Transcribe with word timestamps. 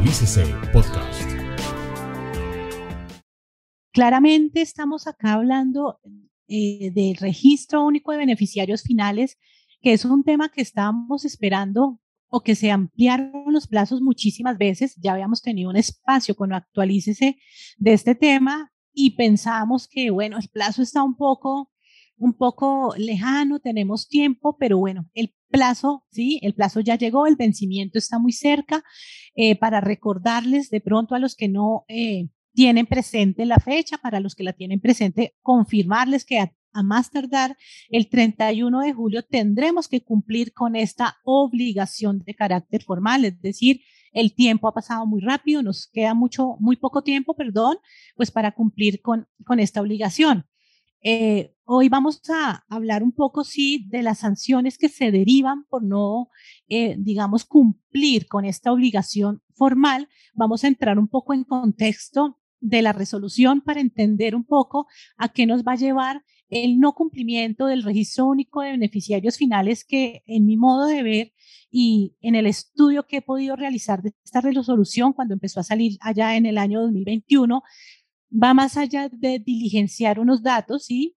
Actualícese 0.00 0.46
Podcast. 0.72 1.30
Claramente 3.92 4.62
estamos 4.62 5.06
acá 5.06 5.34
hablando 5.34 6.00
eh, 6.48 6.90
del 6.94 7.16
registro 7.16 7.84
único 7.84 8.10
de 8.10 8.16
beneficiarios 8.16 8.80
finales, 8.80 9.36
que 9.82 9.92
es 9.92 10.06
un 10.06 10.24
tema 10.24 10.48
que 10.48 10.62
estábamos 10.62 11.26
esperando 11.26 12.00
o 12.28 12.40
que 12.40 12.54
se 12.54 12.70
ampliaron 12.70 13.52
los 13.52 13.66
plazos 13.66 14.00
muchísimas 14.00 14.56
veces. 14.56 14.96
Ya 14.96 15.12
habíamos 15.12 15.42
tenido 15.42 15.68
un 15.68 15.76
espacio 15.76 16.34
con 16.34 16.54
Actualícese 16.54 17.36
de 17.76 17.92
este 17.92 18.14
tema 18.14 18.72
y 18.94 19.16
pensábamos 19.16 19.86
que, 19.86 20.08
bueno, 20.08 20.38
el 20.38 20.48
plazo 20.48 20.80
está 20.80 21.02
un 21.02 21.14
poco, 21.14 21.69
un 22.20 22.34
poco 22.34 22.94
lejano, 22.98 23.60
tenemos 23.60 24.06
tiempo, 24.06 24.56
pero 24.58 24.78
bueno, 24.78 25.08
el 25.14 25.34
plazo, 25.48 26.04
sí, 26.10 26.38
el 26.42 26.54
plazo 26.54 26.80
ya 26.80 26.96
llegó, 26.96 27.26
el 27.26 27.34
vencimiento 27.34 27.98
está 27.98 28.18
muy 28.18 28.32
cerca. 28.32 28.84
Eh, 29.34 29.56
para 29.56 29.80
recordarles 29.80 30.70
de 30.70 30.80
pronto 30.80 31.14
a 31.14 31.18
los 31.18 31.34
que 31.34 31.48
no 31.48 31.84
eh, 31.88 32.28
tienen 32.52 32.86
presente 32.86 33.46
la 33.46 33.58
fecha, 33.58 33.96
para 33.98 34.20
los 34.20 34.34
que 34.34 34.42
la 34.42 34.52
tienen 34.52 34.80
presente, 34.80 35.34
confirmarles 35.40 36.26
que 36.26 36.40
a, 36.40 36.52
a 36.72 36.82
más 36.82 37.10
tardar 37.10 37.56
el 37.88 38.10
31 38.10 38.80
de 38.80 38.92
julio 38.92 39.22
tendremos 39.22 39.88
que 39.88 40.02
cumplir 40.02 40.52
con 40.52 40.76
esta 40.76 41.16
obligación 41.24 42.18
de 42.18 42.34
carácter 42.34 42.82
formal, 42.82 43.24
es 43.24 43.40
decir, 43.40 43.80
el 44.12 44.34
tiempo 44.34 44.68
ha 44.68 44.74
pasado 44.74 45.06
muy 45.06 45.20
rápido, 45.22 45.62
nos 45.62 45.88
queda 45.90 46.12
mucho, 46.12 46.56
muy 46.58 46.76
poco 46.76 47.02
tiempo, 47.02 47.34
perdón, 47.34 47.78
pues 48.14 48.30
para 48.30 48.52
cumplir 48.52 49.00
con, 49.00 49.26
con 49.46 49.58
esta 49.58 49.80
obligación. 49.80 50.49
Eh, 51.02 51.54
hoy 51.64 51.88
vamos 51.88 52.20
a 52.28 52.64
hablar 52.68 53.02
un 53.02 53.12
poco, 53.12 53.44
sí, 53.44 53.86
de 53.88 54.02
las 54.02 54.18
sanciones 54.18 54.76
que 54.76 54.88
se 54.88 55.10
derivan 55.10 55.64
por 55.64 55.82
no, 55.82 56.28
eh, 56.68 56.96
digamos, 56.98 57.44
cumplir 57.44 58.26
con 58.26 58.44
esta 58.44 58.72
obligación 58.72 59.42
formal. 59.54 60.08
Vamos 60.34 60.64
a 60.64 60.68
entrar 60.68 60.98
un 60.98 61.08
poco 61.08 61.32
en 61.32 61.44
contexto 61.44 62.38
de 62.60 62.82
la 62.82 62.92
resolución 62.92 63.62
para 63.62 63.80
entender 63.80 64.34
un 64.36 64.44
poco 64.44 64.86
a 65.16 65.30
qué 65.30 65.46
nos 65.46 65.62
va 65.62 65.72
a 65.72 65.76
llevar 65.76 66.22
el 66.50 66.80
no 66.80 66.94
cumplimiento 66.94 67.66
del 67.66 67.82
registro 67.82 68.26
único 68.26 68.60
de 68.60 68.72
beneficiarios 68.72 69.38
finales 69.38 69.84
que 69.84 70.22
en 70.26 70.46
mi 70.46 70.56
modo 70.56 70.86
de 70.86 71.02
ver 71.02 71.32
y 71.70 72.16
en 72.20 72.34
el 72.34 72.46
estudio 72.46 73.06
que 73.06 73.18
he 73.18 73.22
podido 73.22 73.54
realizar 73.54 74.02
de 74.02 74.12
esta 74.24 74.40
resolución 74.40 75.12
cuando 75.12 75.34
empezó 75.34 75.60
a 75.60 75.64
salir 75.64 75.96
allá 76.00 76.36
en 76.36 76.46
el 76.46 76.58
año 76.58 76.82
2021, 76.82 77.62
va 78.30 78.54
más 78.54 78.76
allá 78.76 79.08
de 79.08 79.38
diligenciar 79.38 80.18
unos 80.18 80.42
datos, 80.42 80.86
¿sí? 80.86 81.16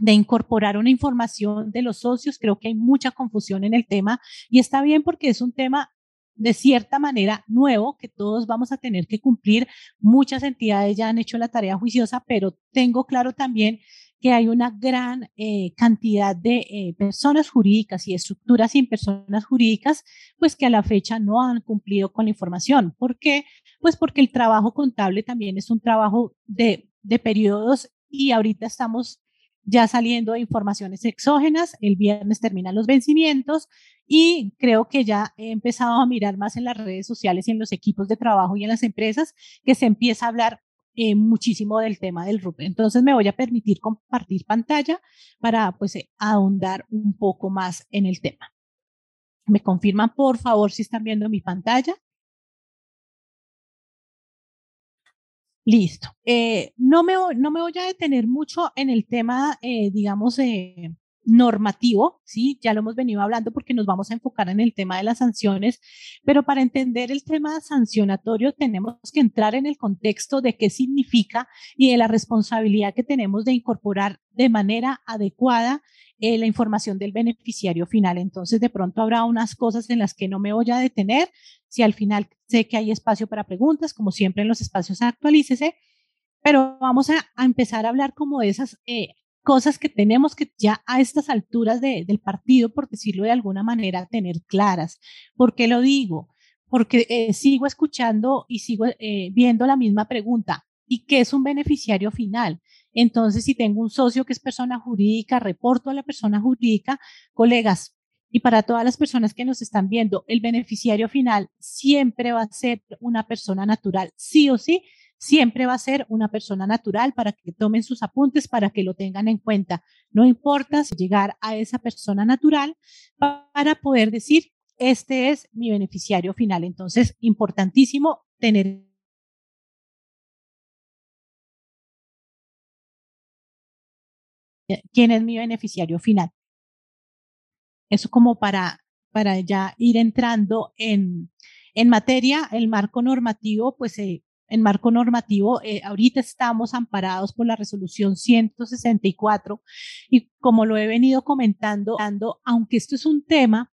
de 0.00 0.12
incorporar 0.12 0.76
una 0.76 0.90
información 0.90 1.70
de 1.70 1.82
los 1.82 1.98
socios. 2.00 2.38
Creo 2.38 2.58
que 2.58 2.68
hay 2.68 2.74
mucha 2.74 3.10
confusión 3.10 3.64
en 3.64 3.74
el 3.74 3.86
tema 3.86 4.20
y 4.48 4.58
está 4.58 4.82
bien 4.82 5.02
porque 5.02 5.28
es 5.28 5.40
un 5.40 5.52
tema 5.52 5.90
de 6.36 6.54
cierta 6.54 6.98
manera 6.98 7.44
nuevo 7.48 7.96
que 7.96 8.08
todos 8.08 8.46
vamos 8.46 8.72
a 8.72 8.76
tener 8.76 9.06
que 9.06 9.20
cumplir. 9.20 9.66
Muchas 9.98 10.42
entidades 10.42 10.96
ya 10.96 11.08
han 11.08 11.18
hecho 11.18 11.38
la 11.38 11.48
tarea 11.48 11.76
juiciosa, 11.76 12.22
pero 12.26 12.56
tengo 12.72 13.04
claro 13.06 13.32
también 13.32 13.80
que 14.20 14.32
hay 14.32 14.48
una 14.48 14.70
gran 14.70 15.28
eh, 15.36 15.72
cantidad 15.76 16.34
de 16.34 16.58
eh, 16.58 16.94
personas 16.98 17.50
jurídicas 17.50 18.08
y 18.08 18.14
estructuras 18.14 18.72
sin 18.72 18.88
personas 18.88 19.44
jurídicas, 19.44 20.04
pues 20.38 20.56
que 20.56 20.66
a 20.66 20.70
la 20.70 20.82
fecha 20.82 21.18
no 21.18 21.42
han 21.42 21.60
cumplido 21.60 22.12
con 22.12 22.24
la 22.24 22.30
información. 22.30 22.94
¿Por 22.98 23.18
qué? 23.18 23.44
Pues 23.80 23.96
porque 23.96 24.20
el 24.20 24.30
trabajo 24.30 24.72
contable 24.72 25.22
también 25.22 25.58
es 25.58 25.70
un 25.70 25.80
trabajo 25.80 26.34
de, 26.46 26.90
de 27.02 27.18
periodos 27.18 27.90
y 28.08 28.30
ahorita 28.30 28.66
estamos 28.66 29.20
ya 29.66 29.86
saliendo 29.88 30.32
de 30.32 30.40
informaciones 30.40 31.04
exógenas. 31.04 31.76
El 31.80 31.96
viernes 31.96 32.40
terminan 32.40 32.74
los 32.74 32.86
vencimientos 32.86 33.68
y 34.06 34.54
creo 34.58 34.88
que 34.88 35.04
ya 35.04 35.34
he 35.36 35.50
empezado 35.50 36.00
a 36.00 36.06
mirar 36.06 36.38
más 36.38 36.56
en 36.56 36.64
las 36.64 36.76
redes 36.76 37.06
sociales 37.06 37.48
y 37.48 37.50
en 37.50 37.58
los 37.58 37.72
equipos 37.72 38.08
de 38.08 38.16
trabajo 38.16 38.56
y 38.56 38.62
en 38.62 38.70
las 38.70 38.84
empresas 38.84 39.34
que 39.64 39.74
se 39.74 39.86
empieza 39.86 40.26
a 40.26 40.28
hablar 40.28 40.62
eh, 40.94 41.14
muchísimo 41.14 41.80
del 41.80 41.98
tema 41.98 42.24
del 42.24 42.40
RUP. 42.40 42.60
Entonces 42.60 43.02
me 43.02 43.12
voy 43.12 43.28
a 43.28 43.36
permitir 43.36 43.80
compartir 43.80 44.46
pantalla 44.46 45.00
para 45.40 45.76
pues 45.76 45.96
eh, 45.96 46.10
ahondar 46.18 46.86
un 46.88 47.14
poco 47.18 47.50
más 47.50 47.86
en 47.90 48.06
el 48.06 48.20
tema. 48.20 48.52
¿Me 49.46 49.60
confirman 49.60 50.14
por 50.14 50.38
favor 50.38 50.72
si 50.72 50.82
están 50.82 51.04
viendo 51.04 51.28
mi 51.28 51.40
pantalla? 51.40 51.94
Listo. 55.66 56.10
Eh, 56.24 56.72
no, 56.76 57.02
me, 57.02 57.14
no 57.36 57.50
me 57.50 57.60
voy 57.60 57.72
a 57.76 57.86
detener 57.86 58.28
mucho 58.28 58.70
en 58.76 58.88
el 58.88 59.04
tema, 59.04 59.58
eh, 59.60 59.90
digamos, 59.90 60.38
normativo, 61.24 62.22
¿sí? 62.24 62.56
Ya 62.62 62.72
lo 62.72 62.80
hemos 62.80 62.94
venido 62.94 63.20
hablando 63.20 63.50
porque 63.50 63.74
nos 63.74 63.84
vamos 63.84 64.10
a 64.10 64.14
enfocar 64.14 64.48
en 64.48 64.60
el 64.60 64.74
tema 64.74 64.96
de 64.96 65.02
las 65.02 65.18
sanciones, 65.18 65.80
pero 66.24 66.44
para 66.44 66.62
entender 66.62 67.10
el 67.10 67.24
tema 67.24 67.60
sancionatorio 67.60 68.52
tenemos 68.52 68.94
que 69.12 69.18
entrar 69.18 69.56
en 69.56 69.66
el 69.66 69.76
contexto 69.76 70.40
de 70.40 70.56
qué 70.56 70.70
significa 70.70 71.48
y 71.76 71.90
de 71.90 71.96
la 71.96 72.06
responsabilidad 72.06 72.94
que 72.94 73.02
tenemos 73.02 73.44
de 73.44 73.52
incorporar 73.52 74.20
de 74.30 74.48
manera 74.48 75.02
adecuada 75.04 75.82
eh, 76.18 76.38
la 76.38 76.46
información 76.46 76.98
del 76.98 77.12
beneficiario 77.12 77.86
final. 77.86 78.18
Entonces, 78.18 78.60
de 78.60 78.70
pronto 78.70 79.02
habrá 79.02 79.24
unas 79.24 79.54
cosas 79.54 79.90
en 79.90 79.98
las 79.98 80.14
que 80.14 80.28
no 80.28 80.38
me 80.38 80.52
voy 80.52 80.70
a 80.70 80.78
detener. 80.78 81.30
Si 81.68 81.82
al 81.82 81.92
final 81.92 82.28
sé 82.46 82.66
que 82.68 82.76
hay 82.76 82.90
espacio 82.90 83.26
para 83.26 83.44
preguntas, 83.44 83.92
como 83.92 84.10
siempre 84.12 84.42
en 84.42 84.48
los 84.48 84.60
espacios 84.60 85.02
actualícese, 85.02 85.74
pero 86.42 86.78
vamos 86.80 87.10
a, 87.10 87.26
empezar 87.44 87.84
a 87.84 87.90
hablar 87.90 88.14
como 88.14 88.40
de 88.40 88.48
esas 88.48 88.78
eh, 88.86 89.08
cosas 89.42 89.78
que 89.78 89.88
tenemos 89.88 90.34
que 90.34 90.52
ya 90.56 90.82
a 90.86 91.00
estas 91.00 91.28
alturas 91.28 91.80
del 91.80 92.18
partido, 92.18 92.70
por 92.70 92.88
decirlo 92.88 93.24
de 93.24 93.32
alguna 93.32 93.62
manera, 93.62 94.06
tener 94.06 94.42
claras. 94.46 95.00
¿Por 95.34 95.54
qué 95.54 95.68
lo 95.68 95.80
digo? 95.80 96.28
Porque 96.68 97.06
eh, 97.10 97.32
sigo 97.32 97.66
escuchando 97.66 98.46
y 98.48 98.60
sigo 98.60 98.86
viendo 99.32 99.66
la 99.66 99.76
misma 99.76 100.08
pregunta. 100.08 100.66
¿Y 100.86 101.04
qué 101.04 101.20
es 101.20 101.32
un 101.32 101.42
beneficiario 101.42 102.10
final? 102.10 102.60
Entonces, 102.96 103.44
si 103.44 103.54
tengo 103.54 103.82
un 103.82 103.90
socio 103.90 104.24
que 104.24 104.32
es 104.32 104.40
persona 104.40 104.80
jurídica, 104.80 105.38
reporto 105.38 105.90
a 105.90 105.94
la 105.94 106.02
persona 106.02 106.40
jurídica, 106.40 106.98
colegas, 107.34 107.94
y 108.30 108.40
para 108.40 108.62
todas 108.62 108.84
las 108.84 108.96
personas 108.96 109.34
que 109.34 109.44
nos 109.44 109.60
están 109.60 109.88
viendo, 109.90 110.24
el 110.28 110.40
beneficiario 110.40 111.08
final 111.08 111.50
siempre 111.58 112.32
va 112.32 112.40
a 112.42 112.48
ser 112.48 112.82
una 112.98 113.26
persona 113.26 113.66
natural, 113.66 114.12
sí 114.16 114.48
o 114.48 114.56
sí, 114.56 114.82
siempre 115.18 115.66
va 115.66 115.74
a 115.74 115.78
ser 115.78 116.06
una 116.08 116.28
persona 116.28 116.66
natural 116.66 117.12
para 117.12 117.32
que 117.32 117.52
tomen 117.52 117.82
sus 117.82 118.02
apuntes, 118.02 118.48
para 118.48 118.70
que 118.70 118.82
lo 118.82 118.94
tengan 118.94 119.28
en 119.28 119.38
cuenta. 119.38 119.84
No 120.10 120.24
importa 120.24 120.82
llegar 120.96 121.36
a 121.42 121.54
esa 121.56 121.78
persona 121.78 122.24
natural 122.24 122.76
para 123.18 123.74
poder 123.74 124.10
decir, 124.10 124.52
este 124.78 125.30
es 125.30 125.48
mi 125.52 125.70
beneficiario 125.70 126.32
final. 126.32 126.64
Entonces, 126.64 127.14
importantísimo 127.20 128.22
tener 128.38 128.85
quién 134.92 135.10
es 135.10 135.22
mi 135.22 135.38
beneficiario 135.38 135.98
final. 135.98 136.30
Eso 137.90 138.08
como 138.08 138.38
para, 138.38 138.84
para 139.12 139.38
ya 139.40 139.74
ir 139.78 139.96
entrando 139.96 140.72
en, 140.76 141.30
en 141.74 141.88
materia, 141.88 142.48
el 142.52 142.68
marco 142.68 143.02
normativo, 143.02 143.76
pues 143.76 143.98
eh, 143.98 144.24
marco 144.58 144.90
normativo, 144.90 145.60
eh, 145.62 145.80
ahorita 145.84 146.20
estamos 146.20 146.74
amparados 146.74 147.32
por 147.32 147.46
la 147.46 147.56
resolución 147.56 148.16
164 148.16 149.62
y 150.08 150.30
como 150.40 150.64
lo 150.64 150.76
he 150.76 150.86
venido 150.86 151.22
comentando, 151.22 151.96
aunque 152.44 152.76
esto 152.76 152.94
es 152.94 153.06
un 153.06 153.24
tema 153.24 153.72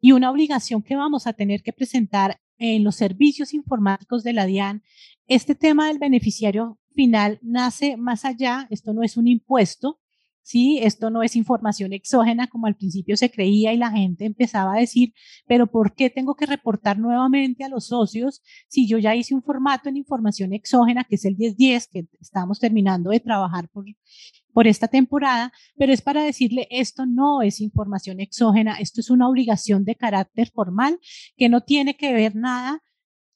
y 0.00 0.12
una 0.12 0.30
obligación 0.30 0.82
que 0.82 0.96
vamos 0.96 1.26
a 1.26 1.32
tener 1.32 1.62
que 1.62 1.72
presentar 1.72 2.40
en 2.58 2.84
los 2.84 2.96
servicios 2.96 3.54
informáticos 3.54 4.24
de 4.24 4.32
la 4.32 4.46
DIAN, 4.46 4.82
este 5.26 5.54
tema 5.54 5.88
del 5.88 5.98
beneficiario 5.98 6.78
final 6.94 7.38
nace 7.42 7.96
más 7.96 8.24
allá, 8.24 8.66
esto 8.70 8.92
no 8.92 9.02
es 9.02 9.16
un 9.16 9.28
impuesto, 9.28 10.01
¿sí? 10.42 10.78
Esto 10.82 11.10
no 11.10 11.22
es 11.22 11.36
información 11.36 11.92
exógena 11.92 12.46
como 12.46 12.66
al 12.66 12.76
principio 12.76 13.16
se 13.16 13.30
creía 13.30 13.72
y 13.72 13.76
la 13.76 13.90
gente 13.90 14.24
empezaba 14.24 14.74
a 14.74 14.80
decir, 14.80 15.14
pero 15.46 15.66
¿por 15.66 15.94
qué 15.94 16.10
tengo 16.10 16.34
que 16.34 16.46
reportar 16.46 16.98
nuevamente 16.98 17.64
a 17.64 17.68
los 17.68 17.86
socios 17.86 18.42
si 18.68 18.86
yo 18.86 18.98
ya 18.98 19.14
hice 19.14 19.34
un 19.34 19.42
formato 19.42 19.88
en 19.88 19.96
información 19.96 20.52
exógena, 20.52 21.04
que 21.04 21.16
es 21.16 21.24
el 21.24 21.36
1010, 21.36 21.88
que 21.88 22.06
estamos 22.20 22.58
terminando 22.58 23.10
de 23.10 23.20
trabajar 23.20 23.68
por, 23.68 23.84
por 24.52 24.66
esta 24.66 24.88
temporada, 24.88 25.52
pero 25.76 25.92
es 25.92 26.02
para 26.02 26.22
decirle, 26.22 26.68
esto 26.70 27.06
no 27.06 27.42
es 27.42 27.60
información 27.60 28.20
exógena, 28.20 28.76
esto 28.78 29.00
es 29.00 29.10
una 29.10 29.28
obligación 29.28 29.84
de 29.84 29.96
carácter 29.96 30.50
formal 30.50 30.98
que 31.36 31.48
no 31.48 31.62
tiene 31.62 31.96
que 31.96 32.12
ver 32.12 32.36
nada 32.36 32.82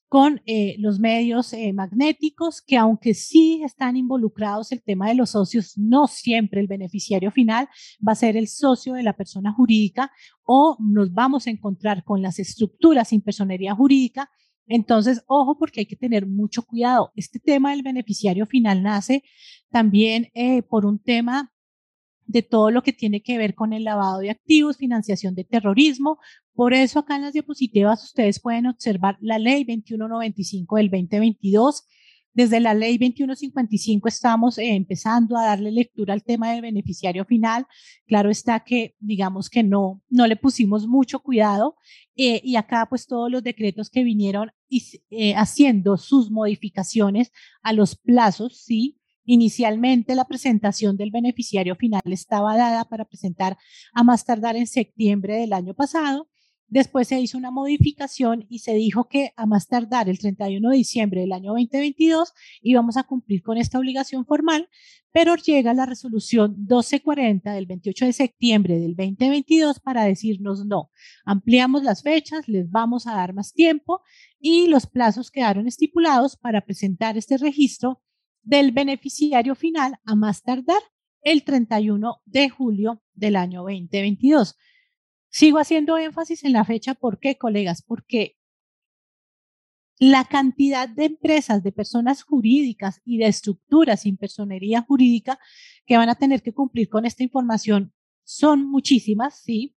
con 0.08 0.41
eh, 0.47 0.76
los 0.79 1.00
medios 1.00 1.53
eh, 1.53 1.73
magnéticos, 1.73 2.62
que 2.62 2.76
aunque 2.76 3.14
sí 3.14 3.62
están 3.64 3.97
involucrados 3.97 4.70
el 4.73 4.82
tema 4.82 5.08
de 5.08 5.14
los 5.14 5.31
socios, 5.31 5.76
no 5.76 6.06
siempre 6.06 6.61
el 6.61 6.69
beneficiario 6.69 7.31
final 7.31 7.69
va 8.06 8.12
a 8.12 8.17
ser 8.17 8.37
el 8.37 8.49
socio 8.49 8.94
de 8.94 9.03
la 9.03 9.17
persona 9.17 9.53
jurídica 9.53 10.12
o 10.44 10.76
nos 10.81 11.12
vamos 11.12 11.47
a 11.47 11.50
encontrar 11.50 12.05
con 12.05 12.23
las 12.23 12.38
estructuras 12.38 13.08
sin 13.08 13.20
personería 13.20 13.75
jurídica. 13.75 14.31
Entonces, 14.69 15.23
ojo 15.26 15.58
porque 15.58 15.81
hay 15.81 15.87
que 15.87 15.97
tener 15.97 16.26
mucho 16.26 16.62
cuidado. 16.62 17.12
Este 17.14 17.38
tema 17.38 17.70
del 17.70 17.82
beneficiario 17.82 18.47
final 18.47 18.82
nace 18.82 19.23
también 19.70 20.29
eh, 20.35 20.62
por 20.62 20.87
un 20.87 20.99
tema 20.99 21.52
de 22.26 22.43
todo 22.43 22.70
lo 22.70 22.82
que 22.82 22.93
tiene 22.93 23.23
que 23.23 23.38
ver 23.38 23.55
con 23.55 23.73
el 23.73 23.84
lavado 23.84 24.19
de 24.19 24.31
activos, 24.31 24.76
financiación 24.76 25.34
de 25.34 25.44
terrorismo. 25.44 26.19
Por 26.55 26.75
eso 26.75 27.00
acá 27.00 27.17
en 27.17 27.23
las 27.23 27.32
diapositivas 27.32 28.05
ustedes 28.05 28.40
pueden 28.40 28.67
observar 28.67 29.17
la 29.20 29.38
ley 29.38 29.64
2195 29.64 30.76
del 30.76 30.90
2022 30.90 31.84
desde 32.37 32.61
la 32.61 32.75
ley 32.75 32.99
2155 32.99 34.08
estamos 34.08 34.58
eh, 34.58 34.75
empezando 34.75 35.38
a 35.38 35.46
darle 35.46 35.73
lectura 35.73 36.12
al 36.12 36.23
tema 36.23 36.52
del 36.52 36.61
beneficiario 36.61 37.25
final. 37.25 37.67
Claro 38.06 38.28
está 38.28 38.61
que, 38.61 38.94
digamos 38.99 39.49
que 39.49 39.62
no, 39.62 40.02
no 40.11 40.26
le 40.26 40.37
pusimos 40.37 40.87
mucho 40.87 41.20
cuidado 41.20 41.76
eh, 42.14 42.43
y 42.44 42.56
acá 42.56 42.88
pues 42.90 43.06
todos 43.06 43.31
los 43.31 43.43
decretos 43.43 43.88
que 43.88 44.05
vinieron 44.05 44.50
eh, 44.69 45.34
haciendo 45.34 45.96
sus 45.96 46.31
modificaciones 46.31 47.32
a 47.62 47.73
los 47.73 47.96
plazos, 47.96 48.61
sí. 48.62 48.99
Inicialmente 49.28 50.14
la 50.14 50.25
presentación 50.25 50.96
del 50.96 51.11
beneficiario 51.11 51.75
final 51.75 52.00
estaba 52.06 52.56
dada 52.56 52.84
para 52.84 53.05
presentar 53.05 53.58
a 53.93 54.05
más 54.05 54.25
tardar 54.25 54.55
en 54.55 54.69
septiembre 54.69 55.34
del 55.34 55.52
año 55.52 55.75
pasado. 55.75 56.31
Después 56.69 57.08
se 57.08 57.20
hizo 57.20 57.37
una 57.37 57.50
modificación 57.50 58.46
y 58.49 58.61
se 58.61 58.75
dijo 58.75 59.08
que 59.08 59.32
a 59.37 59.46
más 59.46 59.67
tardar 59.67 60.08
el 60.08 60.19
31 60.19 60.70
de 60.70 60.76
diciembre 60.76 61.20
del 61.23 61.32
año 61.32 61.52
2022 61.52 62.32
íbamos 62.62 62.96
a 62.96 63.02
cumplir 63.02 63.43
con 63.43 63.58
esta 63.58 63.78
obligación 63.78 64.26
formal, 64.26 64.69
pero 65.11 65.34
llega 65.34 65.75
la 65.75 65.87
resolución 65.87 66.56
1240 66.58 67.52
del 67.52 67.67
28 67.67 68.06
de 68.06 68.12
septiembre 68.12 68.78
del 68.78 68.94
2022 68.94 69.81
para 69.81 70.05
decirnos 70.05 70.67
no, 70.67 70.90
ampliamos 71.25 71.82
las 71.82 72.02
fechas, 72.02 72.49
les 72.49 72.70
vamos 72.70 73.08
a 73.08 73.14
dar 73.14 73.32
más 73.32 73.52
tiempo 73.52 74.02
y 74.38 74.69
los 74.69 74.87
plazos 74.87 75.32
quedaron 75.32 75.67
estipulados 75.67 76.37
para 76.37 76.61
presentar 76.61 77.17
este 77.17 77.38
registro 77.38 78.02
del 78.47 78.71
beneficiario 78.71 79.55
final 79.57 79.99
a 80.05 80.15
más 80.15 80.43
tardar 80.43 80.81
el 81.21 81.43
31 81.43 82.23
de 82.25 82.49
julio 82.49 83.03
del 83.13 83.35
año 83.35 83.63
2022. 83.63 84.57
Sigo 85.29 85.59
haciendo 85.59 85.99
énfasis 85.99 86.45
en 86.45 86.53
la 86.53 86.65
fecha, 86.65 86.95
¿por 86.95 87.19
qué, 87.19 87.37
colegas? 87.37 87.83
Porque 87.83 88.39
la 89.99 90.25
cantidad 90.25 90.89
de 90.89 91.07
empresas, 91.07 91.63
de 91.65 91.73
personas 91.73 92.23
jurídicas 92.23 93.01
y 93.05 93.19
de 93.19 93.27
estructuras 93.27 94.03
sin 94.03 94.17
personería 94.17 94.83
jurídica 94.83 95.41
que 95.85 95.97
van 95.97 96.09
a 96.09 96.15
tener 96.15 96.43
que 96.43 96.55
cumplir 96.55 96.89
con 96.89 97.05
esta 97.05 97.25
información 97.25 97.93
son 98.23 98.71
muchísimas, 98.71 99.41
sí. 99.41 99.77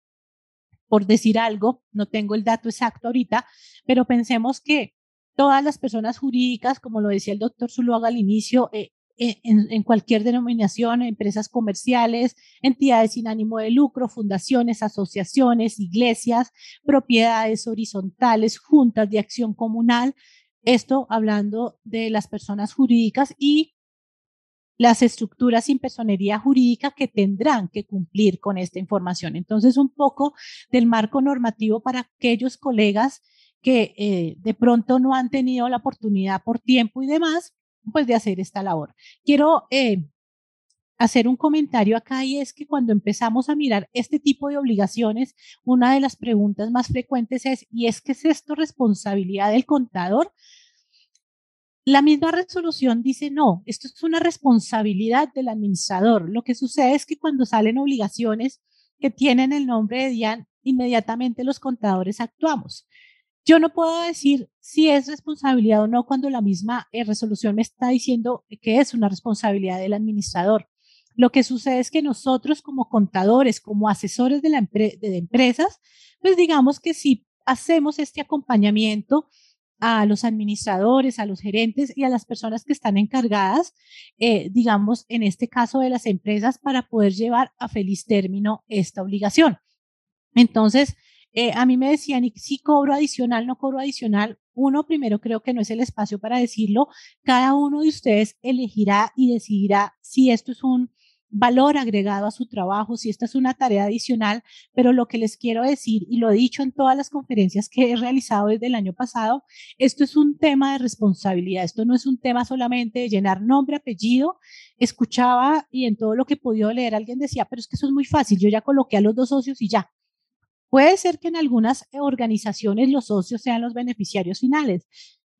Por 0.86 1.06
decir 1.06 1.38
algo, 1.38 1.82
no 1.90 2.06
tengo 2.06 2.36
el 2.36 2.44
dato 2.44 2.68
exacto 2.68 3.08
ahorita, 3.08 3.46
pero 3.84 4.04
pensemos 4.04 4.60
que 4.60 4.94
todas 5.36 5.62
las 5.64 5.78
personas 5.78 6.18
jurídicas, 6.18 6.80
como 6.80 7.00
lo 7.00 7.08
decía 7.08 7.32
el 7.32 7.38
doctor 7.38 7.70
Zuluaga 7.70 8.08
al 8.08 8.16
inicio, 8.16 8.70
eh, 8.72 8.90
en, 9.20 9.82
cualquier 9.82 10.24
denominación, 10.24 11.02
empresas 11.02 11.50
comerciales, 11.50 12.36
entidades 12.62 13.12
sin 13.12 13.28
ánimo 13.28 13.58
de 13.58 13.70
lucro, 13.70 14.08
fundaciones, 14.08 14.82
asociaciones, 14.82 15.78
iglesias, 15.78 16.52
propiedades 16.84 17.66
horizontales, 17.66 18.58
juntas 18.58 19.10
de 19.10 19.18
acción 19.18 19.52
comunal. 19.52 20.14
Esto 20.62 21.06
hablando 21.10 21.78
de 21.84 22.08
las 22.08 22.28
personas 22.28 22.72
jurídicas 22.72 23.34
y 23.38 23.74
las 24.78 25.02
estructuras 25.02 25.66
sin 25.66 25.78
personería 25.78 26.38
jurídica 26.38 26.90
que 26.90 27.06
tendrán 27.06 27.68
que 27.68 27.84
cumplir 27.84 28.40
con 28.40 28.56
esta 28.56 28.78
información. 28.78 29.36
Entonces, 29.36 29.76
un 29.76 29.90
poco 29.90 30.32
del 30.72 30.86
marco 30.86 31.20
normativo 31.20 31.80
para 31.80 32.08
aquellos 32.16 32.56
colegas 32.56 33.20
que 33.62 33.94
eh, 33.96 34.36
de 34.38 34.54
pronto 34.54 34.98
no 34.98 35.14
han 35.14 35.30
tenido 35.30 35.68
la 35.68 35.78
oportunidad 35.78 36.42
por 36.42 36.58
tiempo 36.58 37.02
y 37.02 37.06
demás, 37.06 37.54
pues 37.92 38.06
de 38.06 38.14
hacer 38.14 38.40
esta 38.40 38.62
labor. 38.62 38.94
Quiero 39.24 39.64
eh, 39.70 40.04
hacer 40.98 41.28
un 41.28 41.36
comentario 41.36 41.96
acá 41.96 42.24
y 42.24 42.40
es 42.40 42.52
que 42.52 42.66
cuando 42.66 42.92
empezamos 42.92 43.48
a 43.48 43.56
mirar 43.56 43.88
este 43.92 44.18
tipo 44.18 44.48
de 44.48 44.58
obligaciones, 44.58 45.34
una 45.64 45.94
de 45.94 46.00
las 46.00 46.16
preguntas 46.16 46.70
más 46.70 46.88
frecuentes 46.88 47.46
es, 47.46 47.66
¿y 47.70 47.86
es 47.86 48.00
que 48.00 48.12
es 48.12 48.24
esto 48.24 48.54
responsabilidad 48.54 49.50
del 49.50 49.64
contador? 49.64 50.32
La 51.86 52.02
misma 52.02 52.30
resolución 52.30 53.02
dice, 53.02 53.30
no, 53.30 53.62
esto 53.64 53.88
es 53.88 54.02
una 54.02 54.20
responsabilidad 54.20 55.32
del 55.34 55.48
administrador. 55.48 56.28
Lo 56.30 56.42
que 56.42 56.54
sucede 56.54 56.94
es 56.94 57.06
que 57.06 57.18
cuando 57.18 57.46
salen 57.46 57.78
obligaciones 57.78 58.60
que 58.98 59.10
tienen 59.10 59.54
el 59.54 59.66
nombre 59.66 60.04
de 60.04 60.10
DIAN, 60.10 60.48
inmediatamente 60.62 61.44
los 61.44 61.58
contadores 61.58 62.20
actuamos. 62.20 62.86
Yo 63.50 63.58
no 63.58 63.72
puedo 63.72 64.02
decir 64.02 64.48
si 64.60 64.90
es 64.90 65.08
responsabilidad 65.08 65.82
o 65.82 65.88
no 65.88 66.06
cuando 66.06 66.30
la 66.30 66.40
misma 66.40 66.86
eh, 66.92 67.02
resolución 67.02 67.56
me 67.56 67.62
está 67.62 67.88
diciendo 67.88 68.44
que 68.62 68.78
es 68.78 68.94
una 68.94 69.08
responsabilidad 69.08 69.80
del 69.80 69.92
administrador. 69.92 70.68
Lo 71.16 71.32
que 71.32 71.42
sucede 71.42 71.80
es 71.80 71.90
que 71.90 72.00
nosotros 72.00 72.62
como 72.62 72.88
contadores, 72.88 73.60
como 73.60 73.88
asesores 73.88 74.40
de, 74.40 74.50
la 74.50 74.58
empresas, 74.60 75.80
pues 76.20 76.36
digamos 76.36 76.78
que 76.78 76.94
si 76.94 77.26
hacemos 77.44 77.98
este 77.98 78.20
acompañamiento 78.20 79.26
a 79.80 80.06
los 80.06 80.22
administradores, 80.22 81.18
a 81.18 81.26
los 81.26 81.40
gerentes 81.40 81.92
y 81.96 82.04
a 82.04 82.08
las 82.08 82.26
personas 82.26 82.62
que 82.62 82.72
están 82.72 82.98
encargadas, 82.98 83.74
eh, 84.18 84.48
digamos, 84.52 85.06
en 85.08 85.24
este 85.24 85.48
caso 85.48 85.80
de 85.80 85.90
las 85.90 86.06
empresas, 86.06 86.58
para 86.58 86.88
poder 86.88 87.14
llevar 87.14 87.50
a 87.58 87.66
feliz 87.66 88.04
término 88.04 88.62
esta 88.68 89.02
obligación. 89.02 89.58
Entonces, 90.36 90.94
eh, 91.32 91.52
a 91.54 91.66
mí 91.66 91.76
me 91.76 91.90
decían, 91.90 92.24
¿y 92.24 92.32
si 92.36 92.58
cobro 92.58 92.94
adicional, 92.94 93.46
no 93.46 93.56
cobro 93.56 93.78
adicional? 93.78 94.38
Uno, 94.52 94.84
primero 94.84 95.20
creo 95.20 95.42
que 95.42 95.54
no 95.54 95.60
es 95.60 95.70
el 95.70 95.80
espacio 95.80 96.18
para 96.18 96.38
decirlo. 96.38 96.88
Cada 97.22 97.54
uno 97.54 97.82
de 97.82 97.88
ustedes 97.88 98.36
elegirá 98.42 99.12
y 99.16 99.32
decidirá 99.32 99.94
si 100.00 100.30
esto 100.30 100.52
es 100.52 100.62
un 100.64 100.90
valor 101.30 101.78
agregado 101.78 102.26
a 102.26 102.30
su 102.30 102.46
trabajo, 102.46 102.96
si 102.96 103.08
esta 103.08 103.24
es 103.24 103.34
una 103.34 103.54
tarea 103.54 103.84
adicional, 103.84 104.42
pero 104.74 104.92
lo 104.92 105.06
que 105.06 105.18
les 105.18 105.36
quiero 105.36 105.62
decir, 105.62 106.02
y 106.08 106.18
lo 106.18 106.30
he 106.30 106.34
dicho 106.34 106.62
en 106.62 106.72
todas 106.72 106.96
las 106.96 107.08
conferencias 107.08 107.68
que 107.68 107.92
he 107.92 107.96
realizado 107.96 108.48
desde 108.48 108.66
el 108.66 108.74
año 108.74 108.92
pasado, 108.92 109.44
esto 109.78 110.04
es 110.04 110.16
un 110.16 110.36
tema 110.38 110.72
de 110.72 110.78
responsabilidad, 110.78 111.64
esto 111.64 111.84
no 111.84 111.94
es 111.94 112.06
un 112.06 112.18
tema 112.18 112.44
solamente 112.44 113.00
de 113.00 113.08
llenar 113.08 113.42
nombre, 113.42 113.76
apellido. 113.76 114.38
Escuchaba 114.78 115.68
y 115.70 115.86
en 115.86 115.96
todo 115.96 116.16
lo 116.16 116.24
que 116.24 116.34
he 116.34 116.36
podido 116.36 116.72
leer 116.72 116.94
alguien 116.94 117.18
decía, 117.18 117.46
pero 117.48 117.60
es 117.60 117.68
que 117.68 117.76
eso 117.76 117.86
es 117.86 117.92
muy 117.92 118.04
fácil, 118.04 118.38
yo 118.38 118.48
ya 118.48 118.62
coloqué 118.62 118.96
a 118.96 119.00
los 119.00 119.14
dos 119.14 119.28
socios 119.28 119.62
y 119.62 119.68
ya. 119.68 119.90
Puede 120.70 120.96
ser 120.96 121.18
que 121.18 121.28
en 121.28 121.36
algunas 121.36 121.86
organizaciones 121.92 122.88
los 122.88 123.06
socios 123.06 123.42
sean 123.42 123.60
los 123.60 123.74
beneficiarios 123.74 124.40
finales. 124.40 124.86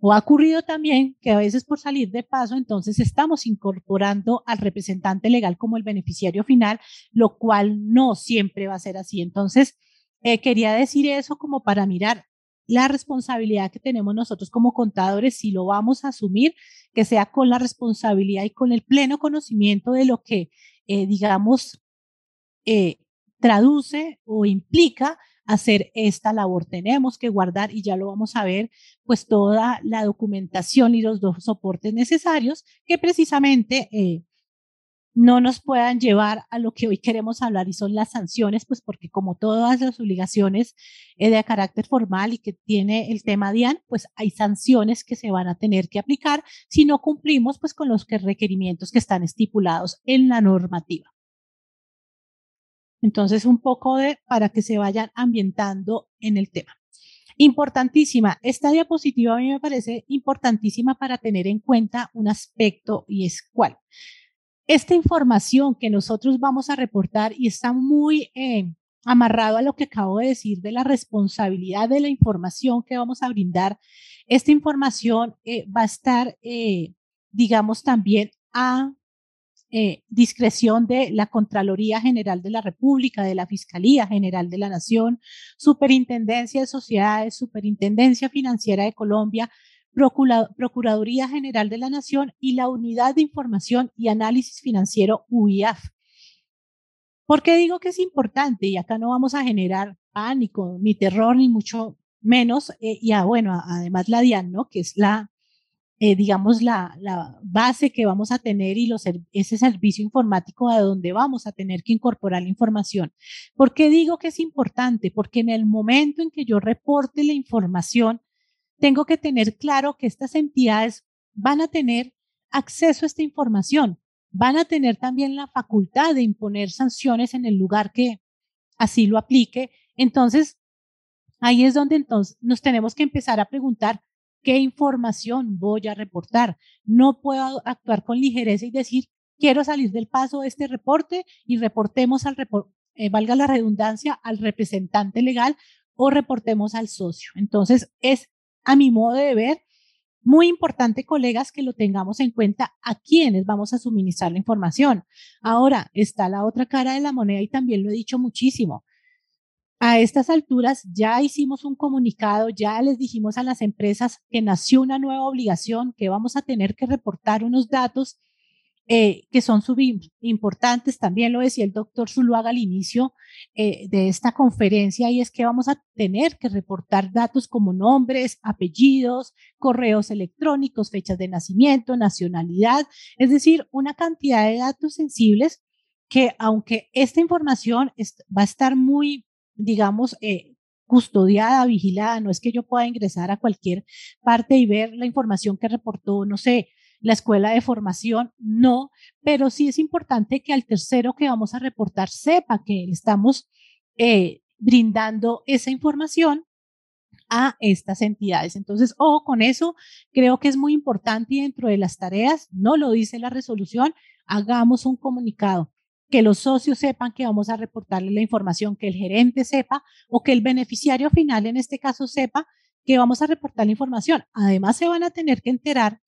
O 0.01 0.13
ha 0.13 0.19
ocurrido 0.19 0.63
también 0.63 1.17
que 1.21 1.31
a 1.31 1.37
veces 1.37 1.65
por 1.65 1.79
salir 1.79 2.11
de 2.11 2.23
paso, 2.23 2.57
entonces 2.57 2.99
estamos 3.01 3.47
incorporando 3.47 4.43
al 4.47 4.59
representante 4.59 5.29
legal 5.29 5.59
como 5.59 5.77
el 5.77 5.83
beneficiario 5.83 6.43
final, 6.43 6.81
lo 7.13 7.39
cual 7.39 7.93
no 7.93 8.15
siempre 8.15 8.67
va 8.67 8.75
a 8.75 8.79
ser 8.79 8.97
así. 8.97 9.21
Entonces, 9.21 9.77
eh, 10.23 10.41
quería 10.41 10.73
decir 10.73 11.07
eso 11.07 11.37
como 11.37 11.63
para 11.63 11.87
mirar 11.87 12.25
la 12.67 12.89
responsabilidad 12.89 13.71
que 13.71 13.81
tenemos 13.81 14.15
nosotros 14.15 14.49
como 14.49 14.73
contadores, 14.73 15.37
si 15.37 15.51
lo 15.51 15.67
vamos 15.67 16.05
a 16.05 16.09
asumir, 16.09 16.55
que 16.95 17.05
sea 17.05 17.27
con 17.27 17.51
la 17.51 17.59
responsabilidad 17.59 18.45
y 18.45 18.51
con 18.51 18.73
el 18.73 18.83
pleno 18.83 19.19
conocimiento 19.19 19.93
de 19.93 20.05
lo 20.07 20.23
que, 20.23 20.51
eh, 20.87 21.07
digamos, 21.07 21.83
eh, 22.65 22.99
traduce 23.41 24.21
o 24.25 24.47
implica 24.47 25.19
hacer 25.45 25.91
esta 25.95 26.33
labor. 26.33 26.65
Tenemos 26.65 27.19
que 27.19 27.29
guardar, 27.29 27.75
y 27.75 27.83
ya 27.83 27.97
lo 27.97 28.07
vamos 28.07 28.37
a 28.37 28.45
ver, 28.45 28.71
pues 29.05 29.27
toda 29.27 29.81
la 29.83 30.05
documentación 30.05 30.95
y 30.95 31.03
los 31.03 31.21
dos 31.21 31.45
soportes 31.45 31.93
necesarios 31.93 32.65
que 32.87 32.99
precisamente 32.99 33.89
eh, 33.93 34.23
no 35.13 35.41
nos 35.41 35.61
puedan 35.61 35.99
llevar 35.99 36.45
a 36.51 36.59
lo 36.59 36.73
que 36.73 36.87
hoy 36.87 36.99
queremos 36.99 37.43
hablar 37.43 37.69
y 37.69 37.73
son 37.73 37.95
las 37.95 38.13
sanciones, 38.13 38.65
pues 38.65 38.81
porque 38.81 39.11
como 39.11 39.37
todas 39.37 39.81
las 39.81 39.99
obligaciones 39.99 40.77
eh, 41.17 41.31
de 41.31 41.45
carácter 41.45 41.87
formal 41.87 42.33
y 42.33 42.39
que 42.39 42.53
tiene 42.53 43.11
el 43.11 43.23
tema 43.25 43.53
DIAN, 43.53 43.81
pues 43.89 44.07
hay 44.15 44.31
sanciones 44.31 45.03
que 45.03 45.17
se 45.17 45.31
van 45.31 45.49
a 45.49 45.57
tener 45.57 45.89
que 45.89 45.99
aplicar 45.99 46.45
si 46.69 46.85
no 46.85 47.01
cumplimos 47.01 47.59
pues 47.59 47.75
con 47.75 47.89
los 47.89 48.07
requerimientos 48.09 48.93
que 48.93 48.99
están 48.99 49.23
estipulados 49.25 50.01
en 50.05 50.29
la 50.29 50.41
normativa. 50.41 51.11
Entonces, 53.03 53.45
un 53.45 53.59
poco 53.59 53.97
de 53.97 54.19
para 54.27 54.51
que 54.51 54.63
se 54.63 54.79
vayan 54.79 55.11
ambientando 55.15 56.09
en 56.21 56.37
el 56.37 56.51
tema. 56.51 56.73
Importantísima, 57.37 58.39
esta 58.43 58.71
diapositiva 58.71 59.35
a 59.35 59.39
mí 59.39 59.51
me 59.51 59.61
parece 59.61 60.05
importantísima 60.09 60.97
para 60.97 61.17
tener 61.17 61.47
en 61.47 61.59
cuenta 61.59 62.11
un 62.13 62.29
aspecto 62.29 63.07
y 63.09 63.25
es 63.25 63.49
cuál. 63.53 63.79
Esta 64.67 64.95
información 64.95 65.75
que 65.75 65.89
nosotros 65.89 66.39
vamos 66.39 66.69
a 66.69 66.77
reportar 66.77 67.33
y 67.37 67.47
está 67.47 67.73
muy 67.73 68.31
eh, 68.35 68.71
amarrado 69.05 69.57
a 69.57 69.63
lo 69.63 69.73
que 69.73 69.85
acabo 69.85 70.19
de 70.19 70.29
decir 70.29 70.61
de 70.61 70.73
la 70.73 70.85
responsabilidad 70.85 71.89
de 71.89 72.01
la 72.01 72.09
información 72.09 72.83
que 72.83 72.99
vamos 72.99 73.23
a 73.23 73.29
brindar, 73.29 73.79
esta 74.27 74.53
información 74.53 75.35
eh, 75.45 75.67
va 75.71 75.81
a 75.81 75.87
estar, 75.87 76.37
eh, 76.43 76.93
digamos, 77.31 77.83
también 77.83 78.31
a 78.53 78.93
eh, 79.73 80.03
discreción 80.09 80.87
de 80.87 81.11
la 81.13 81.27
Contraloría 81.27 82.01
General 82.01 82.43
de 82.43 82.51
la 82.51 82.61
República, 82.61 83.23
de 83.23 83.35
la 83.35 83.47
Fiscalía 83.47 84.07
General 84.07 84.51
de 84.51 84.59
la 84.59 84.69
Nación, 84.69 85.21
Superintendencia 85.59 86.61
de 86.61 86.67
Sociedades, 86.67 87.37
Superintendencia 87.37 88.29
Financiera 88.29 88.85
de 88.85 88.93
Colombia, 88.93 89.51
Procuraduría 89.95 91.29
General 91.29 91.69
de 91.69 91.79
la 91.79 91.91
Nación 91.91 92.33
y 92.41 92.55
la 92.55 92.69
Unidad 92.69 93.15
de 93.15 93.23
Información 93.23 93.93
y 93.97 94.09
Análisis 94.09 94.61
Financiero 94.61 95.25
UIAF. 95.29 95.81
¿Por 97.27 97.43
qué 97.43 97.57
digo 97.57 97.79
que 97.79 97.91
es 97.91 97.99
importante? 98.01 98.67
Y 98.67 98.77
acá 98.77 98.99
no 98.99 99.11
vamos 99.11 99.35
a 99.35 99.45
generar 99.45 99.97
pánico, 100.13 100.79
ni 100.81 100.97
terror, 100.97 101.37
ni 101.37 101.49
mucho 101.49 101.97
menos. 102.21 102.71
Eh, 102.81 102.99
y 103.01 103.13
ah, 103.13 103.25
bueno, 103.25 103.53
además 103.65 104.09
la 104.09 104.21
DIAN, 104.21 104.51
¿no? 104.51 104.69
Que 104.69 104.81
es 104.81 104.97
la, 104.97 105.30
eh, 106.03 106.17
digamos, 106.17 106.63
la, 106.63 106.97
la, 106.99 107.39
base 107.43 107.93
que 107.93 108.07
vamos 108.07 108.33
a 108.33 108.39
tener 108.39 108.79
y 108.79 108.87
los, 108.87 109.05
ese 109.33 109.59
servicio 109.59 110.03
informático 110.03 110.71
a 110.71 110.81
donde 110.81 111.13
vamos 111.13 111.47
a 111.47 111.53
tener 111.53 111.83
que 111.83 111.93
incorporar 111.93 112.43
la 112.43 112.49
información. 112.49 113.13
¿Por 113.55 113.75
qué 113.75 113.91
digo 113.91 114.17
que 114.17 114.29
es 114.29 114.41
importante? 114.41 115.11
Porque 115.11 115.41
en 115.41 115.51
el 115.51 115.67
momento 115.67 116.23
en 116.23 116.31
que 116.31 116.47
yo 116.47 116.59
reporte 116.59 117.23
la 117.23 117.35
información, 117.35 118.23
tengo 118.79 119.05
que 119.05 119.19
tener 119.19 119.59
claro 119.59 119.99
que 119.99 120.07
estas 120.07 120.35
entidades 120.35 121.05
van 121.35 121.61
a 121.61 121.69
tener 121.69 122.15
acceso 122.51 123.05
a 123.05 123.09
esta 123.09 123.23
información, 123.23 124.01
van 124.31 124.57
a 124.57 124.65
tener 124.65 124.97
también 124.97 125.37
la 125.37 125.49
facultad 125.49 126.15
de 126.15 126.23
imponer 126.23 126.71
sanciones 126.71 127.35
en 127.35 127.45
el 127.45 127.59
lugar 127.59 127.93
que 127.93 128.23
así 128.79 129.07
lo 129.07 129.19
aplique. 129.19 129.71
Entonces, 129.97 130.59
ahí 131.41 131.63
es 131.67 131.75
donde 131.75 131.97
entonces 131.97 132.39
nos 132.41 132.63
tenemos 132.63 132.95
que 132.95 133.03
empezar 133.03 133.39
a 133.39 133.51
preguntar 133.51 134.03
qué 134.43 134.59
información 134.59 135.59
voy 135.59 135.87
a 135.89 135.95
reportar. 135.95 136.57
No 136.85 137.21
puedo 137.21 137.63
actuar 137.65 138.05
con 138.05 138.19
ligereza 138.19 138.67
y 138.67 138.71
decir, 138.71 139.05
quiero 139.39 139.65
salir 139.65 139.91
del 139.91 140.09
paso 140.09 140.41
de 140.41 140.49
este 140.49 140.67
reporte 140.67 141.25
y 141.45 141.59
reportemos 141.59 142.27
al 142.27 142.37
reporte, 142.37 142.73
eh, 142.95 143.09
valga 143.11 143.37
la 143.37 143.47
redundancia, 143.47 144.15
al 144.23 144.39
representante 144.39 145.23
legal 145.23 145.57
o 145.95 146.11
reportemos 146.11 146.75
al 146.75 146.89
socio. 146.89 147.31
Entonces, 147.35 147.93
es 148.01 148.29
a 148.65 148.77
mi 148.77 148.91
modo 148.91 149.17
de 149.17 149.35
ver 149.35 149.59
muy 150.23 150.49
importante, 150.49 151.05
colegas, 151.05 151.51
que 151.51 151.63
lo 151.63 151.73
tengamos 151.73 152.21
en 152.21 152.31
cuenta 152.31 152.75
a 152.83 152.95
quienes 152.97 153.47
vamos 153.47 153.73
a 153.73 153.79
suministrar 153.79 154.33
la 154.33 154.39
información. 154.39 155.05
Ahora 155.41 155.91
está 155.95 156.29
la 156.29 156.45
otra 156.45 156.67
cara 156.67 156.95
de 156.95 157.01
la 157.01 157.13
moneda 157.13 157.41
y 157.41 157.49
también 157.49 157.83
lo 157.83 157.91
he 157.91 157.95
dicho 157.95 158.19
muchísimo. 158.19 158.85
A 159.83 159.99
estas 159.99 160.29
alturas 160.29 160.87
ya 160.93 161.23
hicimos 161.23 161.65
un 161.65 161.75
comunicado, 161.75 162.51
ya 162.51 162.83
les 162.83 162.99
dijimos 162.99 163.39
a 163.39 163.43
las 163.43 163.63
empresas 163.63 164.19
que 164.31 164.43
nació 164.43 164.83
una 164.83 164.99
nueva 164.99 165.25
obligación, 165.25 165.95
que 165.97 166.11
vamos 166.11 166.37
a 166.37 166.43
tener 166.43 166.75
que 166.75 166.85
reportar 166.85 167.43
unos 167.45 167.71
datos 167.71 168.21
eh, 168.87 169.23
que 169.31 169.41
son 169.41 169.63
importantes, 170.21 170.99
también 170.99 171.33
lo 171.33 171.41
decía 171.41 171.65
el 171.65 171.73
doctor 171.73 172.11
Zuluaga 172.11 172.51
al 172.51 172.59
inicio 172.59 173.15
eh, 173.55 173.87
de 173.89 174.09
esta 174.09 174.33
conferencia, 174.33 175.11
y 175.11 175.23
es 175.23 175.31
que 175.31 175.47
vamos 175.47 175.67
a 175.67 175.83
tener 175.95 176.37
que 176.37 176.51
reportar 176.51 177.11
datos 177.11 177.49
como 177.49 177.73
nombres, 177.73 178.39
apellidos, 178.43 179.33
correos 179.57 180.11
electrónicos, 180.11 180.91
fechas 180.91 181.17
de 181.17 181.29
nacimiento, 181.29 181.97
nacionalidad, 181.97 182.87
es 183.17 183.31
decir, 183.31 183.67
una 183.71 183.95
cantidad 183.95 184.45
de 184.45 184.59
datos 184.59 184.93
sensibles 184.95 185.63
que 186.11 186.35
aunque 186.39 186.91
esta 186.93 187.21
información 187.21 187.93
va 188.37 188.43
a 188.43 188.45
estar 188.45 188.77
muy 188.77 189.25
digamos, 189.65 190.17
eh, 190.21 190.57
custodiada, 190.87 191.65
vigilada, 191.67 192.21
no 192.21 192.31
es 192.31 192.41
que 192.41 192.53
yo 192.53 192.65
pueda 192.65 192.87
ingresar 192.87 193.31
a 193.31 193.39
cualquier 193.39 193.85
parte 194.23 194.57
y 194.57 194.67
ver 194.67 194.93
la 194.93 195.07
información 195.07 195.57
que 195.57 195.69
reportó, 195.69 196.25
no 196.25 196.37
sé, 196.37 196.69
la 197.01 197.13
escuela 197.13 197.51
de 197.51 197.61
formación, 197.61 198.33
no, 198.39 198.91
pero 199.23 199.51
sí 199.51 199.69
es 199.69 199.79
importante 199.79 200.43
que 200.43 200.53
al 200.53 200.67
tercero 200.67 201.15
que 201.15 201.29
vamos 201.29 201.55
a 201.55 201.61
reportar 201.61 202.09
sepa 202.09 202.63
que 202.65 202.85
estamos 202.91 203.49
eh, 203.97 204.43
brindando 204.59 205.43
esa 205.47 205.71
información 205.71 206.45
a 207.29 207.57
estas 207.61 208.03
entidades. 208.03 208.57
Entonces, 208.57 208.95
ojo 208.99 209.25
con 209.25 209.41
eso, 209.41 209.77
creo 210.13 210.39
que 210.39 210.49
es 210.49 210.57
muy 210.57 210.73
importante 210.75 211.37
y 211.37 211.43
dentro 211.43 211.69
de 211.69 211.79
las 211.79 211.97
tareas, 211.97 212.49
no 212.51 212.77
lo 212.77 212.91
dice 212.91 213.19
la 213.19 213.31
resolución, 213.31 213.95
hagamos 214.27 214.85
un 214.85 214.97
comunicado 214.97 215.73
que 216.11 216.23
los 216.23 216.39
socios 216.41 216.79
sepan 216.79 217.13
que 217.13 217.25
vamos 217.25 217.49
a 217.49 217.57
reportarle 217.57 218.11
la 218.11 218.21
información, 218.21 218.77
que 218.77 218.89
el 218.89 218.95
gerente 218.95 219.45
sepa 219.45 219.83
o 220.09 220.23
que 220.23 220.33
el 220.33 220.41
beneficiario 220.41 221.09
final, 221.11 221.47
en 221.47 221.57
este 221.57 221.79
caso, 221.79 222.07
sepa 222.07 222.47
que 222.85 222.99
vamos 222.99 223.23
a 223.23 223.27
reportar 223.27 223.67
la 223.67 223.73
información. 223.73 224.25
Además, 224.33 224.77
se 224.77 224.89
van 224.89 225.05
a 225.05 225.11
tener 225.11 225.41
que 225.43 225.51
enterar 225.51 226.01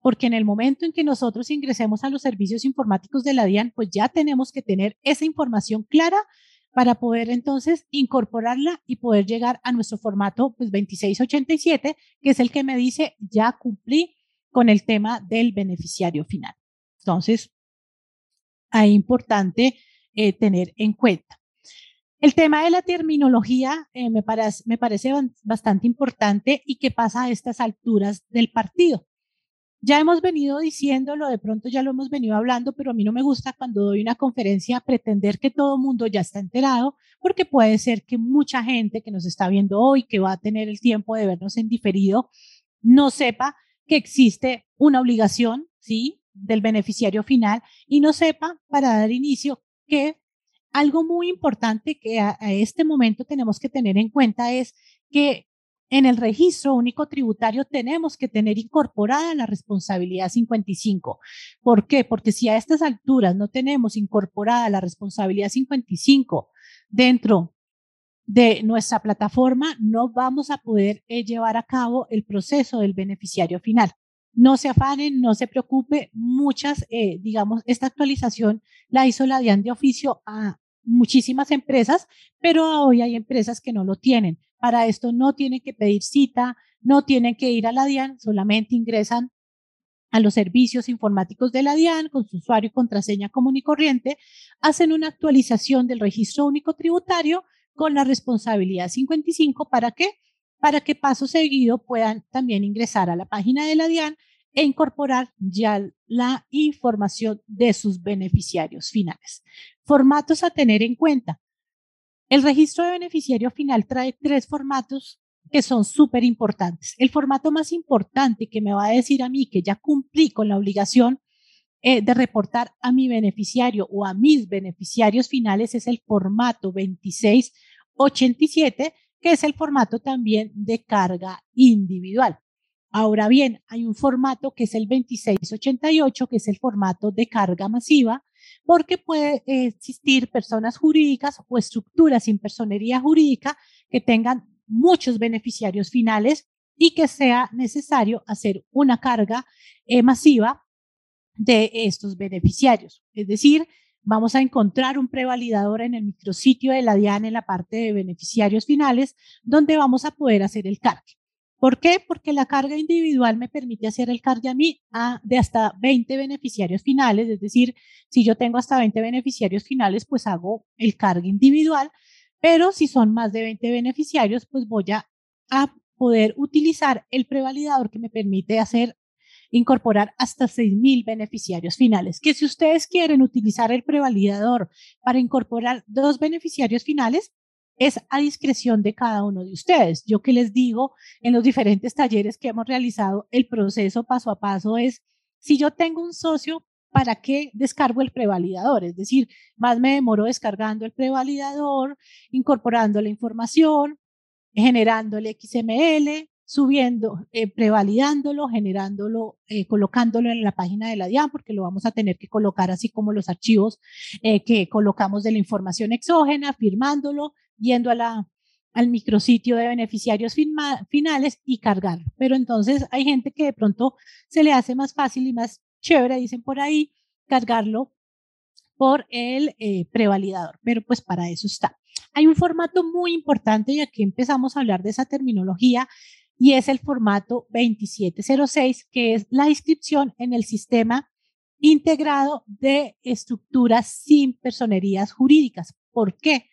porque 0.00 0.26
en 0.26 0.34
el 0.34 0.44
momento 0.44 0.84
en 0.84 0.92
que 0.92 1.02
nosotros 1.02 1.50
ingresemos 1.50 2.04
a 2.04 2.10
los 2.10 2.22
servicios 2.22 2.64
informáticos 2.64 3.24
de 3.24 3.34
la 3.34 3.44
DIAN, 3.44 3.72
pues 3.74 3.88
ya 3.90 4.08
tenemos 4.08 4.52
que 4.52 4.62
tener 4.62 4.96
esa 5.02 5.24
información 5.24 5.82
clara 5.82 6.18
para 6.72 6.96
poder 6.96 7.30
entonces 7.30 7.86
incorporarla 7.90 8.82
y 8.86 8.96
poder 8.96 9.24
llegar 9.24 9.60
a 9.64 9.72
nuestro 9.72 9.96
formato 9.98 10.54
pues 10.56 10.70
2687, 10.70 11.96
que 12.20 12.30
es 12.30 12.38
el 12.38 12.50
que 12.50 12.62
me 12.62 12.76
dice 12.76 13.16
ya 13.18 13.56
cumplí 13.58 14.14
con 14.50 14.68
el 14.68 14.84
tema 14.84 15.20
del 15.20 15.52
beneficiario 15.52 16.24
final. 16.24 16.54
Entonces, 16.98 17.55
es 18.72 18.90
importante 18.90 19.76
eh, 20.14 20.32
tener 20.32 20.72
en 20.76 20.92
cuenta. 20.92 21.40
El 22.18 22.34
tema 22.34 22.64
de 22.64 22.70
la 22.70 22.82
terminología 22.82 23.88
eh, 23.92 24.08
me, 24.10 24.22
parece, 24.22 24.62
me 24.66 24.78
parece 24.78 25.12
bastante 25.42 25.86
importante 25.86 26.62
y 26.64 26.76
que 26.76 26.90
pasa 26.90 27.24
a 27.24 27.30
estas 27.30 27.60
alturas 27.60 28.24
del 28.30 28.50
partido. 28.50 29.06
Ya 29.82 30.00
hemos 30.00 30.22
venido 30.22 30.58
diciéndolo, 30.58 31.28
de 31.28 31.38
pronto 31.38 31.68
ya 31.68 31.82
lo 31.82 31.90
hemos 31.90 32.08
venido 32.08 32.34
hablando, 32.34 32.72
pero 32.72 32.90
a 32.90 32.94
mí 32.94 33.04
no 33.04 33.12
me 33.12 33.22
gusta 33.22 33.52
cuando 33.52 33.84
doy 33.84 34.00
una 34.00 34.14
conferencia 34.14 34.80
pretender 34.80 35.38
que 35.38 35.50
todo 35.50 35.76
el 35.76 35.82
mundo 35.82 36.06
ya 36.06 36.22
está 36.22 36.40
enterado, 36.40 36.96
porque 37.20 37.44
puede 37.44 37.78
ser 37.78 38.04
que 38.04 38.18
mucha 38.18 38.64
gente 38.64 39.02
que 39.02 39.10
nos 39.10 39.26
está 39.26 39.48
viendo 39.48 39.78
hoy, 39.78 40.04
que 40.04 40.18
va 40.18 40.32
a 40.32 40.40
tener 40.40 40.68
el 40.68 40.80
tiempo 40.80 41.14
de 41.14 41.26
vernos 41.26 41.56
en 41.58 41.68
diferido, 41.68 42.30
no 42.80 43.10
sepa 43.10 43.54
que 43.86 43.96
existe 43.96 44.66
una 44.78 45.00
obligación, 45.00 45.68
¿sí? 45.78 46.22
Del 46.36 46.60
beneficiario 46.60 47.22
final 47.22 47.62
y 47.86 48.00
no 48.00 48.12
sepa 48.12 48.60
para 48.68 48.98
dar 48.98 49.10
inicio 49.10 49.62
que 49.86 50.20
algo 50.72 51.04
muy 51.04 51.28
importante 51.30 51.98
que 51.98 52.20
a, 52.20 52.36
este 52.40 52.84
momento 52.84 53.24
tenemos 53.24 53.58
que 53.58 53.68
tener 53.68 53.96
en 53.96 54.10
cuenta 54.10 54.52
es 54.52 54.74
que 55.10 55.46
en 55.88 56.04
el 56.04 56.16
registro 56.16 56.74
único 56.74 57.06
tributario 57.06 57.64
tenemos 57.64 58.16
que 58.16 58.28
tener 58.28 58.58
incorporada 58.58 59.34
la 59.34 59.46
responsabilidad 59.46 60.28
55. 60.28 61.20
¿Por 61.62 61.86
qué? 61.86 62.04
Porque 62.04 62.32
si 62.32 62.48
a 62.48 62.56
estas 62.56 62.82
alturas 62.82 63.36
no 63.36 63.48
tenemos 63.48 63.96
incorporada 63.96 64.68
la 64.68 64.80
responsabilidad 64.80 65.48
55 65.48 66.50
dentro 66.88 67.54
de 68.26 68.62
nuestra 68.64 69.00
plataforma, 69.00 69.76
no 69.80 70.10
vamos 70.10 70.50
a 70.50 70.58
poder 70.58 71.04
eh, 71.06 71.24
llevar 71.24 71.56
a 71.56 71.62
cabo 71.62 72.06
el 72.10 72.24
proceso 72.24 72.80
del 72.80 72.92
beneficiario 72.92 73.60
final. 73.60 73.92
No 74.36 74.58
se 74.58 74.68
afanen, 74.68 75.22
no 75.22 75.34
se 75.34 75.46
preocupe. 75.46 76.10
Muchas, 76.12 76.86
eh, 76.90 77.18
digamos, 77.22 77.62
esta 77.64 77.86
actualización 77.86 78.62
la 78.88 79.06
hizo 79.06 79.24
la 79.24 79.40
DIAN 79.40 79.62
de 79.62 79.70
oficio 79.70 80.22
a 80.26 80.60
muchísimas 80.84 81.50
empresas, 81.50 82.06
pero 82.38 82.84
hoy 82.84 83.00
hay 83.00 83.16
empresas 83.16 83.62
que 83.62 83.72
no 83.72 83.82
lo 83.82 83.96
tienen. 83.96 84.38
Para 84.58 84.86
esto 84.86 85.10
no 85.12 85.34
tienen 85.34 85.60
que 85.64 85.72
pedir 85.72 86.02
cita, 86.02 86.58
no 86.82 87.02
tienen 87.02 87.34
que 87.34 87.50
ir 87.50 87.66
a 87.66 87.72
la 87.72 87.86
DIAN, 87.86 88.20
solamente 88.20 88.76
ingresan 88.76 89.30
a 90.10 90.20
los 90.20 90.34
servicios 90.34 90.90
informáticos 90.90 91.50
de 91.50 91.62
la 91.62 91.74
DIAN 91.74 92.10
con 92.10 92.28
su 92.28 92.36
usuario 92.36 92.68
y 92.68 92.72
contraseña 92.72 93.30
común 93.30 93.56
y 93.56 93.62
corriente, 93.62 94.18
hacen 94.60 94.92
una 94.92 95.08
actualización 95.08 95.86
del 95.86 95.98
registro 95.98 96.44
único 96.44 96.74
tributario 96.74 97.44
con 97.74 97.94
la 97.94 98.04
responsabilidad 98.04 98.88
55 98.88 99.70
para 99.70 99.92
qué? 99.92 100.10
para 100.58 100.80
que 100.80 100.94
paso 100.94 101.26
seguido 101.26 101.78
puedan 101.78 102.24
también 102.30 102.64
ingresar 102.64 103.10
a 103.10 103.16
la 103.16 103.26
página 103.26 103.66
de 103.66 103.76
la 103.76 103.88
DIAN 103.88 104.16
e 104.56 104.64
incorporar 104.64 105.32
ya 105.38 105.88
la 106.06 106.48
información 106.50 107.40
de 107.46 107.72
sus 107.74 108.02
beneficiarios 108.02 108.90
finales. 108.90 109.44
Formatos 109.84 110.42
a 110.42 110.50
tener 110.50 110.82
en 110.82 110.96
cuenta. 110.96 111.40
El 112.28 112.42
registro 112.42 112.84
de 112.84 112.90
beneficiario 112.92 113.52
final 113.52 113.86
trae 113.86 114.18
tres 114.20 114.48
formatos 114.48 115.20
que 115.52 115.62
son 115.62 115.84
súper 115.84 116.24
importantes. 116.24 116.96
El 116.98 117.10
formato 117.10 117.52
más 117.52 117.70
importante 117.70 118.48
que 118.48 118.62
me 118.62 118.72
va 118.72 118.86
a 118.86 118.92
decir 118.92 119.22
a 119.22 119.28
mí 119.28 119.46
que 119.46 119.62
ya 119.62 119.76
cumplí 119.76 120.30
con 120.30 120.48
la 120.48 120.56
obligación 120.56 121.20
eh, 121.82 122.00
de 122.00 122.14
reportar 122.14 122.72
a 122.80 122.92
mi 122.92 123.08
beneficiario 123.08 123.86
o 123.90 124.06
a 124.06 124.14
mis 124.14 124.48
beneficiarios 124.48 125.28
finales 125.28 125.74
es 125.74 125.86
el 125.86 126.02
formato 126.04 126.72
2687 126.72 128.94
que 129.20 129.32
es 129.32 129.44
el 129.44 129.52
formato 129.52 129.98
también 129.98 130.50
de 130.54 130.82
carga 130.82 131.44
individual. 131.52 132.40
Ahora 132.98 133.28
bien, 133.28 133.60
hay 133.68 133.84
un 133.84 133.94
formato 133.94 134.54
que 134.54 134.64
es 134.64 134.74
el 134.74 134.88
2688, 134.88 136.28
que 136.28 136.36
es 136.36 136.48
el 136.48 136.56
formato 136.56 137.10
de 137.10 137.28
carga 137.28 137.68
masiva, 137.68 138.24
porque 138.64 138.96
puede 138.96 139.42
existir 139.44 140.30
personas 140.30 140.78
jurídicas 140.78 141.42
o 141.46 141.58
estructuras 141.58 142.24
sin 142.24 142.38
personería 142.38 142.98
jurídica 142.98 143.58
que 143.90 144.00
tengan 144.00 144.48
muchos 144.66 145.18
beneficiarios 145.18 145.90
finales 145.90 146.48
y 146.74 146.94
que 146.94 147.06
sea 147.06 147.50
necesario 147.52 148.22
hacer 148.26 148.64
una 148.70 148.98
carga 148.98 149.44
eh, 149.84 150.02
masiva 150.02 150.64
de 151.34 151.70
estos 151.74 152.16
beneficiarios. 152.16 153.04
Es 153.12 153.26
decir, 153.26 153.68
vamos 154.04 154.34
a 154.34 154.40
encontrar 154.40 154.98
un 154.98 155.08
prevalidador 155.08 155.82
en 155.82 155.92
el 155.92 156.04
micrositio 156.04 156.72
de 156.72 156.80
la 156.80 156.94
DIAN 156.94 157.26
en 157.26 157.34
la 157.34 157.42
parte 157.42 157.76
de 157.76 157.92
beneficiarios 157.92 158.64
finales, 158.64 159.16
donde 159.42 159.76
vamos 159.76 160.06
a 160.06 160.12
poder 160.12 160.42
hacer 160.42 160.66
el 160.66 160.78
cargue. 160.78 161.15
¿Por 161.58 161.80
qué? 161.80 161.98
Porque 162.06 162.32
la 162.32 162.46
carga 162.46 162.76
individual 162.76 163.36
me 163.38 163.48
permite 163.48 163.86
hacer 163.86 164.10
el 164.10 164.20
cargue 164.20 164.48
a 164.48 164.54
mí 164.54 164.82
de 165.22 165.38
hasta 165.38 165.72
20 165.80 166.16
beneficiarios 166.16 166.82
finales, 166.82 167.28
es 167.28 167.40
decir, 167.40 167.74
si 168.08 168.24
yo 168.24 168.36
tengo 168.36 168.58
hasta 168.58 168.78
20 168.78 169.00
beneficiarios 169.00 169.64
finales, 169.64 170.04
pues 170.04 170.26
hago 170.26 170.66
el 170.76 170.96
cargue 170.96 171.28
individual, 171.28 171.90
pero 172.40 172.72
si 172.72 172.88
son 172.88 173.14
más 173.14 173.32
de 173.32 173.42
20 173.42 173.70
beneficiarios, 173.70 174.46
pues 174.46 174.66
voy 174.66 174.84
a, 174.92 175.08
a 175.50 175.74
poder 175.96 176.34
utilizar 176.36 177.06
el 177.10 177.26
prevalidador 177.26 177.90
que 177.90 177.98
me 177.98 178.10
permite 178.10 178.58
hacer 178.60 178.96
incorporar 179.50 180.14
hasta 180.18 180.46
6.000 180.46 181.04
beneficiarios 181.04 181.76
finales. 181.76 182.20
Que 182.20 182.34
si 182.34 182.44
ustedes 182.44 182.86
quieren 182.86 183.22
utilizar 183.22 183.72
el 183.72 183.82
prevalidador 183.82 184.68
para 185.02 185.18
incorporar 185.18 185.84
dos 185.86 186.18
beneficiarios 186.18 186.84
finales, 186.84 187.32
es 187.76 188.00
a 188.08 188.20
discreción 188.20 188.82
de 188.82 188.94
cada 188.94 189.24
uno 189.24 189.44
de 189.44 189.52
ustedes. 189.52 190.04
Yo 190.06 190.20
que 190.20 190.32
les 190.32 190.52
digo 190.52 190.94
en 191.20 191.32
los 191.32 191.44
diferentes 191.44 191.94
talleres 191.94 192.38
que 192.38 192.48
hemos 192.48 192.66
realizado, 192.66 193.28
el 193.30 193.46
proceso 193.48 194.04
paso 194.04 194.30
a 194.30 194.38
paso 194.38 194.78
es, 194.78 195.02
si 195.38 195.58
yo 195.58 195.70
tengo 195.70 196.02
un 196.02 196.14
socio, 196.14 196.64
¿para 196.90 197.16
qué 197.16 197.50
descargo 197.52 198.00
el 198.00 198.10
prevalidador? 198.10 198.84
Es 198.84 198.96
decir, 198.96 199.28
más 199.56 199.78
me 199.78 199.94
demoro 199.94 200.24
descargando 200.24 200.84
el 200.86 200.92
prevalidador, 200.92 201.98
incorporando 202.30 203.00
la 203.02 203.10
información, 203.10 203.98
generando 204.54 205.18
el 205.18 205.26
XML, 205.26 206.30
subiendo, 206.46 207.26
eh, 207.32 207.48
prevalidándolo, 207.50 208.48
generándolo, 208.48 209.36
eh, 209.48 209.66
colocándolo 209.66 210.30
en 210.30 210.42
la 210.42 210.52
página 210.52 210.88
de 210.88 210.96
la 210.96 211.08
DIAN, 211.08 211.30
porque 211.30 211.52
lo 211.52 211.62
vamos 211.62 211.84
a 211.84 211.90
tener 211.90 212.16
que 212.16 212.28
colocar 212.28 212.70
así 212.70 212.88
como 212.88 213.12
los 213.12 213.28
archivos 213.28 213.80
eh, 214.22 214.44
que 214.44 214.68
colocamos 214.68 215.24
de 215.24 215.32
la 215.32 215.38
información 215.38 215.92
exógena, 215.92 216.52
firmándolo, 216.52 217.34
yendo 217.58 217.90
a 217.90 217.94
la, 217.94 218.28
al 218.72 218.88
micrositio 218.88 219.56
de 219.56 219.68
beneficiarios 219.68 220.34
finales 220.88 221.40
y 221.44 221.58
cargarlo. 221.58 222.06
Pero 222.16 222.36
entonces 222.36 222.86
hay 222.90 223.04
gente 223.04 223.32
que 223.32 223.44
de 223.44 223.52
pronto 223.52 223.94
se 224.28 224.44
le 224.44 224.52
hace 224.52 224.74
más 224.74 224.92
fácil 224.92 225.26
y 225.26 225.32
más 225.32 225.62
chévere, 225.80 226.16
dicen 226.16 226.42
por 226.42 226.60
ahí, 226.60 226.92
cargarlo 227.26 227.92
por 228.76 229.06
el 229.08 229.54
eh, 229.58 229.86
prevalidador, 229.86 230.58
pero 230.62 230.82
pues 230.82 231.00
para 231.00 231.30
eso 231.30 231.46
está. 231.46 231.78
Hay 232.12 232.26
un 232.26 232.36
formato 232.36 232.84
muy 232.84 233.14
importante 233.14 233.72
y 233.72 233.80
aquí 233.80 234.02
empezamos 234.02 234.56
a 234.56 234.60
hablar 234.60 234.82
de 234.82 234.90
esa 234.90 235.06
terminología 235.06 235.88
y 236.38 236.52
es 236.52 236.68
el 236.68 236.78
formato 236.78 237.46
2706, 237.50 238.88
que 238.90 239.14
es 239.14 239.26
la 239.30 239.48
inscripción 239.48 240.14
en 240.18 240.34
el 240.34 240.44
sistema 240.44 241.08
integrado 241.58 242.44
de 242.46 242.96
estructuras 243.02 243.86
sin 243.86 244.34
personerías 244.34 245.12
jurídicas. 245.12 245.74
¿Por 245.90 246.16
qué? 246.18 246.50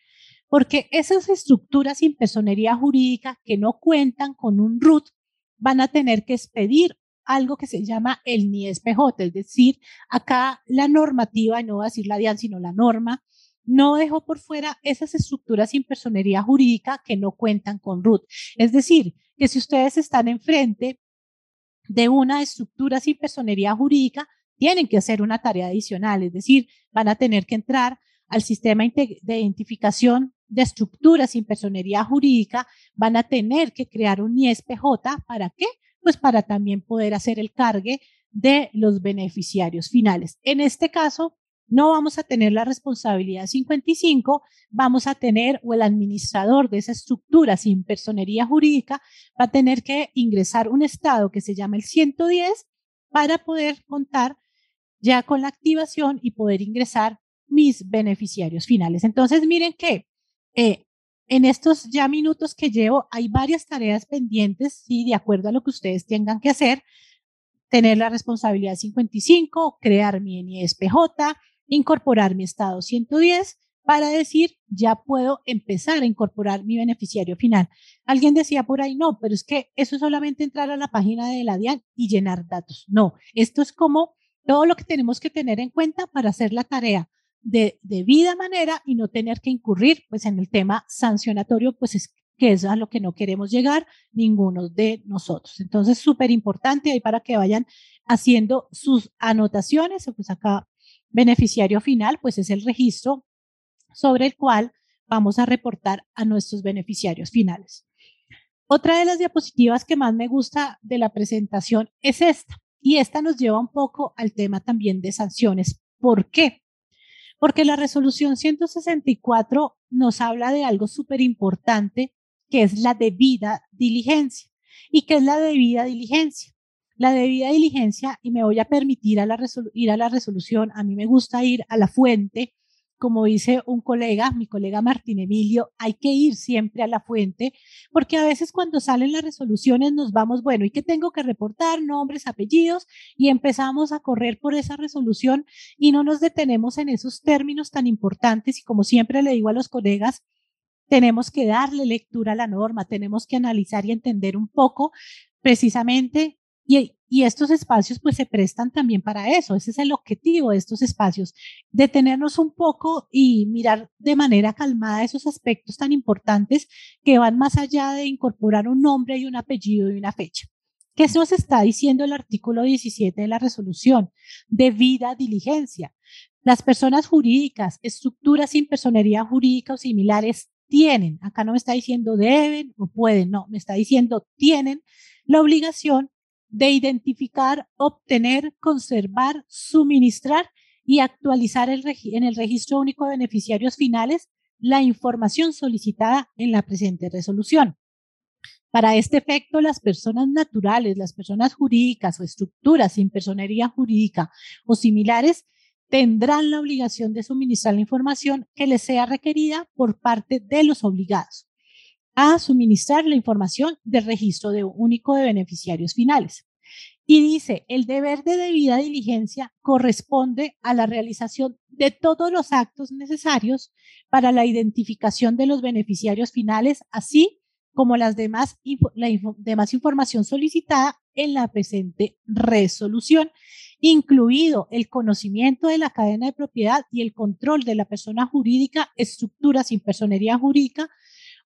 Porque 0.54 0.88
esas 0.92 1.30
estructuras 1.30 1.98
sin 1.98 2.16
personería 2.16 2.76
jurídica 2.76 3.40
que 3.44 3.58
no 3.58 3.80
cuentan 3.82 4.36
con 4.36 4.60
un 4.60 4.80
RUT 4.80 5.08
van 5.58 5.82
a 5.82 5.88
tener 5.88 6.26
que 6.26 6.36
expedir 6.36 6.96
algo 7.26 7.58
que 7.58 7.66
se 7.66 7.84
llama 7.84 8.22
el 8.24 8.52
NIESPJ, 8.52 9.00
es 9.18 9.34
decir, 9.34 9.80
acá 10.10 10.62
la 10.68 10.88
normativa, 10.88 11.64
no 11.64 11.78
voy 11.78 11.86
a 11.86 11.90
decir 11.90 12.06
la 12.06 12.18
DIAN, 12.18 12.38
sino 12.38 12.60
la 12.60 12.72
norma, 12.72 13.24
no 13.64 13.96
dejó 13.96 14.26
por 14.26 14.38
fuera 14.38 14.78
esas 14.84 15.16
estructuras 15.16 15.72
sin 15.72 15.86
personería 15.86 16.44
jurídica 16.44 17.02
que 17.04 17.18
no 17.18 17.32
cuentan 17.32 17.80
con 17.80 18.04
RUT. 18.04 18.22
Es 18.56 18.72
decir, 18.72 19.16
que 19.36 19.48
si 19.48 19.58
ustedes 19.58 19.98
están 19.98 20.28
enfrente 20.28 21.02
de 21.88 22.10
una 22.10 22.44
estructura 22.44 23.00
sin 23.00 23.18
personería 23.18 23.76
jurídica, 23.76 24.28
tienen 24.58 24.88
que 24.88 24.98
hacer 24.98 25.24
una 25.24 25.42
tarea 25.42 25.66
adicional, 25.66 26.22
es 26.22 26.32
decir, 26.32 26.68
van 26.92 27.08
a 27.08 27.16
tener 27.16 27.48
que 27.48 27.56
entrar 27.56 27.98
al 28.28 28.44
sistema 28.44 28.84
de 28.84 29.40
identificación 29.40 30.34
de 30.54 30.62
estructuras 30.62 31.32
sin 31.32 31.46
personería 31.46 32.04
jurídica, 32.04 32.68
van 32.94 33.18
a 33.18 33.24
tener 33.24 33.74
que 33.74 33.88
crear 33.88 34.22
un 34.22 34.38
ISPJ. 34.38 34.84
¿Para 35.28 35.50
qué? 35.50 35.66
Pues 36.02 36.18
para 36.18 36.44
también 36.44 36.82
poder 36.82 37.14
hacer 37.14 37.40
el 37.40 37.52
cargue 37.52 38.02
de 38.32 38.70
los 38.74 39.02
beneficiarios 39.02 39.90
finales. 39.90 40.40
En 40.44 40.62
este 40.62 40.90
caso, 40.90 41.38
no 41.68 41.90
vamos 41.90 42.20
a 42.20 42.24
tener 42.24 42.52
la 42.52 42.66
responsabilidad 42.66 43.48
55, 43.48 44.44
vamos 44.70 45.08
a 45.08 45.16
tener, 45.16 45.60
o 45.64 45.74
el 45.74 45.82
administrador 45.82 46.70
de 46.70 46.78
esa 46.78 46.92
estructura 46.92 47.58
sin 47.58 47.84
personería 47.84 48.46
jurídica 48.46 49.02
va 49.40 49.46
a 49.46 49.52
tener 49.52 49.82
que 49.82 50.12
ingresar 50.14 50.70
un 50.70 50.84
estado 50.84 51.32
que 51.32 51.42
se 51.42 51.56
llama 51.56 51.78
el 51.78 51.84
110 51.84 52.68
para 53.10 53.40
poder 53.40 53.84
contar 53.86 54.38
ya 55.00 55.24
con 55.24 55.42
la 55.42 55.48
activación 55.48 56.20
y 56.22 56.32
poder 56.32 56.62
ingresar 56.62 57.20
mis 57.48 57.90
beneficiarios 57.90 58.66
finales. 58.66 59.04
Entonces, 59.04 59.46
miren 59.48 59.74
que 59.74 60.08
eh, 60.56 60.86
en 61.28 61.46
estos 61.46 61.90
ya 61.90 62.08
minutos 62.08 62.54
que 62.54 62.70
llevo, 62.70 63.08
hay 63.12 63.28
varias 63.28 63.66
tareas 63.66 64.06
pendientes, 64.06 64.84
sí, 64.86 65.06
de 65.06 65.16
acuerdo 65.16 65.50
a 65.50 65.52
lo 65.52 65.64
que 65.64 65.70
ustedes 65.70 66.06
tengan 66.06 66.40
que 66.40 66.50
hacer, 66.50 66.84
tener 67.70 67.98
la 67.98 68.10
responsabilidad 68.10 68.76
55, 68.76 69.80
crear 69.82 70.22
mi 70.22 70.44
NISPJ, 70.44 70.96
incorporar 71.68 72.36
mi 72.36 72.44
estado 72.44 72.82
110 72.82 73.58
para 73.84 74.10
decir, 74.10 74.58
ya 74.68 74.96
puedo 74.96 75.42
empezar 75.46 76.02
a 76.02 76.06
incorporar 76.06 76.64
mi 76.64 76.78
beneficiario 76.78 77.36
final. 77.36 77.70
Alguien 78.06 78.34
decía 78.34 78.64
por 78.64 78.82
ahí, 78.82 78.96
no, 78.96 79.20
pero 79.20 79.34
es 79.34 79.44
que 79.44 79.72
eso 79.76 79.96
es 79.96 80.00
solamente 80.02 80.44
entrar 80.44 80.72
a 80.72 80.78
la 80.78 80.88
página 80.90 81.30
de 81.30 81.44
la 81.44 81.58
DIAN 81.58 81.84
y 81.96 82.08
llenar 82.08 82.48
datos. 82.48 82.86
No, 82.88 83.16
esto 83.34 83.62
es 83.62 83.74
como 83.74 84.14
todo 84.46 84.66
lo 84.66 84.76
que 84.76 84.84
tenemos 84.84 85.20
que 85.20 85.30
tener 85.30 85.60
en 85.60 85.70
cuenta 85.70 86.08
para 86.08 86.30
hacer 86.30 86.54
la 86.54 86.64
tarea 86.64 87.10
de 87.44 87.80
debida 87.84 88.36
manera 88.36 88.82
y 88.86 88.96
no 88.96 89.10
tener 89.10 89.42
que 89.42 89.50
incurrir 89.50 90.04
pues 90.10 90.26
en 90.26 90.40
el 90.40 90.50
tema 90.50 90.86
sancionatorio, 90.88 91.74
pues 91.74 91.96
es 91.96 92.14
que 92.38 92.52
es 92.52 92.66
a 92.66 92.76
lo 92.76 92.90
que 92.90 93.00
no 93.00 93.14
queremos 93.14 93.52
llegar 93.52 93.86
ninguno 94.12 94.70
de 94.70 95.04
nosotros. 95.06 95.60
Entonces, 95.60 96.00
súper 96.00 96.32
importante 96.32 96.92
ahí 96.92 97.00
para 97.00 97.20
que 97.20 97.38
vayan 97.38 97.68
haciendo 98.06 98.70
sus 98.72 99.12
anotaciones, 99.20 100.10
pues 100.16 100.30
acá 100.30 100.68
beneficiario 101.10 101.80
final, 101.80 102.18
pues 102.22 102.38
es 102.38 102.50
el 102.50 102.64
registro 102.64 103.26
sobre 103.94 104.26
el 104.26 104.36
cual 104.36 104.72
vamos 105.06 105.38
a 105.38 105.46
reportar 105.46 106.06
a 106.16 106.26
nuestros 106.26 106.64
beneficiarios 106.64 107.30
finales. 107.30 107.86
Otra 108.66 108.98
de 108.98 109.06
las 109.06 109.20
diapositivas 109.20 109.86
que 109.86 109.96
más 109.96 110.14
me 110.14 110.28
gusta 110.28 110.80
de 110.82 110.98
la 110.98 111.14
presentación 111.14 111.90
es 112.02 112.22
esta, 112.22 112.56
y 112.82 112.98
esta 112.98 113.22
nos 113.22 113.38
lleva 113.38 113.60
un 113.60 113.68
poco 113.68 114.14
al 114.18 114.34
tema 114.34 114.60
también 114.60 115.02
de 115.02 115.12
sanciones. 115.12 115.82
¿Por 116.00 116.32
qué? 116.32 116.63
Porque 117.44 117.66
la 117.66 117.76
resolución 117.76 118.38
164 118.38 119.76
nos 119.90 120.22
habla 120.22 120.54
de 120.54 120.64
algo 120.64 120.88
súper 120.88 121.20
importante, 121.20 122.14
que 122.50 122.64
es 122.64 122.80
la 122.80 122.94
debida 122.94 123.64
diligencia. 123.74 124.50
¿Y 124.90 125.02
qué 125.02 125.16
es 125.16 125.24
la 125.24 125.38
debida 125.38 125.84
diligencia? 125.84 126.54
La 126.96 127.12
debida 127.12 127.52
diligencia, 127.52 128.18
y 128.22 128.32
me 128.32 128.46
voy 128.46 128.60
a 128.60 128.70
permitir 128.70 129.20
ir 129.74 129.92
a 129.92 129.98
la 129.98 130.08
resolución, 130.08 130.72
a 130.74 130.86
mí 130.86 130.96
me 130.96 131.06
gusta 131.06 131.44
ir 131.44 131.66
a 131.68 131.76
la 131.76 131.90
fuente, 131.90 132.54
como 132.98 133.26
dice 133.26 133.62
un 133.66 133.82
colega, 133.82 134.32
mi 134.32 134.48
colega 134.48 134.82
Martín 134.82 135.20
Emilio, 135.20 135.72
hay 135.78 135.94
que 135.94 136.10
ir 136.10 136.36
siempre 136.36 136.84
a 136.84 136.88
la 136.88 137.02
fuente, 137.02 137.54
porque 137.92 138.18
a 138.18 138.26
veces 138.26 138.52
cuando 138.52 138.80
salen 138.80 139.12
las 139.12 139.24
resoluciones 139.24 139.94
nos 139.94 140.12
vamos, 140.12 140.44
bueno, 140.44 140.66
¿y 140.66 140.72
qué 140.72 140.82
tengo 140.84 141.12
que 141.12 141.24
reportar? 141.24 141.82
Nombres, 141.82 142.28
apellidos, 142.28 142.88
y 143.18 143.30
empezamos 143.30 143.92
a 143.92 144.00
correr 144.00 144.40
por 144.40 144.56
esa 144.56 144.78
resolución 144.78 145.46
y 145.78 145.92
no 145.92 146.04
nos 146.04 146.20
detenemos 146.20 146.78
en 146.78 146.90
esos 146.90 147.22
términos 147.22 147.72
tan 147.72 147.88
importantes. 147.88 148.60
Y 148.60 148.64
como 148.64 148.84
siempre 148.84 149.22
le 149.22 149.32
digo 149.32 149.50
a 149.50 149.54
los 149.54 149.70
colegas, 149.70 150.24
tenemos 150.88 151.32
que 151.32 151.46
darle 151.46 151.86
lectura 151.86 152.34
a 152.34 152.36
la 152.36 152.48
norma, 152.48 152.86
tenemos 152.86 153.26
que 153.26 153.36
analizar 153.36 153.86
y 153.86 153.92
entender 153.92 154.38
un 154.38 154.48
poco 154.48 154.92
precisamente 155.42 156.40
y, 156.66 156.96
estos 157.24 157.52
espacios 157.52 158.00
pues 158.00 158.16
se 158.16 158.26
prestan 158.26 158.72
también 158.72 159.04
para 159.04 159.30
eso. 159.30 159.56
Ese 159.56 159.70
es 159.70 159.78
el 159.78 159.92
objetivo 159.92 160.50
de 160.50 160.58
estos 160.58 160.82
espacios, 160.82 161.36
detenernos 161.72 162.40
un 162.40 162.52
poco 162.56 163.08
y 163.12 163.46
mirar 163.46 163.92
de 164.00 164.16
manera 164.16 164.54
calmada 164.54 165.04
esos 165.04 165.28
aspectos 165.28 165.78
tan 165.78 165.92
importantes 165.92 166.68
que 167.04 167.20
van 167.20 167.38
más 167.38 167.58
allá 167.58 167.92
de 167.92 168.06
incorporar 168.06 168.68
un 168.68 168.82
nombre 168.82 169.18
y 169.20 169.26
un 169.26 169.36
apellido 169.36 169.92
y 169.92 169.98
una 170.00 170.12
fecha. 170.12 170.48
¿Qué 170.96 171.08
nos 171.14 171.32
está 171.32 171.62
diciendo 171.62 172.04
el 172.04 172.14
artículo 172.14 172.64
17 172.64 173.22
de 173.22 173.28
la 173.28 173.40
resolución? 173.40 174.12
Debida 174.48 175.16
diligencia. 175.16 175.94
Las 176.42 176.62
personas 176.62 177.08
jurídicas, 177.08 177.80
estructuras 177.84 178.52
sin 178.52 178.68
personería 178.68 179.24
jurídica 179.24 179.74
o 179.74 179.78
similares 179.78 180.50
tienen, 180.68 181.20
acá 181.22 181.44
no 181.44 181.52
me 181.52 181.58
está 181.58 181.74
diciendo 181.74 182.18
deben 182.18 182.74
o 182.78 182.88
pueden, 182.88 183.30
no, 183.30 183.46
me 183.50 183.58
está 183.58 183.74
diciendo 183.74 184.28
tienen 184.36 184.82
la 185.26 185.40
obligación 185.40 186.10
de 186.54 186.70
identificar, 186.70 187.68
obtener, 187.78 188.54
conservar, 188.60 189.44
suministrar 189.48 190.52
y 190.86 191.00
actualizar 191.00 191.70
el 191.70 191.84
en 191.86 192.24
el 192.24 192.36
registro 192.36 192.80
único 192.80 193.06
de 193.06 193.18
beneficiarios 193.18 193.76
finales 193.76 194.30
la 194.60 194.84
información 194.84 195.52
solicitada 195.52 196.30
en 196.38 196.52
la 196.52 196.62
presente 196.62 197.10
resolución. 197.10 197.76
Para 198.70 198.96
este 198.96 199.18
efecto, 199.18 199.62
las 199.62 199.80
personas 199.80 200.28
naturales, 200.28 200.96
las 200.96 201.14
personas 201.14 201.56
jurídicas 201.56 202.20
o 202.20 202.24
estructuras 202.24 202.94
sin 202.94 203.10
personería 203.10 203.68
jurídica 203.70 204.32
o 204.66 204.76
similares 204.76 205.46
tendrán 205.90 206.52
la 206.52 206.60
obligación 206.60 207.14
de 207.14 207.24
suministrar 207.24 207.74
la 207.74 207.82
información 207.82 208.48
que 208.54 208.68
les 208.68 208.84
sea 208.84 209.08
requerida 209.08 209.68
por 209.74 210.00
parte 210.00 210.40
de 210.40 210.64
los 210.64 210.84
obligados. 210.84 211.48
A 212.16 212.40
suministrar 212.40 213.06
la 213.06 213.16
información 213.16 213.78
del 213.84 214.06
registro 214.06 214.52
de 214.52 214.64
único 214.64 215.16
de 215.16 215.24
beneficiarios 215.24 215.94
finales. 215.94 216.46
Y 217.06 217.22
dice, 217.22 217.66
el 217.68 217.86
deber 217.86 218.24
de 218.24 218.38
debida 218.38 218.78
diligencia 218.78 219.54
corresponde 219.62 220.58
a 220.62 220.74
la 220.74 220.86
realización 220.86 221.58
de 221.68 221.92
todos 221.92 222.32
los 222.32 222.54
actos 222.54 222.92
necesarios 222.92 223.74
para 224.10 224.32
la 224.32 224.46
identificación 224.46 225.36
de 225.36 225.48
los 225.48 225.62
beneficiarios 225.62 226.32
finales, 226.32 226.84
así 226.92 227.42
como 227.74 227.98
las 227.98 228.16
demás, 228.16 228.60
la 228.94 229.10
demás 229.38 229.74
información 229.74 230.24
solicitada 230.24 231.02
en 231.16 231.34
la 231.34 231.48
presente 231.50 232.18
resolución, 232.26 233.32
incluido 233.80 234.68
el 234.72 234.88
conocimiento 234.88 235.68
de 235.68 235.80
la 235.80 235.90
cadena 235.90 236.28
de 236.28 236.34
propiedad 236.34 236.86
y 236.92 237.02
el 237.02 237.14
control 237.14 237.64
de 237.64 237.76
la 237.76 237.86
persona 237.86 238.28
jurídica, 238.28 238.92
estructura 238.96 239.64
sin 239.64 239.80
personería 239.82 240.38
jurídica 240.38 240.90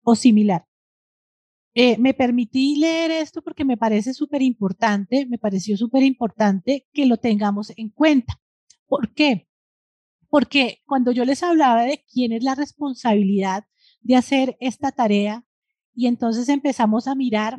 o 0.05 0.15
similar. 0.15 0.65
Eh, 1.73 1.97
me 1.97 2.13
permití 2.13 2.77
leer 2.77 3.11
esto 3.11 3.41
porque 3.41 3.65
me 3.65 3.75
parece 3.75 4.13
súper 4.13 4.41
importante, 4.41 5.25
me 5.25 5.37
pareció 5.37 5.75
súper 5.75 6.03
importante 6.03 6.87
que 6.93 7.05
lo 7.05 7.17
tengamos 7.17 7.73
en 7.75 7.89
cuenta. 7.89 8.39
¿Por 8.87 9.13
qué? 9.13 9.49
Porque 10.29 10.81
cuando 10.85 11.11
yo 11.11 11.25
les 11.25 11.43
hablaba 11.43 11.83
de 11.83 12.05
quién 12.09 12.31
es 12.31 12.43
la 12.43 12.55
responsabilidad 12.55 13.65
de 14.01 14.15
hacer 14.15 14.55
esta 14.61 14.91
tarea, 14.93 15.43
y 15.93 16.07
entonces 16.07 16.47
empezamos 16.47 17.07
a 17.07 17.15
mirar, 17.15 17.57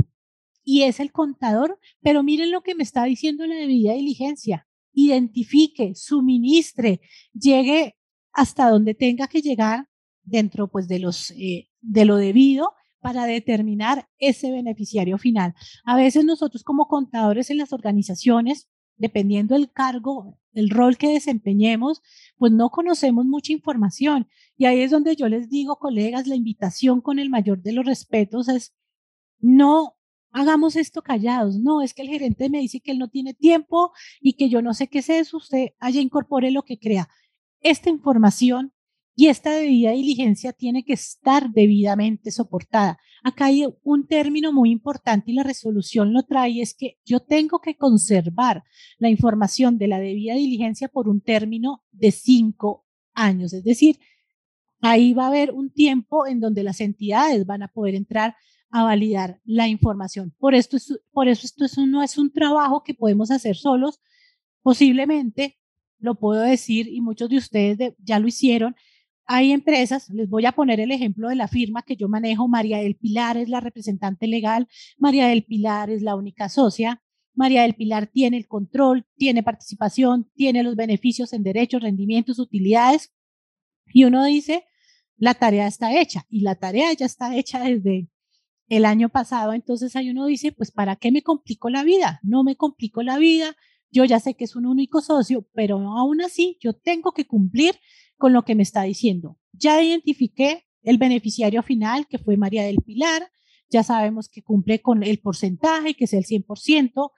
y 0.65 0.83
es 0.83 0.99
el 0.99 1.13
contador, 1.13 1.79
pero 2.01 2.23
miren 2.23 2.51
lo 2.51 2.63
que 2.63 2.75
me 2.75 2.83
está 2.85 3.05
diciendo 3.05 3.47
la 3.47 3.55
debida 3.57 3.93
diligencia. 3.93 4.67
Identifique, 4.93 5.95
suministre, 5.95 7.01
llegue 7.35 7.97
hasta 8.33 8.71
donde 8.71 8.95
tenga 8.95 9.29
que 9.29 9.43
llegar 9.43 9.89
dentro 10.23 10.69
pues 10.69 10.89
de 10.89 10.99
los 10.99 11.31
eh, 11.33 11.69
de 11.87 12.05
lo 12.05 12.16
debido 12.16 12.72
para 13.01 13.25
determinar 13.25 14.09
ese 14.18 14.51
beneficiario 14.51 15.18
final. 15.18 15.55
A 15.85 15.96
veces 15.96 16.25
nosotros 16.25 16.64
como 16.64 16.88
contadores 16.88 17.51
en 17.51 17.59
las 17.59 17.72
organizaciones, 17.72 18.68
dependiendo 18.96 19.55
del 19.55 19.70
cargo, 19.70 20.38
el 20.53 20.70
rol 20.70 20.96
que 20.96 21.09
desempeñemos, 21.09 22.03
pues 22.37 22.51
no 22.53 22.70
conocemos 22.70 23.25
mucha 23.27 23.53
información. 23.53 24.27
Y 24.57 24.64
ahí 24.64 24.81
es 24.81 24.90
donde 24.90 25.14
yo 25.14 25.29
les 25.29 25.49
digo, 25.49 25.77
colegas, 25.77 26.27
la 26.27 26.35
invitación 26.35 27.01
con 27.01 27.18
el 27.18 27.31
mayor 27.31 27.62
de 27.62 27.72
los 27.72 27.85
respetos 27.85 28.49
es 28.49 28.75
no 29.38 29.96
hagamos 30.33 30.77
esto 30.77 31.03
callados. 31.03 31.59
No, 31.59 31.83
es 31.83 31.94
que 31.94 32.03
el 32.03 32.09
gerente 32.09 32.49
me 32.51 32.59
dice 32.59 32.81
que 32.81 32.90
él 32.90 32.99
no 32.99 33.09
tiene 33.09 33.35
tiempo 33.35 33.92
y 34.20 34.33
que 34.33 34.49
yo 34.49 34.62
no 34.62 34.75
sé 34.75 34.88
qué 34.88 34.99
es 34.99 35.11
eso. 35.11 35.37
Usted 35.37 35.68
allá 35.79 36.01
incorpore 36.01 36.51
lo 36.51 36.62
que 36.62 36.79
crea. 36.79 37.09
Esta 37.61 37.90
información 37.90 38.72
y 39.18 39.29
esta 39.29 39.50
debida 39.50 39.92
diligencia 39.92 40.52
tiene 40.52 40.85
que 40.85 40.92
estar 40.92 41.50
debidamente 41.50 42.31
soportada. 42.31 42.98
Acá 43.24 43.46
hay 43.46 43.64
un 43.83 44.07
término 44.07 44.52
muy 44.52 44.70
importante 44.70 45.31
y 45.31 45.35
la 45.35 45.42
resolución 45.42 46.12
lo 46.12 46.24
trae, 46.24 46.61
es 46.61 46.74
que 46.74 46.98
yo 47.02 47.20
tengo 47.20 47.61
que 47.61 47.79
conservar 47.79 48.62
la 48.98 49.09
información 49.09 49.79
de 49.79 49.88
la 49.88 49.98
debida 49.98 50.35
diligencia 50.35 50.88
por 50.88 51.09
un 51.09 51.22
término 51.22 51.83
de 51.92 52.12
cinco 52.12 52.85
años. 53.14 53.55
Es 53.55 53.64
decir, 53.64 53.98
ahí 54.83 55.14
va 55.14 55.24
a 55.24 55.29
haber 55.29 55.50
un 55.52 55.70
tiempo 55.70 56.26
en 56.26 56.38
donde 56.38 56.62
las 56.62 56.83
entidades 56.83 57.46
van 57.46 57.62
a 57.62 57.68
poder 57.68 57.94
entrar 57.94 58.37
a 58.68 58.85
validar 58.85 59.40
la 59.44 59.66
información. 59.66 60.35
Por, 60.38 60.55
esto 60.55 60.76
por 61.11 61.29
eso 61.29 61.46
esto 61.46 61.87
no 61.87 62.02
es 62.02 62.18
un 62.18 62.31
trabajo 62.31 62.83
que 62.83 62.92
podemos 62.92 63.31
hacer 63.31 63.57
solos. 63.57 63.98
Posiblemente, 64.61 65.59
lo 65.98 66.16
puedo 66.16 66.42
decir, 66.42 66.87
y 66.88 67.00
muchos 67.00 67.31
de 67.31 67.38
ustedes 67.38 67.94
ya 67.98 68.18
lo 68.18 68.29
hicieron, 68.29 68.76
hay 69.27 69.53
empresas, 69.53 70.09
les 70.11 70.29
voy 70.29 70.47
a 70.47 70.53
poner 70.53 70.79
el 70.79 70.93
ejemplo 70.93 71.29
de 71.29 71.35
la 71.35 71.49
firma 71.49 71.83
que 71.83 71.97
yo 71.97 72.09
manejo, 72.09 72.47
María 72.47 72.79
del 72.79 72.95
Pilar 72.95 73.37
es 73.37 73.49
la 73.49 73.61
representante 73.61 74.29
legal, 74.29 74.69
María 74.99 75.27
del 75.27 75.45
Pilar 75.45 75.91
es 75.91 76.03
la 76.03 76.15
única 76.15 76.49
socia, 76.49 77.03
María 77.35 77.62
del 77.62 77.75
Pilar 77.75 78.07
tiene 78.07 78.37
el 78.37 78.47
control, 78.47 79.05
tiene 79.17 79.43
participación, 79.43 80.31
tiene 80.35 80.62
los 80.62 80.77
beneficios 80.77 81.33
en 81.33 81.43
derechos, 81.43 81.83
rendimientos, 81.83 82.39
utilidades, 82.39 83.12
y 83.93 84.05
uno 84.05 84.25
dice, 84.25 84.65
la 85.17 85.35
tarea 85.35 85.67
está 85.67 85.99
hecha, 86.01 86.25
y 86.31 86.41
la 86.41 86.55
tarea 86.55 86.93
ya 86.93 87.07
está 87.07 87.37
hecha 87.37 87.61
desde 87.61 88.09
el 88.69 88.85
año 88.85 89.09
pasado, 89.09 89.53
entonces 89.55 89.97
ahí 89.97 90.11
uno 90.11 90.27
dice, 90.27 90.53
pues 90.53 90.71
¿para 90.71 90.97
qué 90.97 91.11
me 91.11 91.23
complico 91.23 91.69
la 91.69 91.83
vida? 91.83 92.21
No 92.23 92.45
me 92.45 92.57
complico 92.57 93.03
la 93.03 93.19
vida, 93.19 93.57
yo 93.91 94.05
ya 94.05 94.21
sé 94.21 94.35
que 94.35 94.45
es 94.45 94.57
un 94.57 94.67
único 94.67 95.01
socio, 95.01 95.47
pero 95.53 95.79
aún 95.79 96.21
así 96.21 96.59
yo 96.61 96.75
tengo 96.75 97.12
que 97.12 97.27
cumplir 97.27 97.75
con 98.16 98.33
lo 98.33 98.44
que 98.44 98.55
me 98.55 98.62
está 98.62 98.83
diciendo. 98.83 99.38
Ya 99.52 99.83
identifiqué 99.83 100.66
el 100.83 100.98
beneficiario 100.98 101.62
final, 101.62 102.07
que 102.07 102.18
fue 102.18 102.37
María 102.37 102.64
del 102.64 102.79
Pilar, 102.85 103.29
ya 103.68 103.83
sabemos 103.83 104.29
que 104.29 104.42
cumple 104.42 104.81
con 104.81 105.02
el 105.02 105.18
porcentaje, 105.18 105.94
que 105.94 106.05
es 106.05 106.12
el 106.12 106.24
100%, 106.24 107.11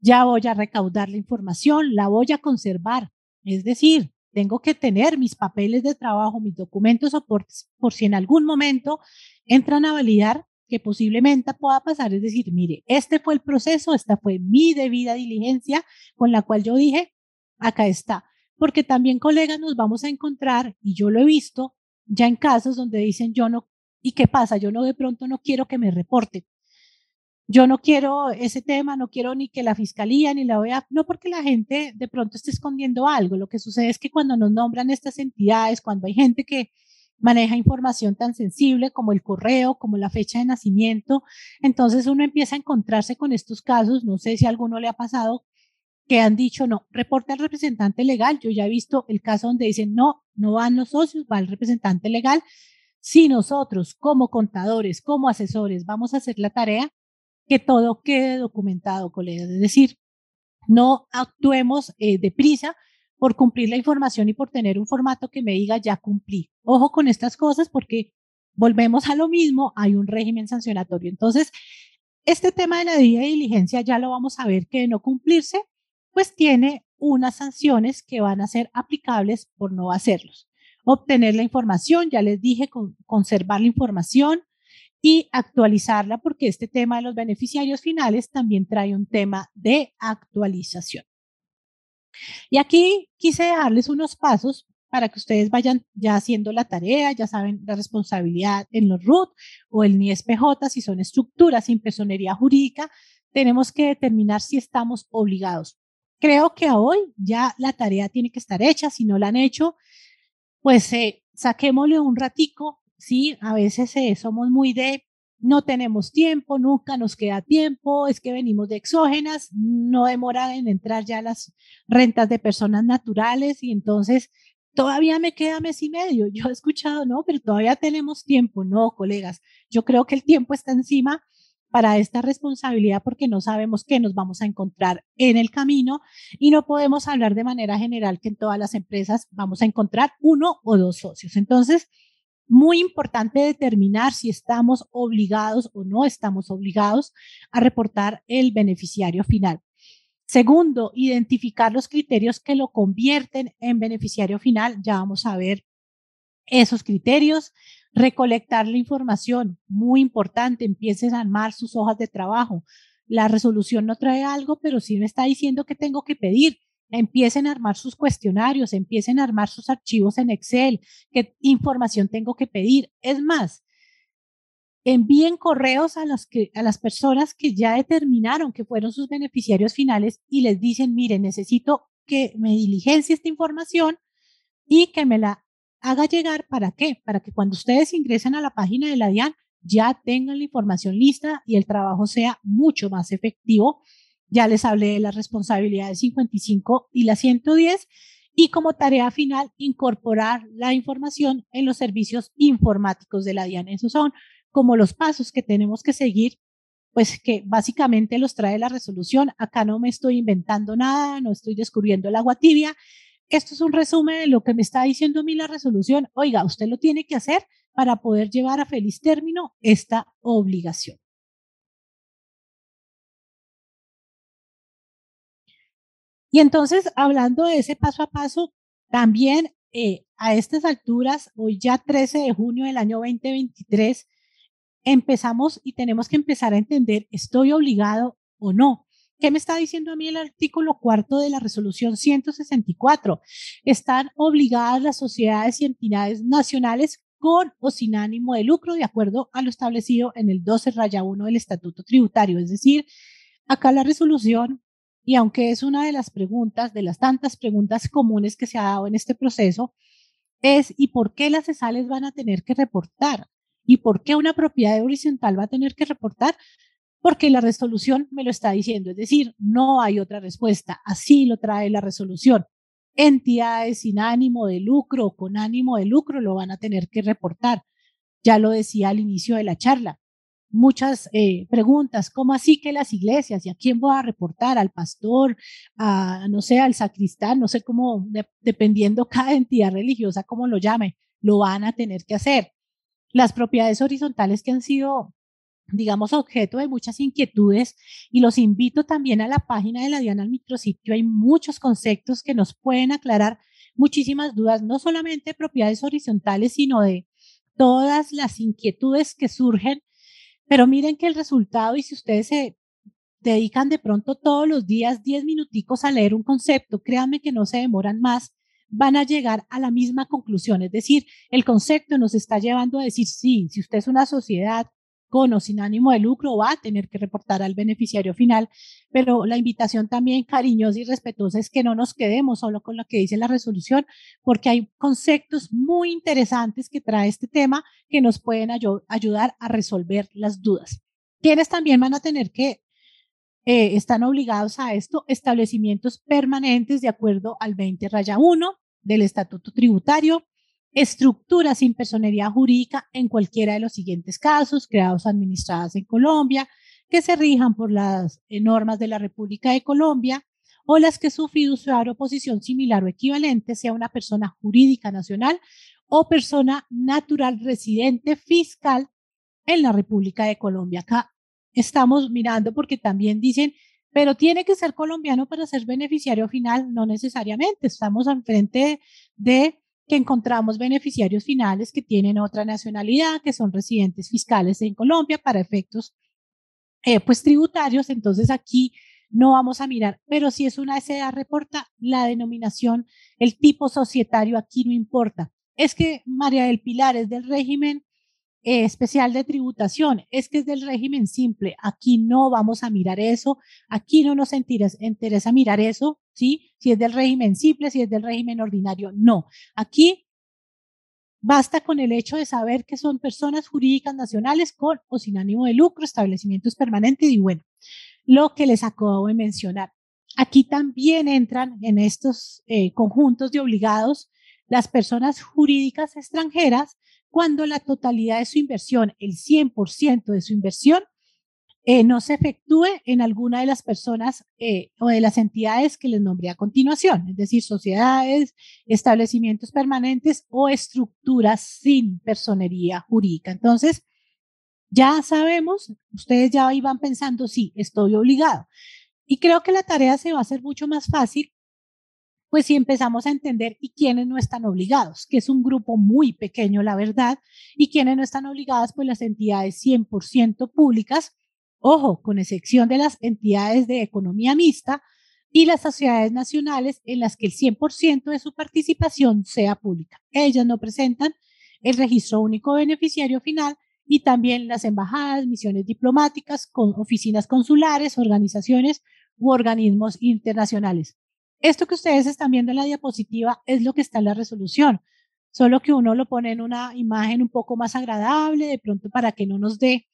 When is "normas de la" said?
358.40-358.98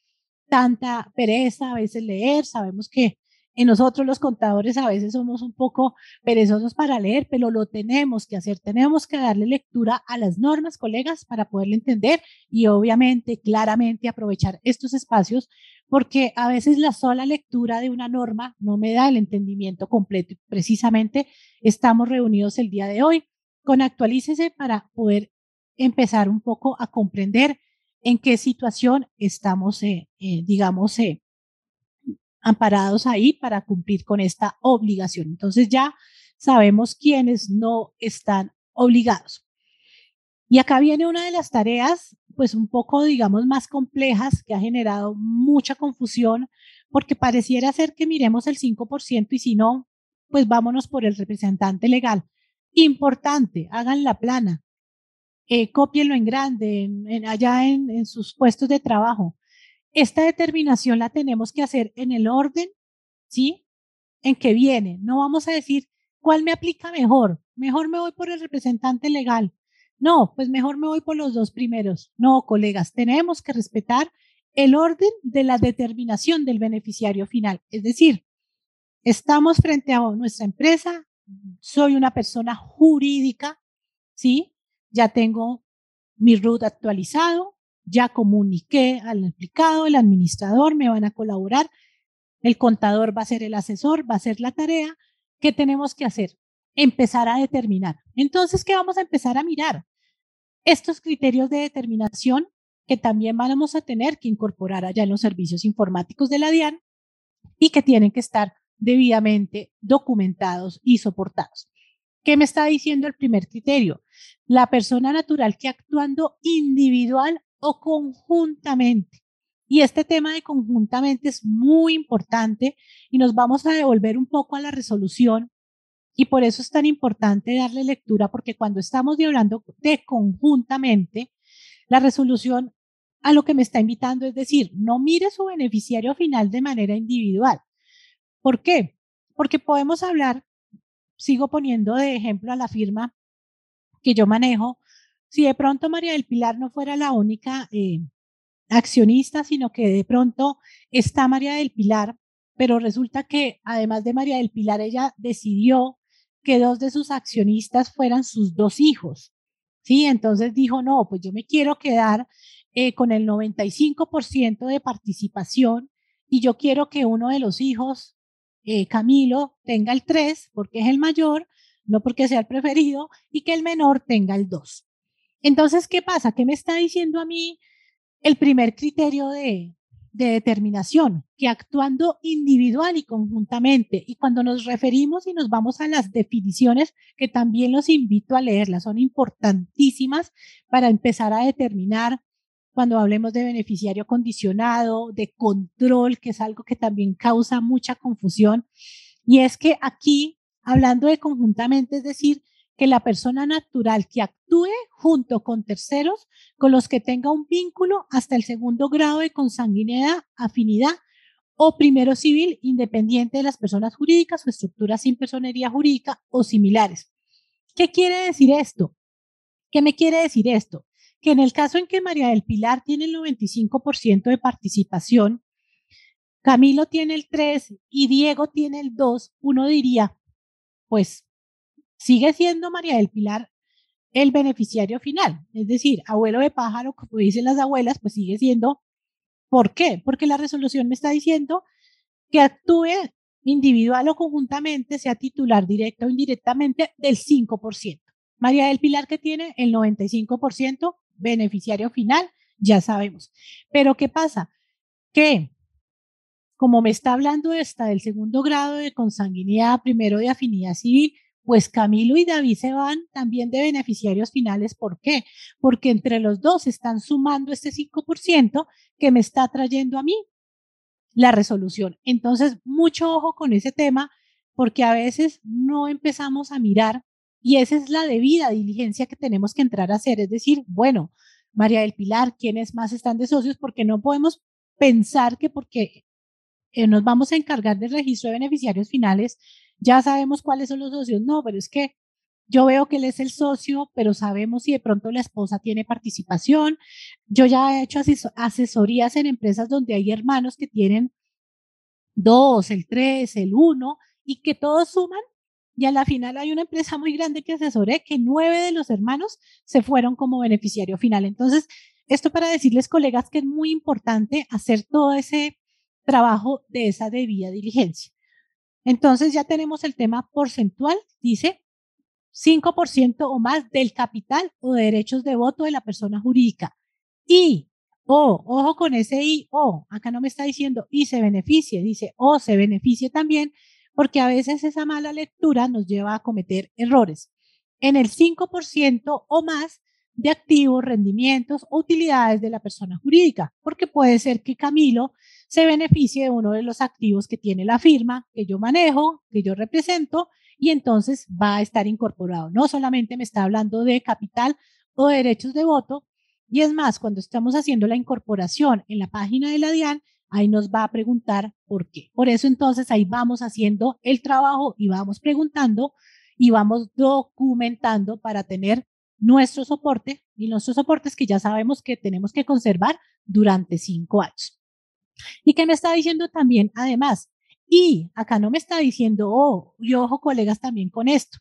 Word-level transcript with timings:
tanta 0.49 1.13
pereza 1.15 1.71
a 1.71 1.75
veces 1.75 2.03
leer. 2.03 2.45
Sabemos 2.45 2.89
que 2.89 3.19
en 3.57 3.69
nosotros 3.69 4.07
los 4.07 4.19
contadores 4.19 4.77
a 4.77 4.87
veces 4.87 5.15
somos 5.15 5.41
un 5.41 5.55
poco 5.55 5.95
perezosos 6.23 6.75
para 6.75 7.01
leer, 7.01 7.27
pero 7.31 7.51
lo 7.51 7.65
tenemos 7.65 8.27
que 8.27 8.37
hacer. 8.37 8.59
Tenemos 8.59 9.07
que 9.07 9.17
darle 9.17 9.47
lectura 9.47 10.03
a 10.07 10.19
las 10.19 10.39
normas, 10.39 10.77
colegas, 10.77 11.25
para 11.25 11.49
poderle 11.49 11.77
entender 11.77 12.21
y 12.51 12.67
obviamente 12.67 13.41
claramente 13.41 14.09
aprovechar 14.09 14.61
estos 14.63 14.93
espacios, 14.93 15.49
porque 15.89 16.35
a 16.37 16.49
veces 16.49 16.77
la 16.77 16.93
sola 16.93 17.25
lectura 17.25 17.81
de 17.81 17.89
una 17.89 18.09
norma 18.09 18.55
no 18.59 18.77
me 18.77 18.93
da 18.93 19.09
el 19.09 19.17
entendimiento 19.17 19.89
completo. 19.89 20.35
precisamente 20.49 21.27
estamos 21.63 22.11
reunidos 22.11 22.59
el 22.59 22.69
día 22.69 22.87
de 22.87 23.03
hoy 23.03 23.25
con 23.65 23.81
Actualícese 23.81 24.51
para 24.51 24.91
poder 24.93 25.31
empezar 25.79 26.29
un 26.29 26.43
poco 26.43 26.77
a 26.79 26.89
comprender 26.89 27.59
en 28.07 28.19
qué 28.19 28.37
situación 28.37 29.09
estamos, 29.19 29.83
eh, 29.83 30.09
eh, 30.21 30.43
digamos, 30.45 30.97
eh, 31.01 31.25
amparados 32.41 33.05
ahí 33.05 33.33
para 33.33 33.65
cumplir 33.65 34.05
con 34.05 34.21
esta 34.21 34.59
obligación. 34.63 35.27
Entonces 35.27 35.69
ya 35.69 35.93
sabemos 36.37 36.95
quiénes 36.95 37.51
no 37.51 37.95
están 37.99 38.53
obligados. 38.75 39.45
Y 40.49 40.59
acá 40.59 40.79
viene 40.79 41.09
una 41.09 41.25
de 41.25 41.33
las 41.33 41.51
tareas, 41.51 42.17
pues 42.37 42.55
un 42.55 42.69
poco, 42.69 43.03
digamos, 43.03 43.45
más 43.45 43.67
complejas 43.67 44.45
que 44.45 44.55
ha 44.55 44.61
generado 44.61 45.17
mucha 45.17 45.75
confusión, 45.75 46.49
porque 46.91 47.17
pareciera 47.17 47.73
ser 47.73 47.97
que 47.97 48.07
miremos 48.07 48.47
el 48.47 48.57
5% 48.57 49.27
y 49.33 49.41
si 49.41 49.57
no, 49.57 49.89
pues 50.29 50.47
vámonos 50.47 50.87
por 50.87 51.05
el 51.05 51.17
representante 51.17 51.89
legal. 51.89 52.23
Importante, 52.71 53.69
hagan 53.73 54.05
la 54.05 54.21
plana, 54.21 54.63
eh, 55.49 55.71
cópienlo 55.71 56.15
en 56.15 56.25
grande, 56.25 56.85
en, 56.85 57.27
allá 57.27 57.67
en, 57.67 57.91
en 57.91 58.07
sus 58.07 58.35
puestos 58.35 58.69
de 58.69 58.81
trabajo 58.81 59.37
esta 59.97 60.23
determinación 60.23 60.99
la 60.99 61.09
tenemos 61.09 61.53
que 61.53 61.63
hacer 61.63 61.91
en 61.97 62.13
el 62.13 62.29
orden, 62.29 62.69
¿sí? 63.29 63.67
En 64.21 64.35
que 64.35 64.53
viene. 64.53 64.99
No 65.01 65.21
vamos 65.21 65.49
a 65.49 65.53
decir 65.53 65.89
cuál 66.21 66.43
me 66.43 66.53
aplica 66.53 66.93
mejor. 66.93 67.41
Mejor 67.55 67.89
me 67.89 67.99
voy 67.99 68.13
por 68.13 68.31
el 68.31 68.39
representante 68.39 69.09
legal. 69.09 69.55
No, 69.99 70.35
pues 70.37 70.51
mejor 70.51 70.77
me 70.77 70.87
voy 70.87 71.01
por 71.01 71.17
los 71.17 71.33
dos 71.33 71.51
primeros. 71.51 72.13
No, 72.19 72.45
colegas, 72.45 72.93
tenemos 72.93 73.41
que 73.41 73.55
respetar 73.55 74.13
el 74.53 74.75
orden 74.75 75.09
de 75.23 75.45
la 75.45 75.57
determinación 75.57 76.45
del 76.45 76.59
beneficiario 76.59 77.27
final. 77.27 77.63
Es 77.71 77.83
decir, 77.83 78.27
estamos 79.03 79.57
frente 79.57 79.95
a 79.95 80.01
nuestra 80.01 80.45
empresa, 80.45 81.07
soy 81.61 81.97
una 81.97 82.13
persona 82.13 82.55
jurídica, 82.55 83.63
¿sí? 84.15 84.53
Ya 84.97 85.11
tengo 85.11 85.63
mi 86.17 86.37
RUT 86.37 86.63
actualizado, 86.63 87.59
ya 87.85 88.09
comuniqué 88.09 88.99
al 89.05 89.19
implicado, 89.25 89.87
el 89.87 89.95
administrador 89.95 90.75
me 90.75 90.89
van 90.89 91.05
a 91.05 91.11
colaborar, 91.11 91.71
el 92.41 92.57
contador 92.57 93.15
va 93.15 93.21
a 93.21 93.27
ser 93.27 93.43
el 93.43 93.53
asesor, 93.53 94.11
va 94.11 94.15
a 94.15 94.21
ser 94.21 94.41
la 94.41 94.53
tarea. 94.53 94.97
¿Qué 95.39 95.53
tenemos 95.53 95.95
que 95.95 96.07
hacer? 96.07 96.39
Empezar 96.75 97.29
a 97.29 97.37
determinar. 97.37 97.97
Entonces, 98.15 98.65
¿qué 98.65 98.75
vamos 98.75 98.97
a 98.97 99.03
empezar 99.03 99.37
a 99.37 99.45
mirar? 99.45 99.85
Estos 100.65 101.03
criterios 101.03 101.51
de 101.51 101.59
determinación 101.59 102.49
que 102.87 102.97
también 102.97 103.37
vamos 103.37 103.75
a 103.75 103.83
tener 103.83 104.19
que 104.19 104.29
incorporar 104.29 104.87
allá 104.87 105.03
en 105.03 105.11
los 105.11 105.21
servicios 105.21 105.67
informáticos 105.67 106.31
de 106.31 106.39
la 106.39 106.51
DIAN 106.51 106.81
y 107.59 107.69
que 107.69 107.83
tienen 107.83 108.13
que 108.13 108.21
estar 108.21 108.55
debidamente 108.79 109.75
documentados 109.83 110.81
y 110.83 110.99
soportados. 110.99 111.69
¿Qué 112.27 112.37
me 112.37 112.45
está 112.45 112.65
diciendo 112.65 113.07
el 113.07 113.15
primer 113.15 113.47
criterio? 113.47 114.03
La 114.47 114.69
persona 114.69 115.13
natural 115.13 115.57
que 115.59 115.69
actuando 115.69 116.37
individual 116.43 117.43
o 117.59 117.81
conjuntamente. 117.81 119.23
Y 119.69 119.81
este 119.81 120.05
tema 120.05 120.33
de 120.33 120.43
conjuntamente 120.43 121.29
es 121.29 121.45
muy 121.45 121.95
importante 121.95 122.77
y 123.11 123.19
nos 123.19 123.35
vamos 123.35 123.67
a 123.67 123.73
devolver 123.73 124.17
un 124.17 124.27
poco 124.27 124.55
a 124.55 124.61
la 124.61 124.71
resolución 124.71 125.51
y 126.15 126.27
por 126.27 126.45
eso 126.45 126.63
es 126.63 126.71
tan 126.71 126.87
importante 126.87 127.57
darle 127.57 127.85
lectura 127.85 128.29
porque 128.31 128.57
cuando 128.57 128.81
estamos 128.81 129.19
hablando 129.21 129.65
de 129.79 130.03
conjuntamente, 130.05 131.33
la 131.89 132.01
resolución 132.01 132.73
a 133.23 133.33
lo 133.33 133.45
que 133.45 133.55
me 133.55 133.63
está 133.63 133.81
invitando 133.81 134.25
es 134.27 134.35
decir, 134.35 134.71
no 134.75 134.99
mire 134.99 135.31
su 135.31 135.45
beneficiario 135.45 136.15
final 136.15 136.51
de 136.51 136.63
manera 136.63 136.95
individual. 136.95 137.61
¿Por 138.41 138.63
qué? 138.63 138.97
Porque 139.35 139.59
podemos 139.59 140.03
hablar, 140.03 140.45
sigo 141.17 141.49
poniendo 141.49 141.97
de 141.97 142.15
ejemplo 142.15 142.53
a 142.53 142.57
la 142.57 142.69
firma 142.69 143.15
que 144.07 144.15
yo 144.15 144.25
manejo, 144.29 144.79
si 145.27 145.43
de 145.43 145.55
pronto 145.57 145.91
María 145.91 146.13
del 146.13 146.27
Pilar 146.27 146.61
no 146.61 146.71
fuera 146.71 146.95
la 146.95 147.11
única 147.11 147.69
eh, 147.73 147.99
accionista, 148.69 149.43
sino 149.43 149.73
que 149.73 149.89
de 149.89 150.05
pronto 150.05 150.59
está 150.93 151.27
María 151.27 151.55
del 151.55 151.73
Pilar, 151.73 152.17
pero 152.57 152.79
resulta 152.79 153.25
que 153.25 153.61
además 153.65 154.05
de 154.05 154.15
María 154.15 154.37
del 154.37 154.51
Pilar, 154.51 154.81
ella 154.81 155.13
decidió 155.17 155.99
que 156.45 156.61
dos 156.61 156.79
de 156.79 156.93
sus 156.93 157.11
accionistas 157.11 157.93
fueran 157.93 158.23
sus 158.23 158.55
dos 158.55 158.79
hijos. 158.79 159.35
Sí, 159.83 160.05
entonces 160.05 160.55
dijo, 160.55 160.83
no, 160.83 161.09
pues 161.09 161.21
yo 161.23 161.33
me 161.33 161.45
quiero 161.45 161.77
quedar 161.77 162.29
eh, 162.75 162.95
con 162.95 163.11
el 163.11 163.27
95% 163.27 164.69
de 164.69 164.79
participación 164.79 165.91
y 166.29 166.41
yo 166.41 166.57
quiero 166.59 166.91
que 166.91 167.07
uno 167.07 167.29
de 167.29 167.41
los 167.41 167.61
hijos, 167.61 168.17
eh, 168.63 168.87
Camilo, 168.87 169.59
tenga 169.65 169.93
el 169.93 170.05
3 170.05 170.51
porque 170.55 170.79
es 170.79 170.87
el 170.87 170.99
mayor, 170.99 171.49
no 171.87 172.01
porque 172.01 172.29
sea 172.29 172.41
el 172.41 172.47
preferido, 172.47 173.09
y 173.31 173.43
que 173.43 173.55
el 173.55 173.63
menor 173.63 174.01
tenga 174.01 174.35
el 174.35 174.49
2. 174.49 174.87
Entonces, 175.43 175.89
¿qué 175.89 176.03
pasa? 176.03 176.33
¿Qué 176.33 176.45
me 176.45 176.53
está 176.53 176.75
diciendo 176.75 177.21
a 177.21 177.27
mí 177.27 177.59
el 178.21 178.37
primer 178.37 178.75
criterio 178.75 179.29
de, 179.29 179.75
determinación? 180.13 181.25
Que 181.37 181.49
actuando 181.49 182.19
individual 182.23 182.97
y 182.97 183.05
conjuntamente, 183.05 184.03
y 184.07 184.17
cuando 184.17 184.43
nos 184.43 184.65
referimos 184.65 185.27
y 185.27 185.35
nos 185.35 185.49
vamos 185.49 185.81
a 185.81 185.89
las 185.89 186.11
definiciones, 186.11 186.95
que 187.17 187.29
también 187.29 187.73
los 187.73 187.89
invito 187.89 188.35
a 188.35 188.41
leerlas, 188.41 188.85
son 188.85 188.99
importantísimas 188.99 190.33
para 190.69 190.89
empezar 190.89 191.33
a 191.33 191.45
determinar 191.45 192.21
cuando 192.73 192.99
hablemos 192.99 193.33
de 193.33 193.43
beneficiario 193.45 194.07
condicionado, 194.07 195.11
de 195.11 195.33
control, 195.35 196.19
que 196.19 196.31
es 196.31 196.43
algo 196.43 196.63
que 196.63 196.77
también 196.77 197.15
causa 197.15 197.63
mucha 197.63 197.95
confusión. 197.95 198.67
Y 199.25 199.39
es 199.39 199.57
que 199.57 199.79
aquí, 199.81 200.36
hablando 200.67 201.07
de 201.07 201.19
conjuntamente, 201.19 201.97
es 201.97 202.03
decir, 202.03 202.43
que 202.77 202.89
la 202.89 203.01
persona 203.01 203.47
natural 203.47 204.07
que 204.07 204.21
actúe 204.21 204.69
junto 204.91 205.43
con 205.43 205.63
terceros 205.63 206.27
con 206.59 206.73
los 206.73 206.89
que 206.89 207.01
tenga 207.01 207.31
un 207.31 207.47
vínculo 207.49 208.07
hasta 208.11 208.37
el 208.37 208.43
segundo 208.43 208.89
grado 208.91 209.21
de 209.21 209.31
consanguinidad, 209.31 210.25
afinidad 210.37 210.91
o 211.55 211.79
primero 211.79 212.17
civil, 212.17 212.59
independiente 212.61 213.39
de 213.39 213.45
las 213.45 213.57
personas 213.57 213.95
jurídicas 213.95 214.47
o 214.47 214.51
estructuras 214.51 215.01
sin 215.03 215.17
personería 215.17 215.71
jurídica 215.71 216.21
o 216.29 216.43
similares. 216.43 217.11
¿Qué 217.75 217.91
quiere 217.91 218.27
decir 218.27 218.51
esto? 218.51 218.95
¿Qué 219.71 219.81
me 219.81 219.95
quiere 219.95 220.21
decir 220.21 220.49
esto? 220.49 220.85
Que 221.21 221.31
en 221.31 221.39
el 221.39 221.53
caso 221.53 221.79
en 221.79 221.87
que 221.87 222.01
María 222.01 222.29
del 222.29 222.43
Pilar 222.43 222.83
tiene 222.85 223.07
el 223.07 223.15
95% 223.15 224.25
de 224.25 224.39
participación, 224.39 225.43
Camilo 226.43 226.87
tiene 226.87 227.15
el 227.15 227.29
3 227.29 227.75
y 227.89 228.09
Diego 228.09 228.49
tiene 228.49 228.81
el 228.81 228.95
2, 228.95 229.33
uno 229.41 229.67
diría, 229.67 230.17
pues 230.89 231.27
sigue 231.97 232.33
siendo 232.33 232.71
María 232.71 232.97
del 232.97 233.09
Pilar 233.09 233.51
el 234.13 234.31
beneficiario 234.31 235.01
final. 235.01 235.47
Es 235.53 235.67
decir, 235.67 236.03
abuelo 236.07 236.41
de 236.41 236.51
pájaro, 236.51 236.95
como 236.95 237.19
dicen 237.19 237.45
las 237.45 237.59
abuelas, 237.59 237.99
pues 238.01 238.15
sigue 238.15 238.39
siendo 238.39 238.81
¿Por 239.49 239.75
qué? 239.75 240.03
Porque 240.05 240.27
la 240.27 240.37
resolución 240.37 240.89
me 240.89 240.95
está 240.95 241.11
diciendo 241.11 241.65
que 242.31 242.41
actúe 242.41 242.91
individual 243.45 244.09
o 244.09 244.17
conjuntamente, 244.17 244.99
sea 244.99 245.15
titular 245.15 245.67
directa 245.67 246.07
o 246.07 246.11
indirectamente, 246.11 246.93
del 246.99 247.17
5%. 247.17 248.01
María 248.39 248.67
del 248.67 248.81
Pilar 248.81 249.07
que 249.07 249.19
tiene 249.19 249.55
el 249.57 249.73
95% 249.73 250.97
beneficiario 251.15 251.91
final, 251.91 252.29
ya 252.59 252.81
sabemos. 252.81 253.33
Pero 253.71 253.97
¿qué 253.97 254.09
pasa? 254.09 254.51
Que 255.13 255.53
como 256.57 256.83
me 256.83 256.91
está 256.91 257.13
hablando 257.13 257.53
esta 257.53 257.87
del 257.87 258.01
segundo 258.01 258.43
grado 258.43 258.77
de 258.77 258.93
consanguinidad, 258.93 259.83
primero 259.83 260.19
de 260.19 260.29
afinidad 260.29 260.75
civil, 260.75 261.15
pues 261.43 261.69
Camilo 261.69 262.17
y 262.17 262.25
David 262.25 262.57
se 262.57 262.73
van 262.73 262.99
también 263.13 263.51
de 263.51 263.63
beneficiarios 263.63 264.33
finales. 264.33 264.75
¿Por 264.75 264.99
qué? 265.01 265.25
Porque 265.61 265.91
entre 265.91 266.19
los 266.19 266.41
dos 266.41 266.67
están 266.67 267.01
sumando 267.01 267.53
este 267.53 267.71
5% 267.71 268.67
que 268.99 269.13
me 269.13 269.21
está 269.21 269.47
trayendo 269.49 269.99
a 269.99 270.03
mí 270.03 270.15
la 271.13 271.33
resolución. 271.33 271.99
Entonces, 272.05 272.59
mucho 272.65 273.15
ojo 273.15 273.35
con 273.35 273.53
ese 273.53 273.71
tema, 273.71 274.11
porque 274.55 274.83
a 274.83 274.93
veces 274.93 275.41
no 275.45 275.87
empezamos 275.87 276.51
a 276.51 276.59
mirar 276.59 277.05
y 277.41 277.59
esa 277.59 277.77
es 277.77 277.91
la 277.91 278.07
debida 278.07 278.51
diligencia 278.51 279.07
que 279.07 279.15
tenemos 279.15 279.55
que 279.55 279.63
entrar 279.63 279.93
a 279.93 279.97
hacer. 279.97 280.19
Es 280.19 280.29
decir, 280.29 280.65
bueno, 280.67 281.13
María 281.53 281.83
del 281.83 281.95
Pilar, 281.95 282.37
¿quiénes 282.37 282.75
más 282.75 282.93
están 282.93 283.19
de 283.19 283.29
socios? 283.29 283.57
Porque 283.57 283.85
no 283.85 284.03
podemos 284.03 284.43
pensar 284.79 285.39
que 285.39 285.49
porque 285.49 286.05
eh, 286.77 286.87
nos 286.87 287.03
vamos 287.03 287.33
a 287.33 287.37
encargar 287.37 287.79
del 287.79 287.91
registro 287.91 288.29
de 288.29 288.35
beneficiarios 288.35 288.91
finales, 288.91 289.39
ya 289.79 290.03
sabemos 290.03 290.43
cuáles 290.43 290.69
son 290.69 290.79
los 290.79 290.91
socios. 290.91 291.23
No, 291.23 291.43
pero 291.43 291.57
es 291.57 291.71
que 291.71 291.97
yo 292.49 292.67
veo 292.67 292.87
que 292.87 292.97
él 292.97 293.05
es 293.05 293.19
el 293.19 293.31
socio, 293.31 293.91
pero 293.95 294.13
sabemos 294.13 294.65
si 294.65 294.73
de 294.73 294.81
pronto 294.81 295.11
la 295.11 295.21
esposa 295.21 295.59
tiene 295.59 295.87
participación. 295.87 296.79
Yo 297.27 297.47
ya 297.47 297.81
he 297.81 297.83
hecho 297.83 298.01
asesorías 298.37 299.17
en 299.17 299.27
empresas 299.27 299.71
donde 299.71 299.95
hay 299.95 300.11
hermanos 300.11 300.57
que 300.57 300.67
tienen 300.67 301.13
dos, 302.15 302.71
el 302.71 302.87
tres, 302.87 303.37
el 303.37 303.55
uno, 303.55 303.97
y 304.23 304.43
que 304.43 304.55
todos 304.55 304.91
suman. 304.91 305.21
Y 305.77 305.87
a 305.87 305.93
la 305.93 306.05
final 306.05 306.37
hay 306.37 306.53
una 306.53 306.63
empresa 306.63 306.99
muy 306.99 307.17
grande 307.17 307.43
que 307.43 307.55
asesoré 307.55 308.03
que 308.05 308.19
nueve 308.19 308.59
de 308.59 308.73
los 308.73 308.91
hermanos 308.91 309.39
se 309.65 309.83
fueron 309.83 310.15
como 310.15 310.41
beneficiario 310.41 310.99
final. 310.99 311.25
Entonces, 311.25 311.69
esto 312.07 312.31
para 312.31 312.49
decirles, 312.49 312.89
colegas, 312.89 313.31
que 313.31 313.39
es 313.39 313.45
muy 313.45 313.71
importante 313.71 314.47
hacer 314.51 314.85
todo 314.85 315.15
ese 315.15 315.59
trabajo 316.07 316.63
de 316.69 316.89
esa 316.89 317.11
debida 317.11 317.51
diligencia. 317.51 318.13
Entonces 318.85 319.35
ya 319.35 319.45
tenemos 319.45 319.85
el 319.85 319.95
tema 319.95 320.31
porcentual, 320.33 320.97
dice 321.21 321.61
5% 322.33 323.17
o 323.21 323.39
más 323.39 323.71
del 323.71 323.93
capital 323.93 324.53
o 324.61 324.75
derechos 324.75 325.25
de 325.25 325.37
voto 325.37 325.65
de 325.65 325.73
la 325.73 325.81
persona 325.81 326.21
jurídica. 326.21 326.77
Y, 327.27 327.69
o, 328.05 328.43
ojo 328.47 328.77
con 328.77 328.95
ese 328.95 329.23
y, 329.25 329.49
o, 329.51 329.87
acá 329.91 330.11
no 330.11 330.21
me 330.21 330.29
está 330.29 330.45
diciendo 330.45 330.87
y 330.91 331.07
se 331.07 331.21
beneficie, 331.21 331.83
dice 331.83 332.15
o 332.17 332.39
se 332.39 332.57
beneficie 332.57 333.11
también, 333.11 333.53
porque 333.95 334.21
a 334.21 334.29
veces 334.29 334.63
esa 334.63 334.85
mala 334.85 335.13
lectura 335.13 335.69
nos 335.69 335.87
lleva 335.87 336.15
a 336.15 336.23
cometer 336.23 336.71
errores. 336.77 337.33
En 337.81 337.97
el 337.97 338.09
5% 338.09 339.25
o 339.27 339.43
más 339.43 339.81
de 340.17 340.31
activos, 340.31 340.85
rendimientos 340.85 341.67
o 341.71 341.79
utilidades 341.79 342.41
de 342.41 342.51
la 342.51 342.61
persona 342.61 342.99
jurídica, 343.03 343.53
porque 343.63 343.87
puede 343.87 344.19
ser 344.19 344.43
que 344.43 344.57
Camilo 344.57 345.13
se 345.49 345.67
beneficie 345.67 346.25
de 346.25 346.31
uno 346.31 346.53
de 346.53 346.63
los 346.63 346.81
activos 346.81 347.29
que 347.29 347.37
tiene 347.37 347.65
la 347.65 347.79
firma, 347.79 348.27
que 348.33 348.47
yo 348.47 348.59
manejo, 348.59 349.23
que 349.31 349.43
yo 349.43 349.55
represento, 349.55 350.29
y 350.59 350.71
entonces 350.71 351.27
va 351.31 351.57
a 351.57 351.63
estar 351.63 351.87
incorporado. 351.87 352.51
No 352.51 352.67
solamente 352.67 353.17
me 353.17 353.25
está 353.25 353.45
hablando 353.45 353.85
de 353.85 354.01
capital 354.01 354.57
o 354.95 355.09
derechos 355.09 355.53
de 355.53 355.65
voto, 355.65 356.05
y 356.49 356.61
es 356.61 356.73
más, 356.73 356.99
cuando 356.99 357.21
estamos 357.21 357.55
haciendo 357.55 357.87
la 357.87 357.97
incorporación 357.97 358.85
en 358.89 359.01
la 359.01 359.09
página 359.09 359.51
de 359.51 359.59
la 359.59 359.71
DIAN, 359.71 360.03
ahí 360.29 360.49
nos 360.49 360.71
va 360.71 360.85
a 360.85 360.91
preguntar 360.91 361.55
por 361.67 361.91
qué. 361.91 362.11
Por 362.15 362.29
eso 362.29 362.47
entonces 362.47 362.91
ahí 362.91 363.05
vamos 363.05 363.41
haciendo 363.43 363.99
el 364.03 364.23
trabajo 364.23 364.75
y 364.79 364.89
vamos 364.89 365.21
preguntando 365.21 365.93
y 366.39 366.51
vamos 366.51 366.91
documentando 366.95 368.19
para 368.19 368.45
tener 368.45 368.87
nuestro 369.19 369.65
soporte 369.65 370.25
y 370.37 370.49
nuestros 370.49 370.77
soportes 370.77 371.17
que 371.17 371.27
ya 371.27 371.39
sabemos 371.39 371.83
que 371.83 371.97
tenemos 371.97 372.33
que 372.33 372.45
conservar 372.45 372.99
durante 373.25 373.79
cinco 373.79 374.23
años. 374.23 374.61
¿Y 375.45 375.55
qué 375.55 375.67
me 375.67 375.73
está 375.73 375.93
diciendo 375.93 376.29
también? 376.29 376.71
Además, 376.75 377.31
y 377.69 378.11
acá 378.15 378.39
no 378.39 378.51
me 378.51 378.59
está 378.59 378.79
diciendo, 378.79 379.31
oh, 379.33 379.75
y 379.79 379.95
ojo 379.95 380.21
colegas 380.21 380.61
también 380.61 380.91
con 380.91 381.09
esto, 381.09 381.39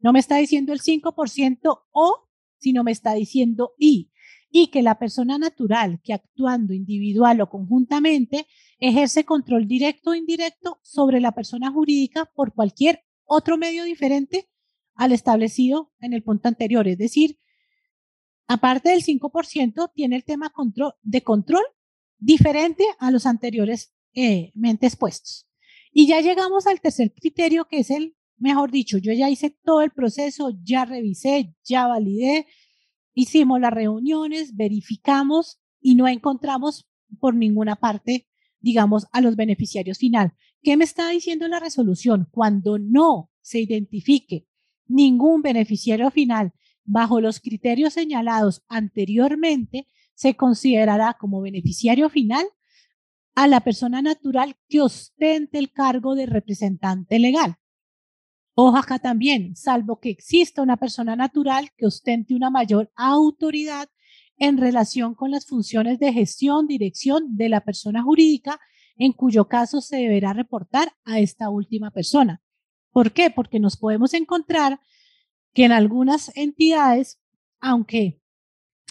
no 0.00 0.12
me 0.12 0.18
está 0.18 0.36
diciendo 0.36 0.72
el 0.72 0.80
5% 0.80 1.82
o, 1.92 2.28
sino 2.58 2.84
me 2.84 2.92
está 2.92 3.14
diciendo 3.14 3.72
y, 3.78 4.10
y 4.50 4.68
que 4.68 4.82
la 4.82 4.98
persona 4.98 5.38
natural 5.38 6.00
que 6.02 6.12
actuando 6.12 6.74
individual 6.74 7.40
o 7.40 7.48
conjuntamente 7.48 8.46
ejerce 8.78 9.24
control 9.24 9.66
directo 9.66 10.10
o 10.10 10.14
indirecto 10.14 10.78
sobre 10.82 11.20
la 11.20 11.32
persona 11.32 11.70
jurídica 11.70 12.30
por 12.34 12.52
cualquier 12.52 13.04
otro 13.24 13.56
medio 13.56 13.84
diferente 13.84 14.48
al 15.02 15.10
establecido 15.10 15.90
en 15.98 16.12
el 16.12 16.22
punto 16.22 16.46
anterior. 16.46 16.86
Es 16.86 16.96
decir, 16.96 17.36
aparte 18.46 18.90
del 18.90 19.02
5%, 19.02 19.90
tiene 19.92 20.14
el 20.14 20.24
tema 20.24 20.52
de 21.02 21.22
control 21.22 21.64
diferente 22.18 22.84
a 23.00 23.10
los 23.10 23.26
anteriores 23.26 23.92
eh, 24.14 24.52
expuestos. 24.80 25.48
Y 25.90 26.06
ya 26.06 26.20
llegamos 26.20 26.68
al 26.68 26.80
tercer 26.80 27.12
criterio, 27.12 27.66
que 27.66 27.80
es 27.80 27.90
el, 27.90 28.14
mejor 28.36 28.70
dicho, 28.70 28.96
yo 28.96 29.12
ya 29.12 29.28
hice 29.28 29.50
todo 29.50 29.82
el 29.82 29.90
proceso, 29.90 30.56
ya 30.62 30.84
revisé, 30.84 31.52
ya 31.64 31.88
validé, 31.88 32.46
hicimos 33.12 33.60
las 33.60 33.72
reuniones, 33.72 34.54
verificamos 34.54 35.60
y 35.80 35.96
no 35.96 36.06
encontramos 36.06 36.88
por 37.18 37.34
ninguna 37.34 37.74
parte, 37.74 38.28
digamos, 38.60 39.08
a 39.10 39.20
los 39.20 39.34
beneficiarios 39.34 39.98
final. 39.98 40.34
¿Qué 40.62 40.76
me 40.76 40.84
está 40.84 41.08
diciendo 41.08 41.48
la 41.48 41.58
resolución? 41.58 42.28
Cuando 42.30 42.78
no 42.78 43.32
se 43.40 43.58
identifique 43.58 44.46
ningún 44.86 45.42
beneficiario 45.42 46.10
final 46.10 46.52
bajo 46.84 47.20
los 47.20 47.40
criterios 47.40 47.94
señalados 47.94 48.62
anteriormente 48.68 49.86
se 50.14 50.34
considerará 50.34 51.16
como 51.18 51.40
beneficiario 51.40 52.08
final 52.10 52.46
a 53.34 53.46
la 53.46 53.60
persona 53.60 54.02
natural 54.02 54.56
que 54.68 54.80
ostente 54.80 55.58
el 55.58 55.72
cargo 55.72 56.14
de 56.14 56.26
representante 56.26 57.18
legal. 57.18 57.56
Ojo 58.54 58.76
acá 58.76 58.98
también, 58.98 59.56
salvo 59.56 59.98
que 59.98 60.10
exista 60.10 60.60
una 60.60 60.76
persona 60.76 61.16
natural 61.16 61.70
que 61.76 61.86
ostente 61.86 62.34
una 62.34 62.50
mayor 62.50 62.92
autoridad 62.94 63.88
en 64.36 64.58
relación 64.58 65.14
con 65.14 65.30
las 65.30 65.46
funciones 65.46 65.98
de 65.98 66.12
gestión, 66.12 66.66
dirección 66.66 67.36
de 67.36 67.48
la 67.48 67.62
persona 67.62 68.02
jurídica, 68.02 68.60
en 68.96 69.12
cuyo 69.12 69.48
caso 69.48 69.80
se 69.80 69.96
deberá 69.96 70.34
reportar 70.34 70.92
a 71.04 71.18
esta 71.18 71.48
última 71.48 71.90
persona. 71.90 72.42
¿Por 72.92 73.12
qué? 73.12 73.30
Porque 73.30 73.58
nos 73.58 73.76
podemos 73.76 74.14
encontrar 74.14 74.80
que 75.54 75.64
en 75.64 75.72
algunas 75.72 76.34
entidades, 76.36 77.20
aunque 77.60 78.20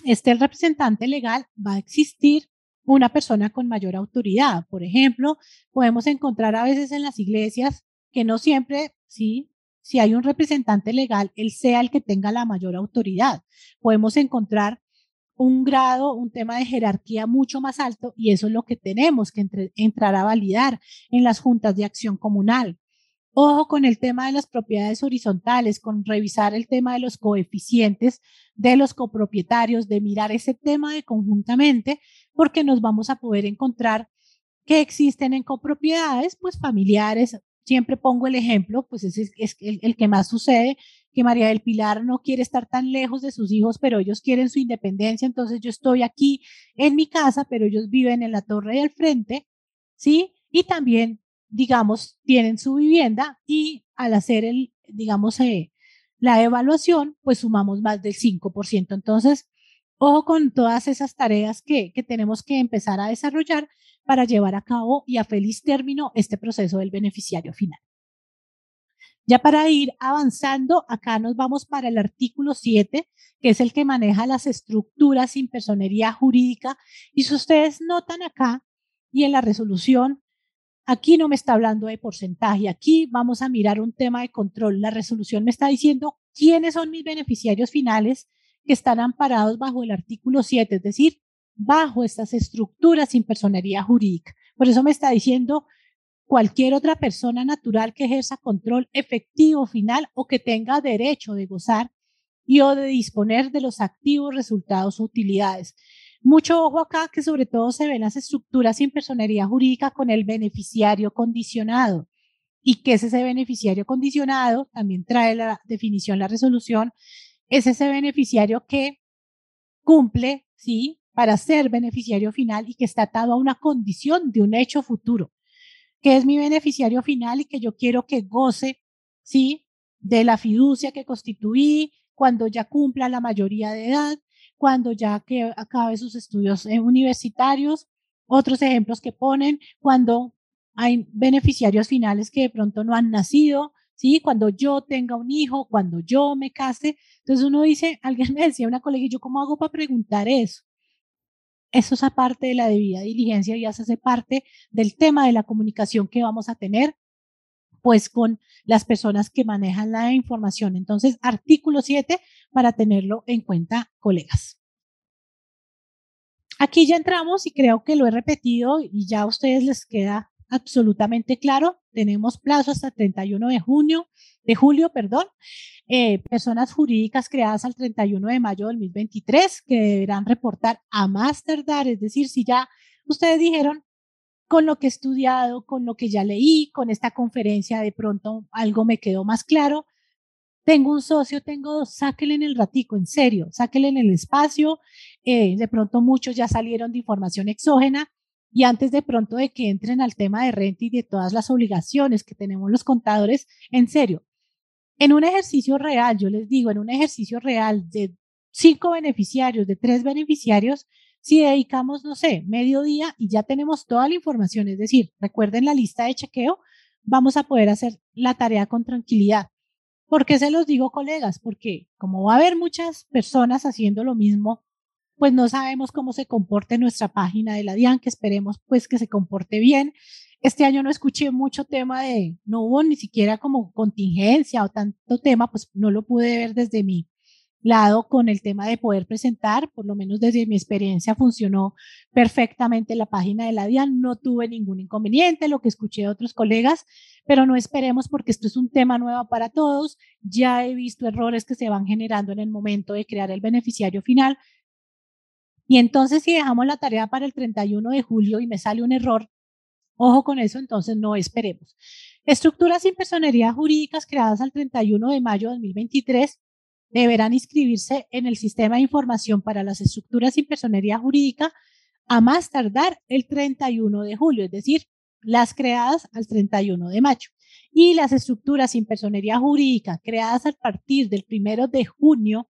esté 0.04 0.32
el 0.32 0.40
representante 0.40 1.08
legal, 1.08 1.46
va 1.56 1.76
a 1.76 1.80
existir 1.80 2.50
una 2.84 3.10
persona 3.10 3.50
con 3.50 3.68
mayor 3.68 3.96
autoridad. 3.96 4.66
Por 4.70 4.84
ejemplo, 4.84 5.38
podemos 5.72 6.08
encontrar 6.08 6.56
a 6.56 6.64
veces 6.64 6.92
en 6.92 7.04
las 7.04 7.20
iglesias 7.20 7.86
que 8.12 8.24
no 8.24 8.38
siempre, 8.38 8.94
sí, 9.08 9.52
si 9.82 10.00
hay 10.00 10.14
un 10.14 10.24
representante 10.24 10.94
legal, 10.94 11.32
él 11.36 11.52
sea 11.52 11.80
el 11.82 11.90
que 11.90 12.02
tenga 12.02 12.32
la 12.32 12.46
mayor 12.46 12.76
autoridad. 12.76 13.44
Podemos 13.80 14.18
encontrar 14.18 14.82
un 15.36 15.64
grado, 15.64 16.14
un 16.14 16.30
tema 16.30 16.58
de 16.58 16.66
jerarquía 16.66 17.26
mucho 17.26 17.62
más 17.62 17.80
alto 17.80 18.14
y 18.16 18.32
eso 18.32 18.48
es 18.48 18.54
lo 18.54 18.64
que 18.64 18.76
tenemos 18.76 19.32
que 19.32 19.48
entrar 19.76 20.16
a 20.16 20.24
validar 20.24 20.80
en 21.10 21.24
las 21.24 21.40
juntas 21.40 21.76
de 21.76 21.86
acción 21.86 22.18
comunal. 22.18 22.78
Ojo 23.34 23.68
con 23.68 23.86
el 23.86 23.98
tema 23.98 24.28
de 24.28 24.34
las 24.34 24.46
propiedades 24.46 25.04
horizontales, 25.04 25.80
con 25.80 26.04
revisar 26.04 26.54
el 26.54 26.68
tema 26.68 26.94
de 26.94 27.00
los 27.00 27.18
coeficientes 27.18 28.22
de 28.56 28.76
los 28.76 28.94
copropietarios, 28.94 29.88
de 29.88 30.02
mirar 30.02 30.34
ese 30.34 30.54
tema 30.54 30.94
de 30.94 31.04
conjuntamente, 31.04 32.02
porque 32.34 32.66
nos 32.66 32.82
vamos 32.82 33.10
a 33.10 33.16
poder 33.16 33.46
encontrar 33.46 34.10
que 34.66 34.82
existen 34.82 35.34
en 35.34 35.44
copropiedades, 35.44 36.36
pues 36.40 36.60
familiares. 36.60 37.40
Siempre 37.64 37.96
pongo 37.96 38.28
el 38.28 38.36
ejemplo, 38.36 38.86
pues 38.90 39.04
es, 39.06 39.32
el 39.62 39.96
que 39.96 40.08
más 40.10 40.28
sucede, 40.28 40.78
que 41.14 41.24
María 41.24 41.48
del 41.48 41.62
Pilar 41.62 42.04
no 42.04 42.20
quiere 42.20 42.42
estar 42.42 42.68
tan 42.68 42.92
lejos 42.92 43.22
de 43.22 43.32
sus 43.32 43.52
hijos, 43.52 43.78
pero 43.80 44.00
ellos 44.00 44.22
quieren 44.22 44.50
su 44.50 44.60
independencia, 44.60 45.26
entonces 45.26 45.60
yo 45.62 45.70
estoy 45.70 46.04
aquí 46.04 46.42
en 46.76 46.96
mi 46.96 47.08
casa, 47.08 47.46
pero 47.50 47.66
ellos 47.66 47.90
viven 47.90 48.24
en 48.24 48.32
la 48.32 48.42
torre 48.42 48.78
del 48.78 48.90
frente, 48.92 49.48
¿sí? 49.96 50.34
Y 50.50 50.64
también 50.64 51.21
digamos, 51.52 52.18
tienen 52.24 52.58
su 52.58 52.76
vivienda 52.76 53.40
y 53.46 53.86
al 53.96 54.14
hacer 54.14 54.46
el, 54.46 54.74
digamos, 54.88 55.40
eh, 55.40 55.72
la 56.18 56.42
evaluación, 56.42 57.18
pues 57.22 57.40
sumamos 57.40 57.82
más 57.82 58.02
del 58.02 58.14
5%. 58.14 58.96
Entonces, 58.96 59.50
ojo 59.98 60.26
con 60.26 60.52
todas 60.52 60.88
esas 60.88 61.16
tareas 61.16 61.62
que, 61.62 61.92
que 61.94 62.04
tenemos 62.04 62.42
que 62.42 62.60
empezar 62.60 63.00
a 63.00 63.08
desarrollar 63.08 63.70
para 64.04 64.26
llevar 64.26 64.56
a 64.56 64.64
cabo 64.64 65.04
y 65.06 65.18
a 65.18 65.24
feliz 65.24 65.62
término 65.62 66.12
este 66.16 66.38
proceso 66.38 66.80
del 66.80 66.90
beneficiario 66.90 67.54
final. 67.54 67.80
Ya 69.28 69.40
para 69.40 69.70
ir 69.70 69.94
avanzando, 70.00 70.86
acá 70.88 71.20
nos 71.20 71.36
vamos 71.36 71.66
para 71.66 71.88
el 71.88 71.98
artículo 71.98 72.54
7, 72.54 73.08
que 73.40 73.50
es 73.50 73.62
el 73.62 73.72
que 73.72 73.86
maneja 73.86 74.26
las 74.26 74.48
estructuras 74.48 75.32
sin 75.32 75.48
personería 75.48 76.12
jurídica. 76.12 76.78
Y 77.14 77.24
si 77.24 77.36
ustedes 77.36 77.82
notan 77.82 78.24
acá 78.24 78.64
y 79.12 79.24
en 79.24 79.32
la 79.32 79.42
resolución, 79.42 80.22
aquí 80.86 81.18
no 81.18 81.28
me 81.28 81.36
está 81.36 81.54
hablando 81.54 81.88
de 81.88 81.98
porcentaje, 81.98 82.70
aquí 82.70 83.08
vamos 83.12 83.42
a 83.42 83.50
mirar 83.50 83.80
un 83.80 83.94
tema 83.94 84.22
de 84.22 84.30
control. 84.30 84.82
La 84.82 84.90
resolución 84.90 85.44
me 85.44 85.52
está 85.52 85.68
diciendo 85.68 86.18
quiénes 86.34 86.74
son 86.76 86.90
mis 86.90 87.04
beneficiarios 87.04 87.72
finales 87.72 88.30
que 88.64 88.74
están 88.74 89.00
amparados 89.00 89.58
bajo 89.58 89.84
el 89.84 89.92
artículo 89.92 90.44
7, 90.44 90.76
es 90.76 90.84
decir, 90.84 91.22
bajo 91.56 92.04
estas 92.04 92.34
estructuras 92.34 93.10
sin 93.10 93.24
personería 93.24 93.84
jurídica. 93.84 94.34
Por 94.56 94.68
eso 94.68 94.84
me 94.84 94.92
está 94.92 95.10
diciendo 95.12 95.66
cualquier 96.26 96.74
otra 96.74 96.96
persona 96.96 97.44
natural 97.44 97.94
que 97.94 98.06
ejerza 98.06 98.38
control 98.38 98.90
efectivo 98.94 99.66
final 99.68 100.08
o 100.14 100.28
que 100.28 100.40
tenga 100.40 100.80
derecho 100.80 101.34
de 101.34 101.46
gozar 101.46 101.92
y 102.46 102.62
o 102.62 102.76
de 102.76 102.86
disponer 102.86 103.52
de 103.52 103.62
los 103.62 103.82
activos, 103.82 104.34
resultados 104.34 105.00
o 105.00 105.04
utilidades. 105.04 105.76
Mucho 106.22 106.64
ojo 106.64 106.80
acá 106.80 107.10
que 107.12 107.24
sobre 107.24 107.46
todo 107.46 107.72
se 107.72 107.88
ven 107.88 108.02
las 108.02 108.16
estructuras 108.16 108.78
sin 108.78 108.92
personería 108.92 109.48
jurídica 109.48 109.92
con 109.92 110.10
el 110.10 110.24
beneficiario 110.24 111.12
condicionado. 111.12 112.08
¿Y 112.62 112.84
qué 112.84 112.94
es 112.94 113.04
ese 113.04 113.24
beneficiario 113.24 113.86
condicionado? 113.86 114.70
También 114.72 115.04
trae 115.04 115.36
la 115.36 115.60
definición, 115.66 116.20
la 116.20 116.28
resolución. 116.28 116.92
Es 117.50 117.66
ese 117.68 117.90
beneficiario 117.90 118.66
que 118.68 119.00
cumple, 119.84 120.46
¿sí? 120.56 121.02
Para 121.14 121.38
ser 121.38 121.70
beneficiario 121.70 122.32
final 122.32 122.70
y 122.70 122.76
que 122.76 122.86
está 122.86 123.04
atado 123.04 123.34
a 123.34 123.38
una 123.38 123.56
condición 123.56 124.32
de 124.32 124.42
un 124.42 124.54
hecho 124.54 124.84
futuro 124.84 125.32
que 126.02 126.18
es 126.18 126.26
mi 126.26 126.38
beneficiario 126.38 127.02
final 127.04 127.42
y 127.42 127.46
que 127.46 127.60
yo 127.60 127.76
quiero 127.76 128.06
que 128.06 128.22
goce, 128.22 128.82
¿sí? 129.22 129.68
De 130.00 130.24
la 130.24 130.38
fiducia 130.38 130.92
que 130.92 131.06
constituí 131.06 131.94
cuando 132.16 132.48
ya 132.48 132.66
cumpla 132.66 133.08
la 133.08 133.22
mayoría 133.22 133.72
de 133.72 133.90
edad, 133.90 134.18
cuando 134.62 134.92
ya 134.92 135.20
que 135.22 135.52
acabe 135.58 135.98
sus 135.98 136.14
estudios 136.14 136.68
eh, 136.68 136.80
universitarios. 136.80 137.88
Otros 138.28 138.62
ejemplos 138.62 139.02
que 139.02 139.12
ponen 139.12 139.60
cuando 139.80 140.36
hay 140.76 141.08
beneficiarios 141.14 141.88
finales 141.88 142.30
que 142.30 142.42
de 142.42 142.52
pronto 142.52 142.84
no 142.84 142.94
han 142.94 143.10
nacido, 143.10 143.74
¿sí? 143.96 144.20
Cuando 144.20 144.50
yo 144.50 144.82
tenga 144.82 145.16
un 145.16 145.32
hijo, 145.32 145.68
cuando 145.68 146.00
yo 146.00 146.36
me 146.36 146.52
case. 146.52 146.96
Entonces 147.22 147.44
uno 147.44 147.64
dice, 147.64 148.00
alguien 148.04 148.36
me 148.36 148.46
decía, 148.46 148.68
una 148.68 148.82
colega, 148.82 149.06
¿y 149.06 149.10
yo 149.10 149.20
cómo 149.20 149.42
hago 149.42 149.58
para 149.58 149.72
preguntar 149.72 150.28
eso? 150.28 150.62
Eso 151.72 151.96
es 151.96 152.04
aparte 152.04 152.46
de 152.46 152.54
la 152.54 152.68
debida 152.68 153.02
diligencia 153.02 153.58
y 153.58 153.66
hace 153.66 153.98
parte 153.98 154.44
del 154.70 154.96
tema 154.96 155.26
de 155.26 155.32
la 155.34 155.42
comunicación 155.42 156.08
que 156.08 156.22
vamos 156.22 156.50
a 156.50 156.56
tener 156.56 156.96
pues 157.82 158.10
con 158.10 158.40
las 158.64 158.86
personas 158.86 159.30
que 159.30 159.44
manejan 159.44 159.92
la 159.92 160.14
información. 160.14 160.76
Entonces, 160.76 161.18
artículo 161.22 161.82
7 161.82 162.20
para 162.52 162.74
tenerlo 162.74 163.24
en 163.28 163.42
cuenta, 163.42 163.92
colegas. 164.00 164.60
Aquí 166.60 166.86
ya 166.86 166.96
entramos 166.96 167.48
y 167.48 167.52
creo 167.52 167.84
que 167.84 167.96
lo 167.96 168.06
he 168.06 168.12
repetido 168.12 168.80
y 168.82 169.08
ya 169.08 169.22
a 169.22 169.26
ustedes 169.26 169.64
les 169.64 169.86
queda 169.86 170.32
absolutamente 170.48 171.40
claro. 171.40 171.82
Tenemos 171.92 172.38
plazo 172.38 172.72
hasta 172.72 172.92
31 172.92 173.48
de 173.48 173.60
junio, 173.60 174.08
de 174.44 174.54
julio, 174.54 174.92
perdón. 174.94 175.26
Eh, 175.88 176.20
personas 176.30 176.72
jurídicas 176.72 177.30
creadas 177.30 177.66
al 177.66 177.74
31 177.74 178.28
de 178.28 178.40
mayo 178.40 178.68
de 178.68 178.74
2023 178.74 179.64
que 179.64 179.76
deberán 179.76 180.26
reportar 180.26 180.80
a 180.92 181.08
más 181.08 181.44
tardar, 181.44 181.88
es 181.88 182.00
decir, 182.00 182.30
si 182.30 182.46
ya 182.46 182.70
ustedes 183.06 183.40
dijeron 183.40 183.84
con 184.52 184.66
lo 184.66 184.80
que 184.80 184.88
he 184.88 184.90
estudiado, 184.90 185.66
con 185.66 185.86
lo 185.86 185.96
que 185.96 186.10
ya 186.10 186.26
leí, 186.26 186.72
con 186.74 186.90
esta 186.90 187.12
conferencia, 187.12 187.80
de 187.80 187.94
pronto 187.94 188.50
algo 188.52 188.84
me 188.84 188.98
quedó 188.98 189.24
más 189.24 189.46
claro. 189.46 189.86
Tengo 190.66 190.92
un 190.92 191.02
socio, 191.02 191.40
tengo 191.40 191.72
dos, 191.72 191.94
sáquenle 191.96 192.36
en 192.36 192.44
el 192.44 192.56
ratico, 192.56 192.98
en 192.98 193.06
serio, 193.06 193.48
sáquenle 193.52 193.88
en 193.88 193.98
el 193.98 194.12
espacio. 194.12 194.80
Eh, 195.24 195.56
de 195.56 195.68
pronto 195.70 196.02
muchos 196.02 196.36
ya 196.36 196.50
salieron 196.50 196.92
de 196.92 196.98
información 196.98 197.48
exógena 197.48 198.12
y 198.52 198.66
antes 198.66 198.92
de 198.92 199.02
pronto 199.02 199.38
de 199.38 199.54
que 199.54 199.70
entren 199.70 200.02
al 200.02 200.16
tema 200.16 200.44
de 200.44 200.52
renta 200.52 200.84
y 200.84 200.90
de 200.90 201.04
todas 201.04 201.32
las 201.32 201.50
obligaciones 201.50 202.26
que 202.26 202.36
tenemos 202.36 202.70
los 202.70 202.84
contadores, 202.84 203.48
en 203.70 203.88
serio, 203.88 204.26
en 204.98 205.14
un 205.14 205.24
ejercicio 205.24 205.78
real, 205.78 206.18
yo 206.18 206.30
les 206.30 206.50
digo, 206.50 206.72
en 206.72 206.78
un 206.78 206.90
ejercicio 206.90 207.40
real 207.40 207.90
de 207.90 208.18
cinco 208.52 208.92
beneficiarios, 208.92 209.66
de 209.66 209.78
tres 209.78 210.04
beneficiarios, 210.04 210.88
si 211.22 211.42
dedicamos, 211.42 212.04
no 212.04 212.16
sé, 212.16 212.44
medio 212.48 212.82
día 212.82 213.16
y 213.18 213.30
ya 213.30 213.44
tenemos 213.44 213.86
toda 213.86 214.08
la 214.08 214.16
información, 214.16 214.68
es 214.68 214.78
decir, 214.78 215.14
recuerden 215.20 215.66
la 215.66 215.74
lista 215.74 216.06
de 216.06 216.16
chequeo, 216.16 216.60
vamos 217.04 217.38
a 217.38 217.44
poder 217.44 217.70
hacer 217.70 218.00
la 218.14 218.34
tarea 218.34 218.66
con 218.66 218.84
tranquilidad. 218.84 219.48
¿Por 220.08 220.26
qué 220.26 220.40
se 220.40 220.52
los 220.52 220.66
digo, 220.66 220.92
colegas? 220.92 221.40
Porque 221.40 221.88
como 221.98 222.24
va 222.24 222.34
a 222.34 222.38
haber 222.38 222.58
muchas 222.58 223.06
personas 223.12 223.66
haciendo 223.66 224.04
lo 224.04 224.16
mismo, 224.16 224.64
pues 225.16 225.32
no 225.32 225.48
sabemos 225.48 225.92
cómo 225.92 226.14
se 226.14 226.26
comporte 226.26 226.80
nuestra 226.80 227.08
página 227.08 227.54
de 227.54 227.64
la 227.64 227.76
DIAN, 227.76 228.00
que 228.00 228.10
esperemos 228.10 228.60
pues 228.66 228.88
que 228.88 228.98
se 228.98 229.08
comporte 229.08 229.60
bien. 229.60 229.94
Este 230.42 230.66
año 230.66 230.82
no 230.82 230.90
escuché 230.90 231.30
mucho 231.30 231.64
tema 231.66 232.02
de, 232.02 232.36
no 232.44 232.62
hubo 232.62 232.82
ni 232.82 232.96
siquiera 232.96 233.38
como 233.38 233.72
contingencia 233.74 234.64
o 234.64 234.70
tanto 234.70 235.20
tema, 235.20 235.52
pues 235.52 235.70
no 235.76 235.92
lo 235.92 236.02
pude 236.02 236.38
ver 236.38 236.56
desde 236.56 236.84
mi 236.84 237.08
lado 237.64 238.08
con 238.08 238.30
el 238.30 238.42
tema 238.42 238.68
de 238.68 238.78
poder 238.78 239.06
presentar, 239.06 239.70
por 239.70 239.86
lo 239.86 239.96
menos 239.96 240.20
desde 240.20 240.46
mi 240.46 240.56
experiencia 240.56 241.16
funcionó 241.16 241.76
perfectamente 242.12 242.96
la 242.96 243.06
página 243.06 243.46
de 243.46 243.52
la 243.52 243.68
DIAN, 243.68 244.02
no 244.02 244.16
tuve 244.16 244.48
ningún 244.48 244.80
inconveniente, 244.80 245.48
lo 245.48 245.60
que 245.60 245.70
escuché 245.70 246.04
de 246.04 246.08
otros 246.08 246.34
colegas, 246.34 246.86
pero 247.26 247.46
no 247.46 247.56
esperemos 247.56 248.08
porque 248.10 248.32
esto 248.32 248.48
es 248.48 248.58
un 248.58 248.70
tema 248.70 248.98
nuevo 248.98 249.28
para 249.30 249.50
todos, 249.50 249.98
ya 250.22 250.66
he 250.66 250.74
visto 250.74 251.08
errores 251.08 251.46
que 251.46 251.56
se 251.56 251.70
van 251.70 251.86
generando 251.86 252.32
en 252.32 252.40
el 252.40 252.50
momento 252.50 252.94
de 252.94 253.06
crear 253.06 253.30
el 253.32 253.42
beneficiario 253.42 254.02
final, 254.02 254.38
y 255.68 255.78
entonces 255.78 256.24
si 256.24 256.34
dejamos 256.34 256.66
la 256.66 256.78
tarea 256.78 257.08
para 257.08 257.26
el 257.26 257.34
31 257.34 257.92
de 257.92 258.02
julio 258.02 258.40
y 258.40 258.48
me 258.48 258.58
sale 258.58 258.84
un 258.84 258.92
error, 258.92 259.30
ojo 259.96 260.24
con 260.24 260.40
eso, 260.40 260.60
entonces 260.60 260.98
no 260.98 261.16
esperemos. 261.16 261.78
Estructuras 262.26 262.82
sin 262.82 262.96
personería 262.96 263.54
jurídicas 263.54 264.06
creadas 264.06 264.42
al 264.42 264.52
31 264.52 265.12
de 265.12 265.22
mayo 265.22 265.50
de 265.50 265.56
2023 265.56 266.40
deberán 266.92 267.34
inscribirse 267.34 268.08
en 268.12 268.26
el 268.26 268.38
sistema 268.38 268.76
de 268.76 268.82
información 268.82 269.42
para 269.42 269.64
las 269.64 269.82
estructuras 269.82 270.34
sin 270.34 270.46
personería 270.46 271.00
jurídica 271.00 271.54
a 272.08 272.22
más 272.22 272.50
tardar 272.50 273.00
el 273.08 273.28
31 273.28 274.04
de 274.04 274.16
julio, 274.16 274.46
es 274.46 274.52
decir, 274.52 274.84
las 275.22 275.54
creadas 275.54 276.10
al 276.14 276.28
31 276.28 276.90
de 276.90 277.02
mayo. 277.02 277.30
Y 277.72 277.94
las 277.94 278.12
estructuras 278.12 278.72
sin 278.72 278.86
personería 278.86 279.40
jurídica 279.40 280.00
creadas 280.04 280.46
a 280.46 280.52
partir 280.52 281.10
del 281.10 281.26
1 281.30 281.68
de 281.68 281.86
junio 281.86 282.50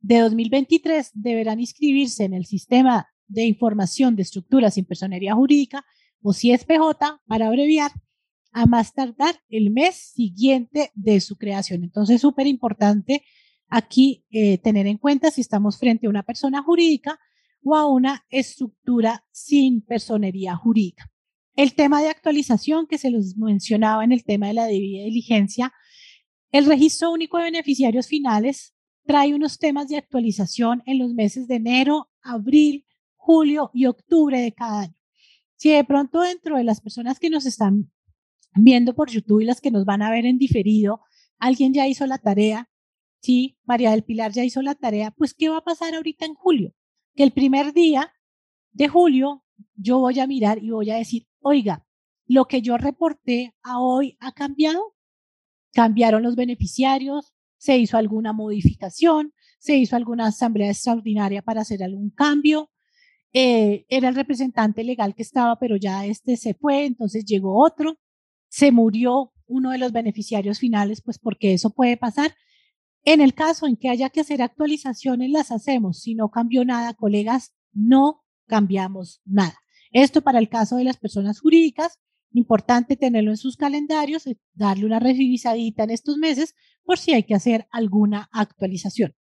de 0.00 0.20
2023 0.20 1.10
deberán 1.14 1.60
inscribirse 1.60 2.24
en 2.24 2.34
el 2.34 2.46
sistema 2.46 3.08
de 3.26 3.44
información 3.44 4.16
de 4.16 4.22
estructuras 4.22 4.74
sin 4.74 4.84
personería 4.84 5.34
jurídica 5.34 5.84
o 6.22 6.32
CSPJ 6.32 7.20
para 7.26 7.46
abreviar 7.46 7.92
a 8.52 8.66
más 8.66 8.94
tardar 8.94 9.36
el 9.48 9.70
mes 9.70 10.12
siguiente 10.14 10.90
de 10.94 11.20
su 11.20 11.36
creación. 11.36 11.84
Entonces, 11.84 12.20
súper 12.20 12.46
importante 12.46 13.22
aquí 13.68 14.24
eh, 14.30 14.58
tener 14.58 14.86
en 14.86 14.98
cuenta 14.98 15.30
si 15.30 15.40
estamos 15.40 15.78
frente 15.78 16.06
a 16.06 16.10
una 16.10 16.22
persona 16.22 16.62
jurídica 16.62 17.18
o 17.62 17.76
a 17.76 17.86
una 17.86 18.24
estructura 18.30 19.24
sin 19.30 19.82
personería 19.82 20.56
jurídica. 20.56 21.10
El 21.54 21.74
tema 21.74 22.00
de 22.00 22.08
actualización 22.08 22.86
que 22.86 22.98
se 22.98 23.10
los 23.10 23.36
mencionaba 23.36 24.04
en 24.04 24.12
el 24.12 24.24
tema 24.24 24.46
de 24.46 24.54
la 24.54 24.66
debida 24.66 25.04
diligencia, 25.04 25.72
el 26.50 26.66
registro 26.66 27.10
único 27.10 27.36
de 27.38 27.44
beneficiarios 27.44 28.06
finales 28.06 28.74
trae 29.04 29.34
unos 29.34 29.58
temas 29.58 29.88
de 29.88 29.96
actualización 29.96 30.82
en 30.86 30.98
los 30.98 31.14
meses 31.14 31.48
de 31.48 31.56
enero, 31.56 32.10
abril, 32.22 32.86
julio 33.16 33.70
y 33.74 33.86
octubre 33.86 34.40
de 34.40 34.52
cada 34.52 34.80
año. 34.82 34.94
Si 35.56 35.70
de 35.70 35.82
pronto 35.84 36.20
dentro 36.20 36.56
de 36.56 36.64
las 36.64 36.80
personas 36.80 37.18
que 37.18 37.30
nos 37.30 37.44
están 37.44 37.90
viendo 38.54 38.94
por 38.94 39.10
YouTube 39.10 39.40
y 39.40 39.44
las 39.44 39.60
que 39.60 39.70
nos 39.70 39.84
van 39.84 40.02
a 40.02 40.10
ver 40.10 40.24
en 40.24 40.38
diferido, 40.38 41.00
alguien 41.38 41.74
ya 41.74 41.86
hizo 41.88 42.06
la 42.06 42.18
tarea, 42.18 42.68
sí, 43.20 43.58
María 43.64 43.90
del 43.90 44.04
Pilar 44.04 44.32
ya 44.32 44.44
hizo 44.44 44.62
la 44.62 44.74
tarea, 44.74 45.10
pues 45.10 45.34
¿qué 45.34 45.48
va 45.48 45.58
a 45.58 45.64
pasar 45.64 45.94
ahorita 45.94 46.26
en 46.26 46.34
julio? 46.34 46.74
Que 47.14 47.22
el 47.22 47.32
primer 47.32 47.72
día 47.72 48.12
de 48.72 48.88
julio 48.88 49.44
yo 49.74 49.98
voy 49.98 50.20
a 50.20 50.26
mirar 50.26 50.62
y 50.62 50.70
voy 50.70 50.90
a 50.90 50.96
decir, 50.96 51.26
oiga, 51.40 51.84
lo 52.26 52.46
que 52.46 52.62
yo 52.62 52.76
reporté 52.76 53.54
a 53.62 53.80
hoy 53.80 54.16
ha 54.20 54.32
cambiado, 54.32 54.94
cambiaron 55.72 56.22
los 56.22 56.36
beneficiarios, 56.36 57.32
se 57.56 57.78
hizo 57.78 57.96
alguna 57.96 58.32
modificación, 58.32 59.32
se 59.58 59.76
hizo 59.76 59.96
alguna 59.96 60.26
asamblea 60.26 60.70
extraordinaria 60.70 61.42
para 61.42 61.62
hacer 61.62 61.82
algún 61.82 62.10
cambio. 62.10 62.70
Eh, 63.32 63.84
era 63.88 64.08
el 64.08 64.14
representante 64.14 64.84
legal 64.84 65.14
que 65.14 65.22
estaba, 65.22 65.58
pero 65.58 65.76
ya 65.76 66.06
este 66.06 66.36
se 66.36 66.54
fue, 66.54 66.84
entonces 66.86 67.24
llegó 67.24 67.62
otro, 67.62 67.98
se 68.48 68.72
murió 68.72 69.32
uno 69.46 69.70
de 69.70 69.78
los 69.78 69.92
beneficiarios 69.92 70.58
finales, 70.58 71.02
pues 71.02 71.18
porque 71.18 71.52
eso 71.54 71.70
puede 71.70 71.96
pasar. 71.96 72.34
En 73.04 73.20
el 73.20 73.34
caso 73.34 73.66
en 73.66 73.76
que 73.76 73.88
haya 73.88 74.10
que 74.10 74.20
hacer 74.20 74.42
actualizaciones, 74.42 75.30
las 75.30 75.50
hacemos. 75.50 76.00
Si 76.00 76.14
no 76.14 76.30
cambió 76.30 76.64
nada, 76.64 76.94
colegas, 76.94 77.54
no 77.72 78.24
cambiamos 78.46 79.20
nada. 79.24 79.58
Esto 79.92 80.22
para 80.22 80.38
el 80.38 80.48
caso 80.48 80.76
de 80.76 80.84
las 80.84 80.98
personas 80.98 81.40
jurídicas 81.40 81.98
Importante 82.32 82.96
tenerlo 82.96 83.30
en 83.30 83.36
sus 83.36 83.56
calendarios, 83.56 84.26
eh, 84.26 84.38
darle 84.52 84.84
una 84.84 84.98
revisadita 85.00 85.84
en 85.84 85.90
estos 85.90 86.18
meses 86.18 86.54
por 86.84 86.98
si 86.98 87.14
hay 87.14 87.22
que 87.22 87.34
hacer 87.34 87.66
alguna 87.70 88.28
actualización. 88.32 89.14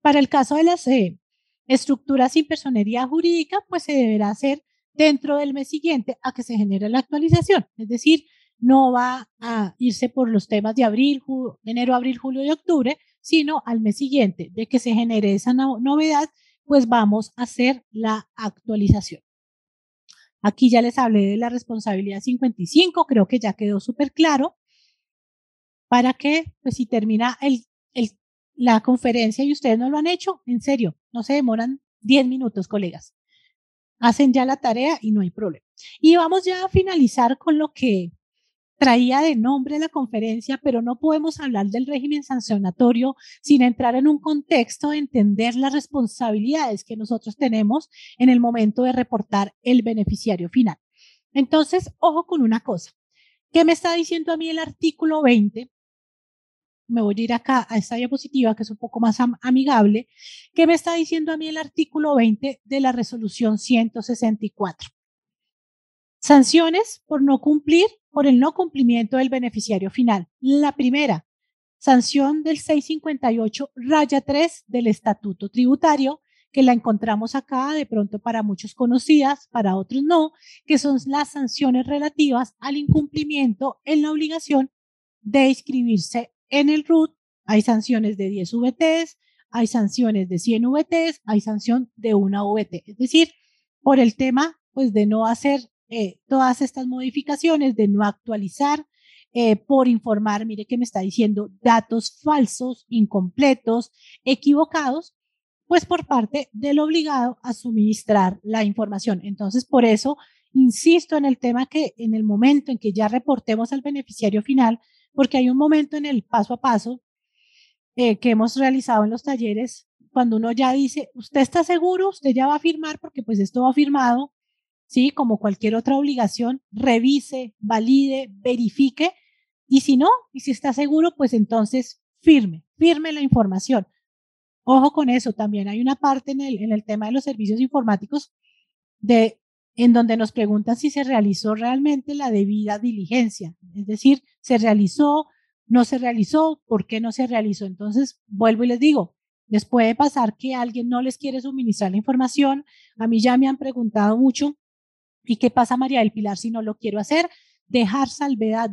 Para 0.00 0.18
el 0.18 0.28
caso 0.28 0.56
de 0.56 0.64
las 0.64 0.86
eh, 0.88 1.18
estructuras 1.66 2.32
sin 2.32 2.46
personería 2.46 3.06
jurídica, 3.06 3.58
pues 3.68 3.84
se 3.84 3.92
deberá 3.92 4.30
hacer 4.30 4.64
dentro 4.94 5.36
del 5.36 5.52
mes 5.52 5.68
siguiente 5.68 6.18
a 6.22 6.32
que 6.32 6.42
se 6.42 6.56
genere 6.56 6.88
la 6.88 7.00
actualización. 7.00 7.66
Es 7.76 7.88
decir, 7.88 8.24
no 8.58 8.92
va 8.92 9.28
a 9.40 9.74
irse 9.78 10.08
por 10.08 10.28
los 10.28 10.48
temas 10.48 10.74
de 10.74 10.84
abril, 10.84 11.22
enero, 11.64 11.94
abril, 11.94 12.18
julio 12.18 12.44
y 12.44 12.50
octubre, 12.50 12.98
sino 13.20 13.62
al 13.66 13.80
mes 13.80 13.98
siguiente 13.98 14.50
de 14.52 14.66
que 14.66 14.78
se 14.78 14.94
genere 14.94 15.34
esa 15.34 15.52
novedad, 15.52 16.28
pues 16.64 16.88
vamos 16.88 17.32
a 17.36 17.42
hacer 17.42 17.84
la 17.90 18.28
actualización. 18.34 19.22
Aquí 20.42 20.70
ya 20.70 20.80
les 20.82 20.98
hablé 20.98 21.26
de 21.26 21.36
la 21.36 21.48
responsabilidad 21.48 22.20
55, 22.20 23.06
creo 23.06 23.26
que 23.26 23.38
ya 23.38 23.54
quedó 23.54 23.80
súper 23.80 24.12
claro. 24.12 24.56
Para 25.88 26.14
que, 26.14 26.52
pues 26.62 26.76
si 26.76 26.86
termina 26.86 27.38
el, 27.40 27.64
la 28.54 28.80
conferencia 28.80 29.44
y 29.44 29.52
ustedes 29.52 29.78
no 29.78 29.90
lo 29.90 29.98
han 29.98 30.06
hecho, 30.06 30.42
en 30.46 30.60
serio, 30.60 30.96
no 31.12 31.22
se 31.22 31.34
demoran 31.34 31.80
10 32.00 32.26
minutos, 32.26 32.68
colegas. 32.68 33.14
Hacen 33.98 34.32
ya 34.32 34.44
la 34.44 34.56
tarea 34.56 34.98
y 35.00 35.12
no 35.12 35.20
hay 35.20 35.30
problema. 35.30 35.64
Y 36.00 36.16
vamos 36.16 36.44
ya 36.44 36.64
a 36.64 36.68
finalizar 36.68 37.38
con 37.38 37.58
lo 37.58 37.72
que 37.72 38.12
traía 38.78 39.20
de 39.20 39.36
nombre 39.36 39.78
la 39.78 39.88
conferencia, 39.88 40.58
pero 40.62 40.82
no 40.82 40.98
podemos 40.98 41.40
hablar 41.40 41.66
del 41.66 41.86
régimen 41.86 42.22
sancionatorio 42.22 43.16
sin 43.42 43.62
entrar 43.62 43.94
en 43.94 44.06
un 44.06 44.18
contexto 44.18 44.90
de 44.90 44.98
entender 44.98 45.54
las 45.56 45.72
responsabilidades 45.72 46.84
que 46.84 46.96
nosotros 46.96 47.36
tenemos 47.36 47.88
en 48.18 48.28
el 48.28 48.40
momento 48.40 48.82
de 48.82 48.92
reportar 48.92 49.54
el 49.62 49.82
beneficiario 49.82 50.48
final. 50.48 50.76
Entonces, 51.32 51.92
ojo 51.98 52.26
con 52.26 52.42
una 52.42 52.60
cosa. 52.60 52.92
¿Qué 53.52 53.64
me 53.64 53.72
está 53.72 53.94
diciendo 53.94 54.32
a 54.32 54.36
mí 54.36 54.48
el 54.50 54.58
artículo 54.58 55.22
20? 55.22 55.70
Me 56.88 57.02
voy 57.02 57.14
a 57.18 57.22
ir 57.22 57.32
acá 57.32 57.66
a 57.68 57.78
esta 57.78 57.96
diapositiva 57.96 58.54
que 58.54 58.62
es 58.62 58.70
un 58.70 58.76
poco 58.76 59.00
más 59.00 59.18
amigable. 59.40 60.08
¿Qué 60.54 60.66
me 60.66 60.74
está 60.74 60.94
diciendo 60.94 61.32
a 61.32 61.36
mí 61.36 61.48
el 61.48 61.56
artículo 61.56 62.14
20 62.14 62.60
de 62.62 62.80
la 62.80 62.92
resolución 62.92 63.58
164? 63.58 64.95
Sanciones 66.26 67.04
por 67.06 67.22
no 67.22 67.40
cumplir, 67.40 67.86
por 68.10 68.26
el 68.26 68.40
no 68.40 68.52
cumplimiento 68.52 69.16
del 69.16 69.28
beneficiario 69.28 69.92
final. 69.92 70.28
La 70.40 70.72
primera, 70.72 71.24
sanción 71.78 72.42
del 72.42 72.58
658 72.58 73.70
raya 73.76 74.20
3 74.22 74.64
del 74.66 74.88
Estatuto 74.88 75.48
Tributario, 75.50 76.22
que 76.50 76.64
la 76.64 76.72
encontramos 76.72 77.36
acá 77.36 77.74
de 77.74 77.86
pronto 77.86 78.18
para 78.18 78.42
muchos 78.42 78.74
conocidas, 78.74 79.46
para 79.52 79.76
otros 79.76 80.02
no, 80.02 80.32
que 80.64 80.78
son 80.78 80.98
las 81.06 81.28
sanciones 81.28 81.86
relativas 81.86 82.56
al 82.58 82.76
incumplimiento 82.76 83.80
en 83.84 84.02
la 84.02 84.10
obligación 84.10 84.72
de 85.20 85.50
inscribirse 85.50 86.32
en 86.48 86.70
el 86.70 86.82
RUT. 86.82 87.14
Hay 87.44 87.62
sanciones 87.62 88.16
de 88.16 88.30
10 88.30 88.52
VTs, 88.52 89.16
hay 89.50 89.68
sanciones 89.68 90.28
de 90.28 90.40
100 90.40 90.72
VTs, 90.72 91.20
hay 91.24 91.40
sanción 91.40 91.92
de 91.94 92.14
una 92.14 92.42
VT. 92.42 92.82
Es 92.84 92.96
decir, 92.96 93.30
por 93.80 94.00
el 94.00 94.16
tema 94.16 94.58
pues 94.72 94.92
de 94.92 95.06
no 95.06 95.24
hacer 95.24 95.70
eh, 95.88 96.20
todas 96.28 96.62
estas 96.62 96.86
modificaciones, 96.86 97.74
de 97.76 97.88
no 97.88 98.02
actualizar, 98.04 98.86
eh, 99.32 99.56
por 99.56 99.86
informar, 99.86 100.46
mire 100.46 100.64
que 100.64 100.78
me 100.78 100.84
está 100.84 101.00
diciendo 101.00 101.50
datos 101.60 102.20
falsos, 102.22 102.86
incompletos, 102.88 103.92
equivocados, 104.24 105.14
pues 105.66 105.84
por 105.84 106.06
parte 106.06 106.48
del 106.52 106.78
obligado 106.78 107.38
a 107.42 107.52
suministrar 107.52 108.40
la 108.42 108.64
información. 108.64 109.20
Entonces, 109.24 109.66
por 109.66 109.84
eso, 109.84 110.16
insisto 110.52 111.16
en 111.16 111.24
el 111.26 111.38
tema 111.38 111.66
que 111.66 111.92
en 111.98 112.14
el 112.14 112.24
momento 112.24 112.70
en 112.72 112.78
que 112.78 112.92
ya 112.92 113.08
reportemos 113.08 113.72
al 113.72 113.82
beneficiario 113.82 114.42
final, 114.42 114.80
porque 115.12 115.36
hay 115.36 115.50
un 115.50 115.56
momento 115.58 115.96
en 115.96 116.06
el 116.06 116.22
paso 116.22 116.54
a 116.54 116.60
paso 116.60 117.02
eh, 117.94 118.18
que 118.18 118.30
hemos 118.30 118.56
realizado 118.56 119.04
en 119.04 119.10
los 119.10 119.22
talleres, 119.22 119.86
cuando 120.12 120.36
uno 120.36 120.50
ya 120.52 120.72
dice, 120.72 121.10
usted 121.14 121.42
está 121.42 121.62
seguro, 121.62 122.08
usted 122.08 122.30
ya 122.30 122.46
va 122.46 122.54
a 122.54 122.58
firmar, 122.60 122.98
porque 122.98 123.22
pues 123.22 123.38
esto 123.38 123.64
va 123.64 123.74
firmado, 123.74 124.32
¿sí? 124.86 125.10
Como 125.10 125.38
cualquier 125.38 125.74
otra 125.74 125.96
obligación, 125.96 126.62
revise, 126.72 127.54
valide, 127.58 128.28
verifique 128.30 129.12
y 129.68 129.80
si 129.80 129.96
no, 129.96 130.08
y 130.32 130.40
si 130.40 130.52
está 130.52 130.72
seguro, 130.72 131.14
pues 131.16 131.32
entonces 131.32 132.02
firme, 132.20 132.64
firme 132.76 133.12
la 133.12 133.20
información. 133.20 133.86
Ojo 134.64 134.92
con 134.92 135.10
eso, 135.10 135.32
también 135.32 135.68
hay 135.68 135.80
una 135.80 135.96
parte 135.96 136.32
en 136.32 136.40
el, 136.40 136.62
en 136.62 136.72
el 136.72 136.84
tema 136.84 137.06
de 137.06 137.12
los 137.12 137.24
servicios 137.24 137.60
informáticos 137.60 138.32
de, 138.98 139.40
en 139.74 139.92
donde 139.92 140.16
nos 140.16 140.32
preguntan 140.32 140.76
si 140.76 140.90
se 140.90 141.04
realizó 141.04 141.54
realmente 141.54 142.14
la 142.14 142.30
debida 142.30 142.78
diligencia, 142.78 143.54
es 143.74 143.86
decir, 143.86 144.22
se 144.40 144.58
realizó, 144.58 145.26
no 145.66 145.84
se 145.84 145.98
realizó, 145.98 146.62
por 146.66 146.86
qué 146.86 147.00
no 147.00 147.12
se 147.12 147.26
realizó. 147.26 147.66
Entonces, 147.66 148.20
vuelvo 148.26 148.64
y 148.64 148.68
les 148.68 148.80
digo, 148.80 149.16
les 149.48 149.64
puede 149.64 149.94
pasar 149.94 150.36
que 150.36 150.54
alguien 150.54 150.88
no 150.88 151.02
les 151.02 151.18
quiere 151.18 151.40
suministrar 151.40 151.90
la 151.90 151.96
información. 151.98 152.64
A 152.98 153.06
mí 153.06 153.20
ya 153.20 153.36
me 153.36 153.48
han 153.48 153.58
preguntado 153.58 154.16
mucho 154.16 154.56
¿Y 155.26 155.36
qué 155.36 155.50
pasa, 155.50 155.76
María 155.76 156.00
del 156.00 156.12
Pilar, 156.12 156.36
si 156.36 156.50
no 156.50 156.62
lo 156.62 156.76
quiero 156.76 156.98
hacer? 156.98 157.28
Dejar 157.66 158.08
salvedad, 158.08 158.70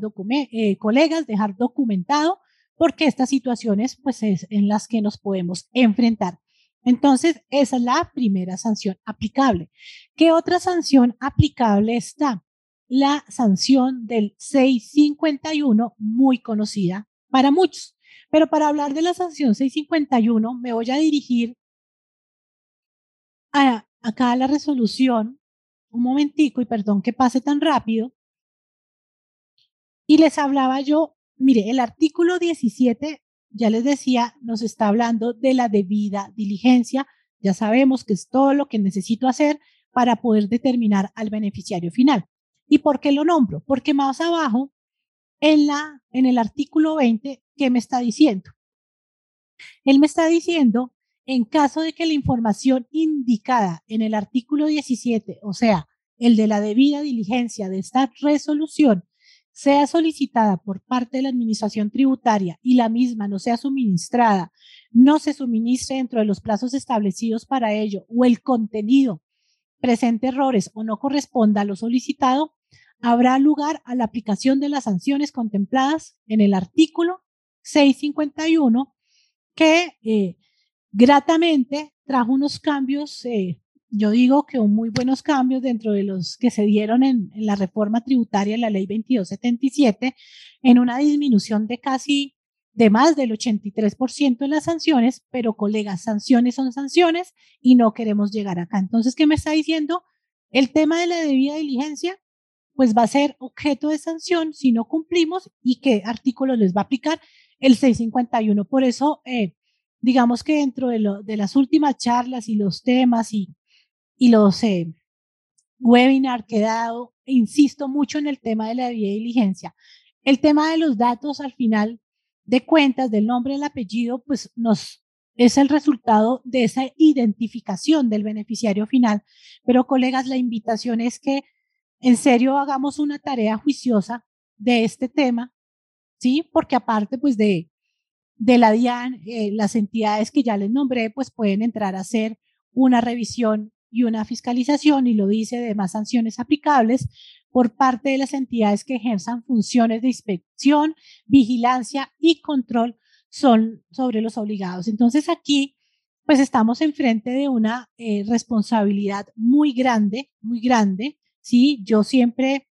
eh, 0.51 0.77
colegas, 0.77 1.25
dejar 1.25 1.55
documentado, 1.57 2.39
porque 2.75 3.05
estas 3.05 3.29
situaciones, 3.29 3.97
pues, 4.01 4.23
es 4.23 4.47
en 4.49 4.67
las 4.67 4.87
que 4.87 5.01
nos 5.01 5.17
podemos 5.17 5.69
enfrentar. 5.73 6.39
Entonces, 6.83 7.41
esa 7.49 7.77
es 7.77 7.81
la 7.81 8.11
primera 8.13 8.57
sanción 8.57 8.97
aplicable. 9.05 9.71
¿Qué 10.15 10.31
otra 10.31 10.59
sanción 10.59 11.15
aplicable 11.19 11.95
está? 11.95 12.43
La 12.87 13.23
sanción 13.29 14.05
del 14.05 14.35
651, 14.37 15.95
muy 15.97 16.39
conocida 16.39 17.07
para 17.29 17.51
muchos. 17.51 17.97
Pero 18.29 18.47
para 18.47 18.67
hablar 18.67 18.93
de 18.93 19.01
la 19.01 19.13
sanción 19.13 19.55
651, 19.55 20.59
me 20.59 20.73
voy 20.73 20.91
a 20.91 20.97
dirigir 20.97 21.55
a, 23.53 23.87
acá 24.01 24.31
a 24.31 24.35
la 24.35 24.47
resolución 24.47 25.39
un 25.93 26.01
momentico 26.01 26.59
y 26.59 26.65
perdón 26.65 27.01
que 27.01 27.13
pase 27.13 27.39
tan 27.39 27.61
rápido. 27.61 28.13
Y 30.05 30.17
les 30.17 30.37
hablaba 30.37 30.81
yo, 30.81 31.15
mire, 31.37 31.69
el 31.69 31.79
artículo 31.79 32.39
17, 32.39 33.21
ya 33.51 33.69
les 33.69 33.83
decía, 33.83 34.35
nos 34.41 34.61
está 34.61 34.87
hablando 34.87 35.33
de 35.33 35.53
la 35.53 35.69
debida 35.69 36.33
diligencia. 36.35 37.07
Ya 37.39 37.53
sabemos 37.53 38.03
que 38.03 38.13
es 38.13 38.27
todo 38.27 38.53
lo 38.53 38.67
que 38.67 38.79
necesito 38.79 39.27
hacer 39.27 39.59
para 39.91 40.17
poder 40.17 40.49
determinar 40.49 41.11
al 41.15 41.29
beneficiario 41.29 41.91
final. 41.91 42.25
¿Y 42.67 42.79
por 42.79 42.99
qué 42.99 43.11
lo 43.11 43.23
nombro? 43.23 43.61
Porque 43.61 43.93
más 43.93 44.19
abajo, 44.19 44.73
en, 45.39 45.67
la, 45.67 46.01
en 46.09 46.25
el 46.25 46.37
artículo 46.37 46.95
20, 46.95 47.43
¿qué 47.55 47.69
me 47.69 47.79
está 47.79 47.99
diciendo? 47.99 48.49
Él 49.85 49.99
me 49.99 50.07
está 50.07 50.25
diciendo 50.27 50.92
en 51.25 51.45
caso 51.45 51.81
de 51.81 51.93
que 51.93 52.05
la 52.05 52.13
información 52.13 52.87
indicada 52.91 53.83
en 53.87 54.01
el 54.01 54.13
artículo 54.13 54.67
17, 54.67 55.39
o 55.41 55.53
sea, 55.53 55.87
el 56.17 56.35
de 56.35 56.47
la 56.47 56.61
debida 56.61 57.01
diligencia 57.01 57.69
de 57.69 57.79
esta 57.79 58.11
resolución, 58.21 59.05
sea 59.51 59.85
solicitada 59.85 60.57
por 60.57 60.81
parte 60.81 61.17
de 61.17 61.23
la 61.23 61.29
Administración 61.29 61.91
Tributaria 61.91 62.59
y 62.61 62.75
la 62.75 62.89
misma 62.89 63.27
no 63.27 63.39
sea 63.39 63.55
suministrada, 63.55 64.51
no 64.91 65.19
se 65.19 65.33
suministre 65.33 65.97
dentro 65.97 66.19
de 66.19 66.25
los 66.25 66.41
plazos 66.41 66.73
establecidos 66.73 67.45
para 67.45 67.73
ello 67.73 68.05
o 68.09 68.25
el 68.25 68.41
contenido 68.41 69.21
presente 69.79 70.27
errores 70.27 70.71
o 70.73 70.83
no 70.83 70.97
corresponda 70.97 71.61
a 71.61 71.65
lo 71.65 71.75
solicitado, 71.75 72.55
habrá 72.99 73.37
lugar 73.37 73.81
a 73.85 73.95
la 73.95 74.05
aplicación 74.05 74.59
de 74.59 74.69
las 74.69 74.85
sanciones 74.85 75.31
contempladas 75.31 76.17
en 76.25 76.41
el 76.41 76.53
artículo 76.53 77.21
651 77.61 78.95
que 79.55 79.97
eh, 80.03 80.37
gratamente 80.93 81.93
trajo 82.05 82.31
unos 82.31 82.59
cambios, 82.59 83.25
eh, 83.25 83.59
yo 83.89 84.11
digo 84.11 84.45
que 84.45 84.59
muy 84.59 84.89
buenos 84.89 85.21
cambios 85.21 85.61
dentro 85.61 85.91
de 85.91 86.03
los 86.03 86.37
que 86.37 86.49
se 86.49 86.63
dieron 86.63 87.03
en, 87.03 87.31
la 87.35 87.55
reforma 87.55 88.03
tributaria, 88.03 88.57
la 88.57 88.69
ley 88.69 88.85
2277, 88.85 90.15
en 90.61 90.79
una 90.79 90.97
disminución 90.99 91.67
de 91.67 91.79
casi 91.79 92.35
de 92.71 92.89
más 92.89 93.15
del 93.15 93.31
83% 93.31 94.37
en 94.41 94.49
las 94.49 94.63
sanciones, 94.63 95.23
pero 95.29 95.55
colegas, 95.55 96.03
sanciones 96.03 96.55
son 96.55 96.71
sanciones 96.71 97.33
y 97.61 97.75
no 97.75 97.93
queremos 97.93 98.31
llegar 98.31 98.59
acá. 98.59 98.79
Entonces, 98.79 99.13
¿qué 99.13 99.27
me 99.27 99.35
está 99.35 99.51
diciendo? 99.51 100.03
El 100.49 100.71
tema 100.71 100.99
de 100.99 101.07
la 101.07 101.17
debida 101.17 101.55
diligencia, 101.55 102.17
pues 102.73 102.95
va 102.97 103.03
a 103.03 103.07
ser 103.07 103.35
objeto 103.39 103.89
de 103.89 103.99
sanción 103.99 104.53
si 104.53 104.71
no 104.71 104.85
cumplimos 104.85 105.51
y 105.61 105.81
qué 105.81 106.01
artículo 106.03 106.55
les 106.55 106.73
va 106.73 106.81
a 106.81 106.85
aplicar 106.85 107.21
el 107.59 107.75
651. 107.75 108.65
Por 108.65 108.83
eso, 108.83 109.21
eh, 109.25 109.55
digamos 110.03 110.43
que 110.43 110.57
dentro 110.57 110.89
de, 110.89 110.99
lo, 110.99 111.23
de 111.23 111.37
las 111.37 111.55
últimas 111.55 111.97
charlas 111.97 112.49
y 112.49 112.55
los 112.55 112.83
temas 112.83 113.33
y, 113.33 113.55
y 114.17 114.29
los 114.29 114.61
eh, 114.63 114.93
webinars 115.79 116.43
que 116.45 116.57
he 116.57 116.61
dado, 116.61 117.13
insisto 117.23 117.87
mucho 117.87 118.17
en 118.17 118.27
el 118.27 118.41
tema 118.41 118.67
de 118.67 118.75
la 118.75 118.89
diligencia. 118.89 119.73
El 120.23 120.41
tema 120.41 120.69
de 120.69 120.77
los 120.77 120.97
datos 120.97 121.39
al 121.39 121.53
final 121.53 122.01
de 122.43 122.65
cuentas, 122.65 123.11
del 123.11 123.25
nombre, 123.25 123.55
el 123.55 123.63
apellido, 123.63 124.21
pues 124.25 124.51
nos 124.57 125.01
es 125.35 125.57
el 125.57 125.69
resultado 125.69 126.41
de 126.43 126.65
esa 126.65 126.83
identificación 126.97 128.09
del 128.09 128.23
beneficiario 128.23 128.85
final. 128.85 129.23
Pero 129.63 129.87
colegas, 129.87 130.27
la 130.27 130.35
invitación 130.35 130.99
es 130.99 131.17
que 131.17 131.43
en 132.01 132.17
serio 132.17 132.57
hagamos 132.57 132.99
una 132.99 133.19
tarea 133.19 133.57
juiciosa 133.57 134.25
de 134.57 134.83
este 134.83 135.07
tema, 135.07 135.53
¿sí? 136.19 136.47
Porque 136.51 136.75
aparte, 136.75 137.17
pues 137.17 137.37
de, 137.37 137.69
de 138.35 138.57
la 138.57 138.71
DIAN, 138.71 139.21
eh, 139.25 139.51
las 139.53 139.75
entidades 139.75 140.31
que 140.31 140.43
ya 140.43 140.57
les 140.57 140.71
nombré, 140.71 141.09
pues 141.09 141.31
pueden 141.31 141.61
entrar 141.61 141.95
a 141.95 142.01
hacer 142.01 142.39
una 142.73 143.01
revisión 143.01 143.71
y 143.91 144.03
una 144.03 144.25
fiscalización, 144.25 145.05
y 145.05 145.13
lo 145.13 145.27
dice 145.27 145.57
de 145.57 145.75
más 145.75 145.91
sanciones 145.91 146.39
aplicables 146.39 147.07
por 147.51 147.75
parte 147.75 148.09
de 148.09 148.17
las 148.17 148.33
entidades 148.33 148.83
que 148.83 148.95
ejerzan 148.95 149.43
funciones 149.43 150.01
de 150.01 150.07
inspección, 150.07 150.95
vigilancia 151.25 152.11
y 152.17 152.41
control 152.41 152.97
son 153.29 153.83
sobre 153.91 154.21
los 154.21 154.37
obligados. 154.37 154.87
Entonces 154.87 155.29
aquí, 155.29 155.77
pues 156.25 156.39
estamos 156.39 156.81
enfrente 156.81 157.29
de 157.29 157.49
una 157.49 157.91
eh, 157.97 158.23
responsabilidad 158.27 159.27
muy 159.35 159.73
grande, 159.73 160.31
muy 160.41 160.59
grande. 160.61 161.19
Sí, 161.41 161.83
yo 161.83 162.03
siempre 162.03 162.67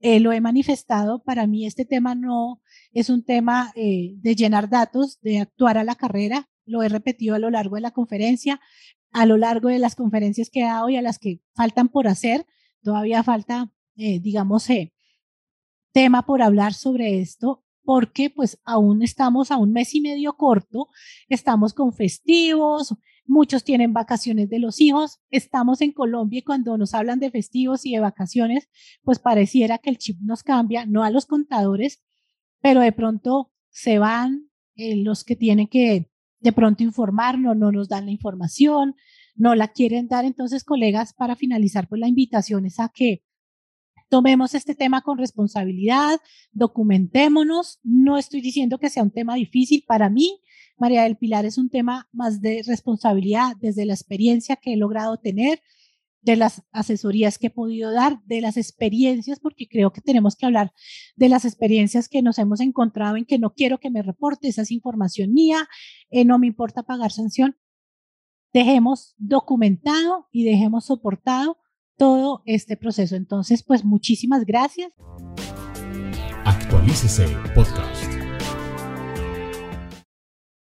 eh, 0.00 0.20
lo 0.20 0.32
he 0.32 0.40
manifestado. 0.40 1.22
Para 1.22 1.46
mí 1.46 1.66
este 1.66 1.84
tema 1.84 2.14
no 2.14 2.62
es 2.92 3.10
un 3.10 3.24
tema 3.24 3.72
eh, 3.74 4.14
de 4.16 4.34
llenar 4.34 4.68
datos, 4.68 5.20
de 5.20 5.40
actuar 5.40 5.78
a 5.78 5.84
la 5.84 5.94
carrera. 5.94 6.48
Lo 6.64 6.82
he 6.82 6.88
repetido 6.88 7.34
a 7.34 7.38
lo 7.38 7.50
largo 7.50 7.76
de 7.76 7.82
la 7.82 7.90
conferencia, 7.90 8.60
a 9.10 9.26
lo 9.26 9.36
largo 9.36 9.68
de 9.68 9.78
las 9.78 9.94
conferencias 9.94 10.50
que 10.50 10.60
he 10.60 10.64
dado 10.64 10.88
y 10.88 10.96
a 10.96 11.02
las 11.02 11.18
que 11.18 11.40
faltan 11.54 11.88
por 11.88 12.08
hacer. 12.08 12.46
Todavía 12.82 13.22
falta, 13.22 13.72
eh, 13.96 14.20
digamos, 14.20 14.68
eh, 14.70 14.92
tema 15.92 16.22
por 16.22 16.42
hablar 16.42 16.74
sobre 16.74 17.20
esto, 17.20 17.64
porque 17.84 18.30
pues 18.30 18.58
aún 18.64 19.02
estamos 19.02 19.50
a 19.50 19.56
un 19.56 19.72
mes 19.72 19.94
y 19.94 20.00
medio 20.00 20.34
corto, 20.34 20.88
estamos 21.28 21.74
con 21.74 21.92
festivos, 21.92 22.94
muchos 23.26 23.64
tienen 23.64 23.92
vacaciones 23.92 24.48
de 24.48 24.58
los 24.58 24.80
hijos, 24.80 25.20
estamos 25.30 25.80
en 25.80 25.92
Colombia 25.92 26.40
y 26.40 26.42
cuando 26.42 26.76
nos 26.78 26.94
hablan 26.94 27.18
de 27.18 27.30
festivos 27.30 27.84
y 27.84 27.92
de 27.92 28.00
vacaciones, 28.00 28.68
pues 29.02 29.18
pareciera 29.18 29.78
que 29.78 29.90
el 29.90 29.98
chip 29.98 30.18
nos 30.20 30.42
cambia, 30.42 30.86
no 30.86 31.04
a 31.04 31.10
los 31.10 31.26
contadores, 31.26 32.02
pero 32.62 32.80
de 32.80 32.92
pronto 32.92 33.52
se 33.68 33.98
van 33.98 34.48
eh, 34.76 34.96
los 34.96 35.24
que 35.24 35.36
tienen 35.36 35.66
que 35.68 36.10
de 36.40 36.52
pronto 36.52 36.82
informarnos, 36.82 37.56
no 37.56 37.70
nos 37.70 37.88
dan 37.88 38.06
la 38.06 38.10
información, 38.10 38.96
no 39.36 39.54
la 39.54 39.68
quieren 39.68 40.08
dar. 40.08 40.24
Entonces, 40.24 40.64
colegas, 40.64 41.12
para 41.12 41.36
finalizar, 41.36 41.88
pues 41.88 42.00
la 42.00 42.08
invitación 42.08 42.66
es 42.66 42.80
a 42.80 42.88
que 42.88 43.22
tomemos 44.08 44.54
este 44.54 44.74
tema 44.74 45.02
con 45.02 45.18
responsabilidad, 45.18 46.20
documentémonos. 46.50 47.78
No 47.82 48.18
estoy 48.18 48.40
diciendo 48.40 48.78
que 48.78 48.90
sea 48.90 49.02
un 49.02 49.12
tema 49.12 49.36
difícil 49.36 49.84
para 49.86 50.10
mí. 50.10 50.40
María 50.76 51.04
del 51.04 51.16
Pilar 51.16 51.46
es 51.46 51.58
un 51.58 51.70
tema 51.70 52.08
más 52.12 52.40
de 52.40 52.62
responsabilidad 52.66 53.56
desde 53.60 53.86
la 53.86 53.94
experiencia 53.94 54.56
que 54.56 54.72
he 54.72 54.76
logrado 54.76 55.16
tener 55.18 55.60
de 56.22 56.36
las 56.36 56.62
asesorías 56.72 57.38
que 57.38 57.48
he 57.48 57.50
podido 57.50 57.92
dar, 57.92 58.22
de 58.24 58.40
las 58.40 58.56
experiencias, 58.56 59.40
porque 59.40 59.68
creo 59.68 59.92
que 59.92 60.00
tenemos 60.00 60.36
que 60.36 60.46
hablar 60.46 60.72
de 61.16 61.28
las 61.28 61.44
experiencias 61.44 62.08
que 62.08 62.22
nos 62.22 62.38
hemos 62.38 62.60
encontrado 62.60 63.16
en 63.16 63.24
que 63.24 63.38
no 63.38 63.52
quiero 63.54 63.78
que 63.78 63.90
me 63.90 64.02
reporte, 64.02 64.48
esa 64.48 64.62
es 64.62 64.70
información 64.70 65.32
mía, 65.32 65.68
eh, 66.10 66.24
no 66.24 66.38
me 66.38 66.46
importa 66.46 66.84
pagar 66.84 67.10
sanción. 67.10 67.56
Dejemos 68.52 69.14
documentado 69.18 70.28
y 70.30 70.44
dejemos 70.44 70.86
soportado 70.86 71.58
todo 71.96 72.42
este 72.46 72.76
proceso. 72.76 73.16
Entonces, 73.16 73.62
pues 73.62 73.84
muchísimas 73.84 74.44
gracias. 74.44 74.92
Actualícese 76.44 77.26
podcast. 77.54 77.91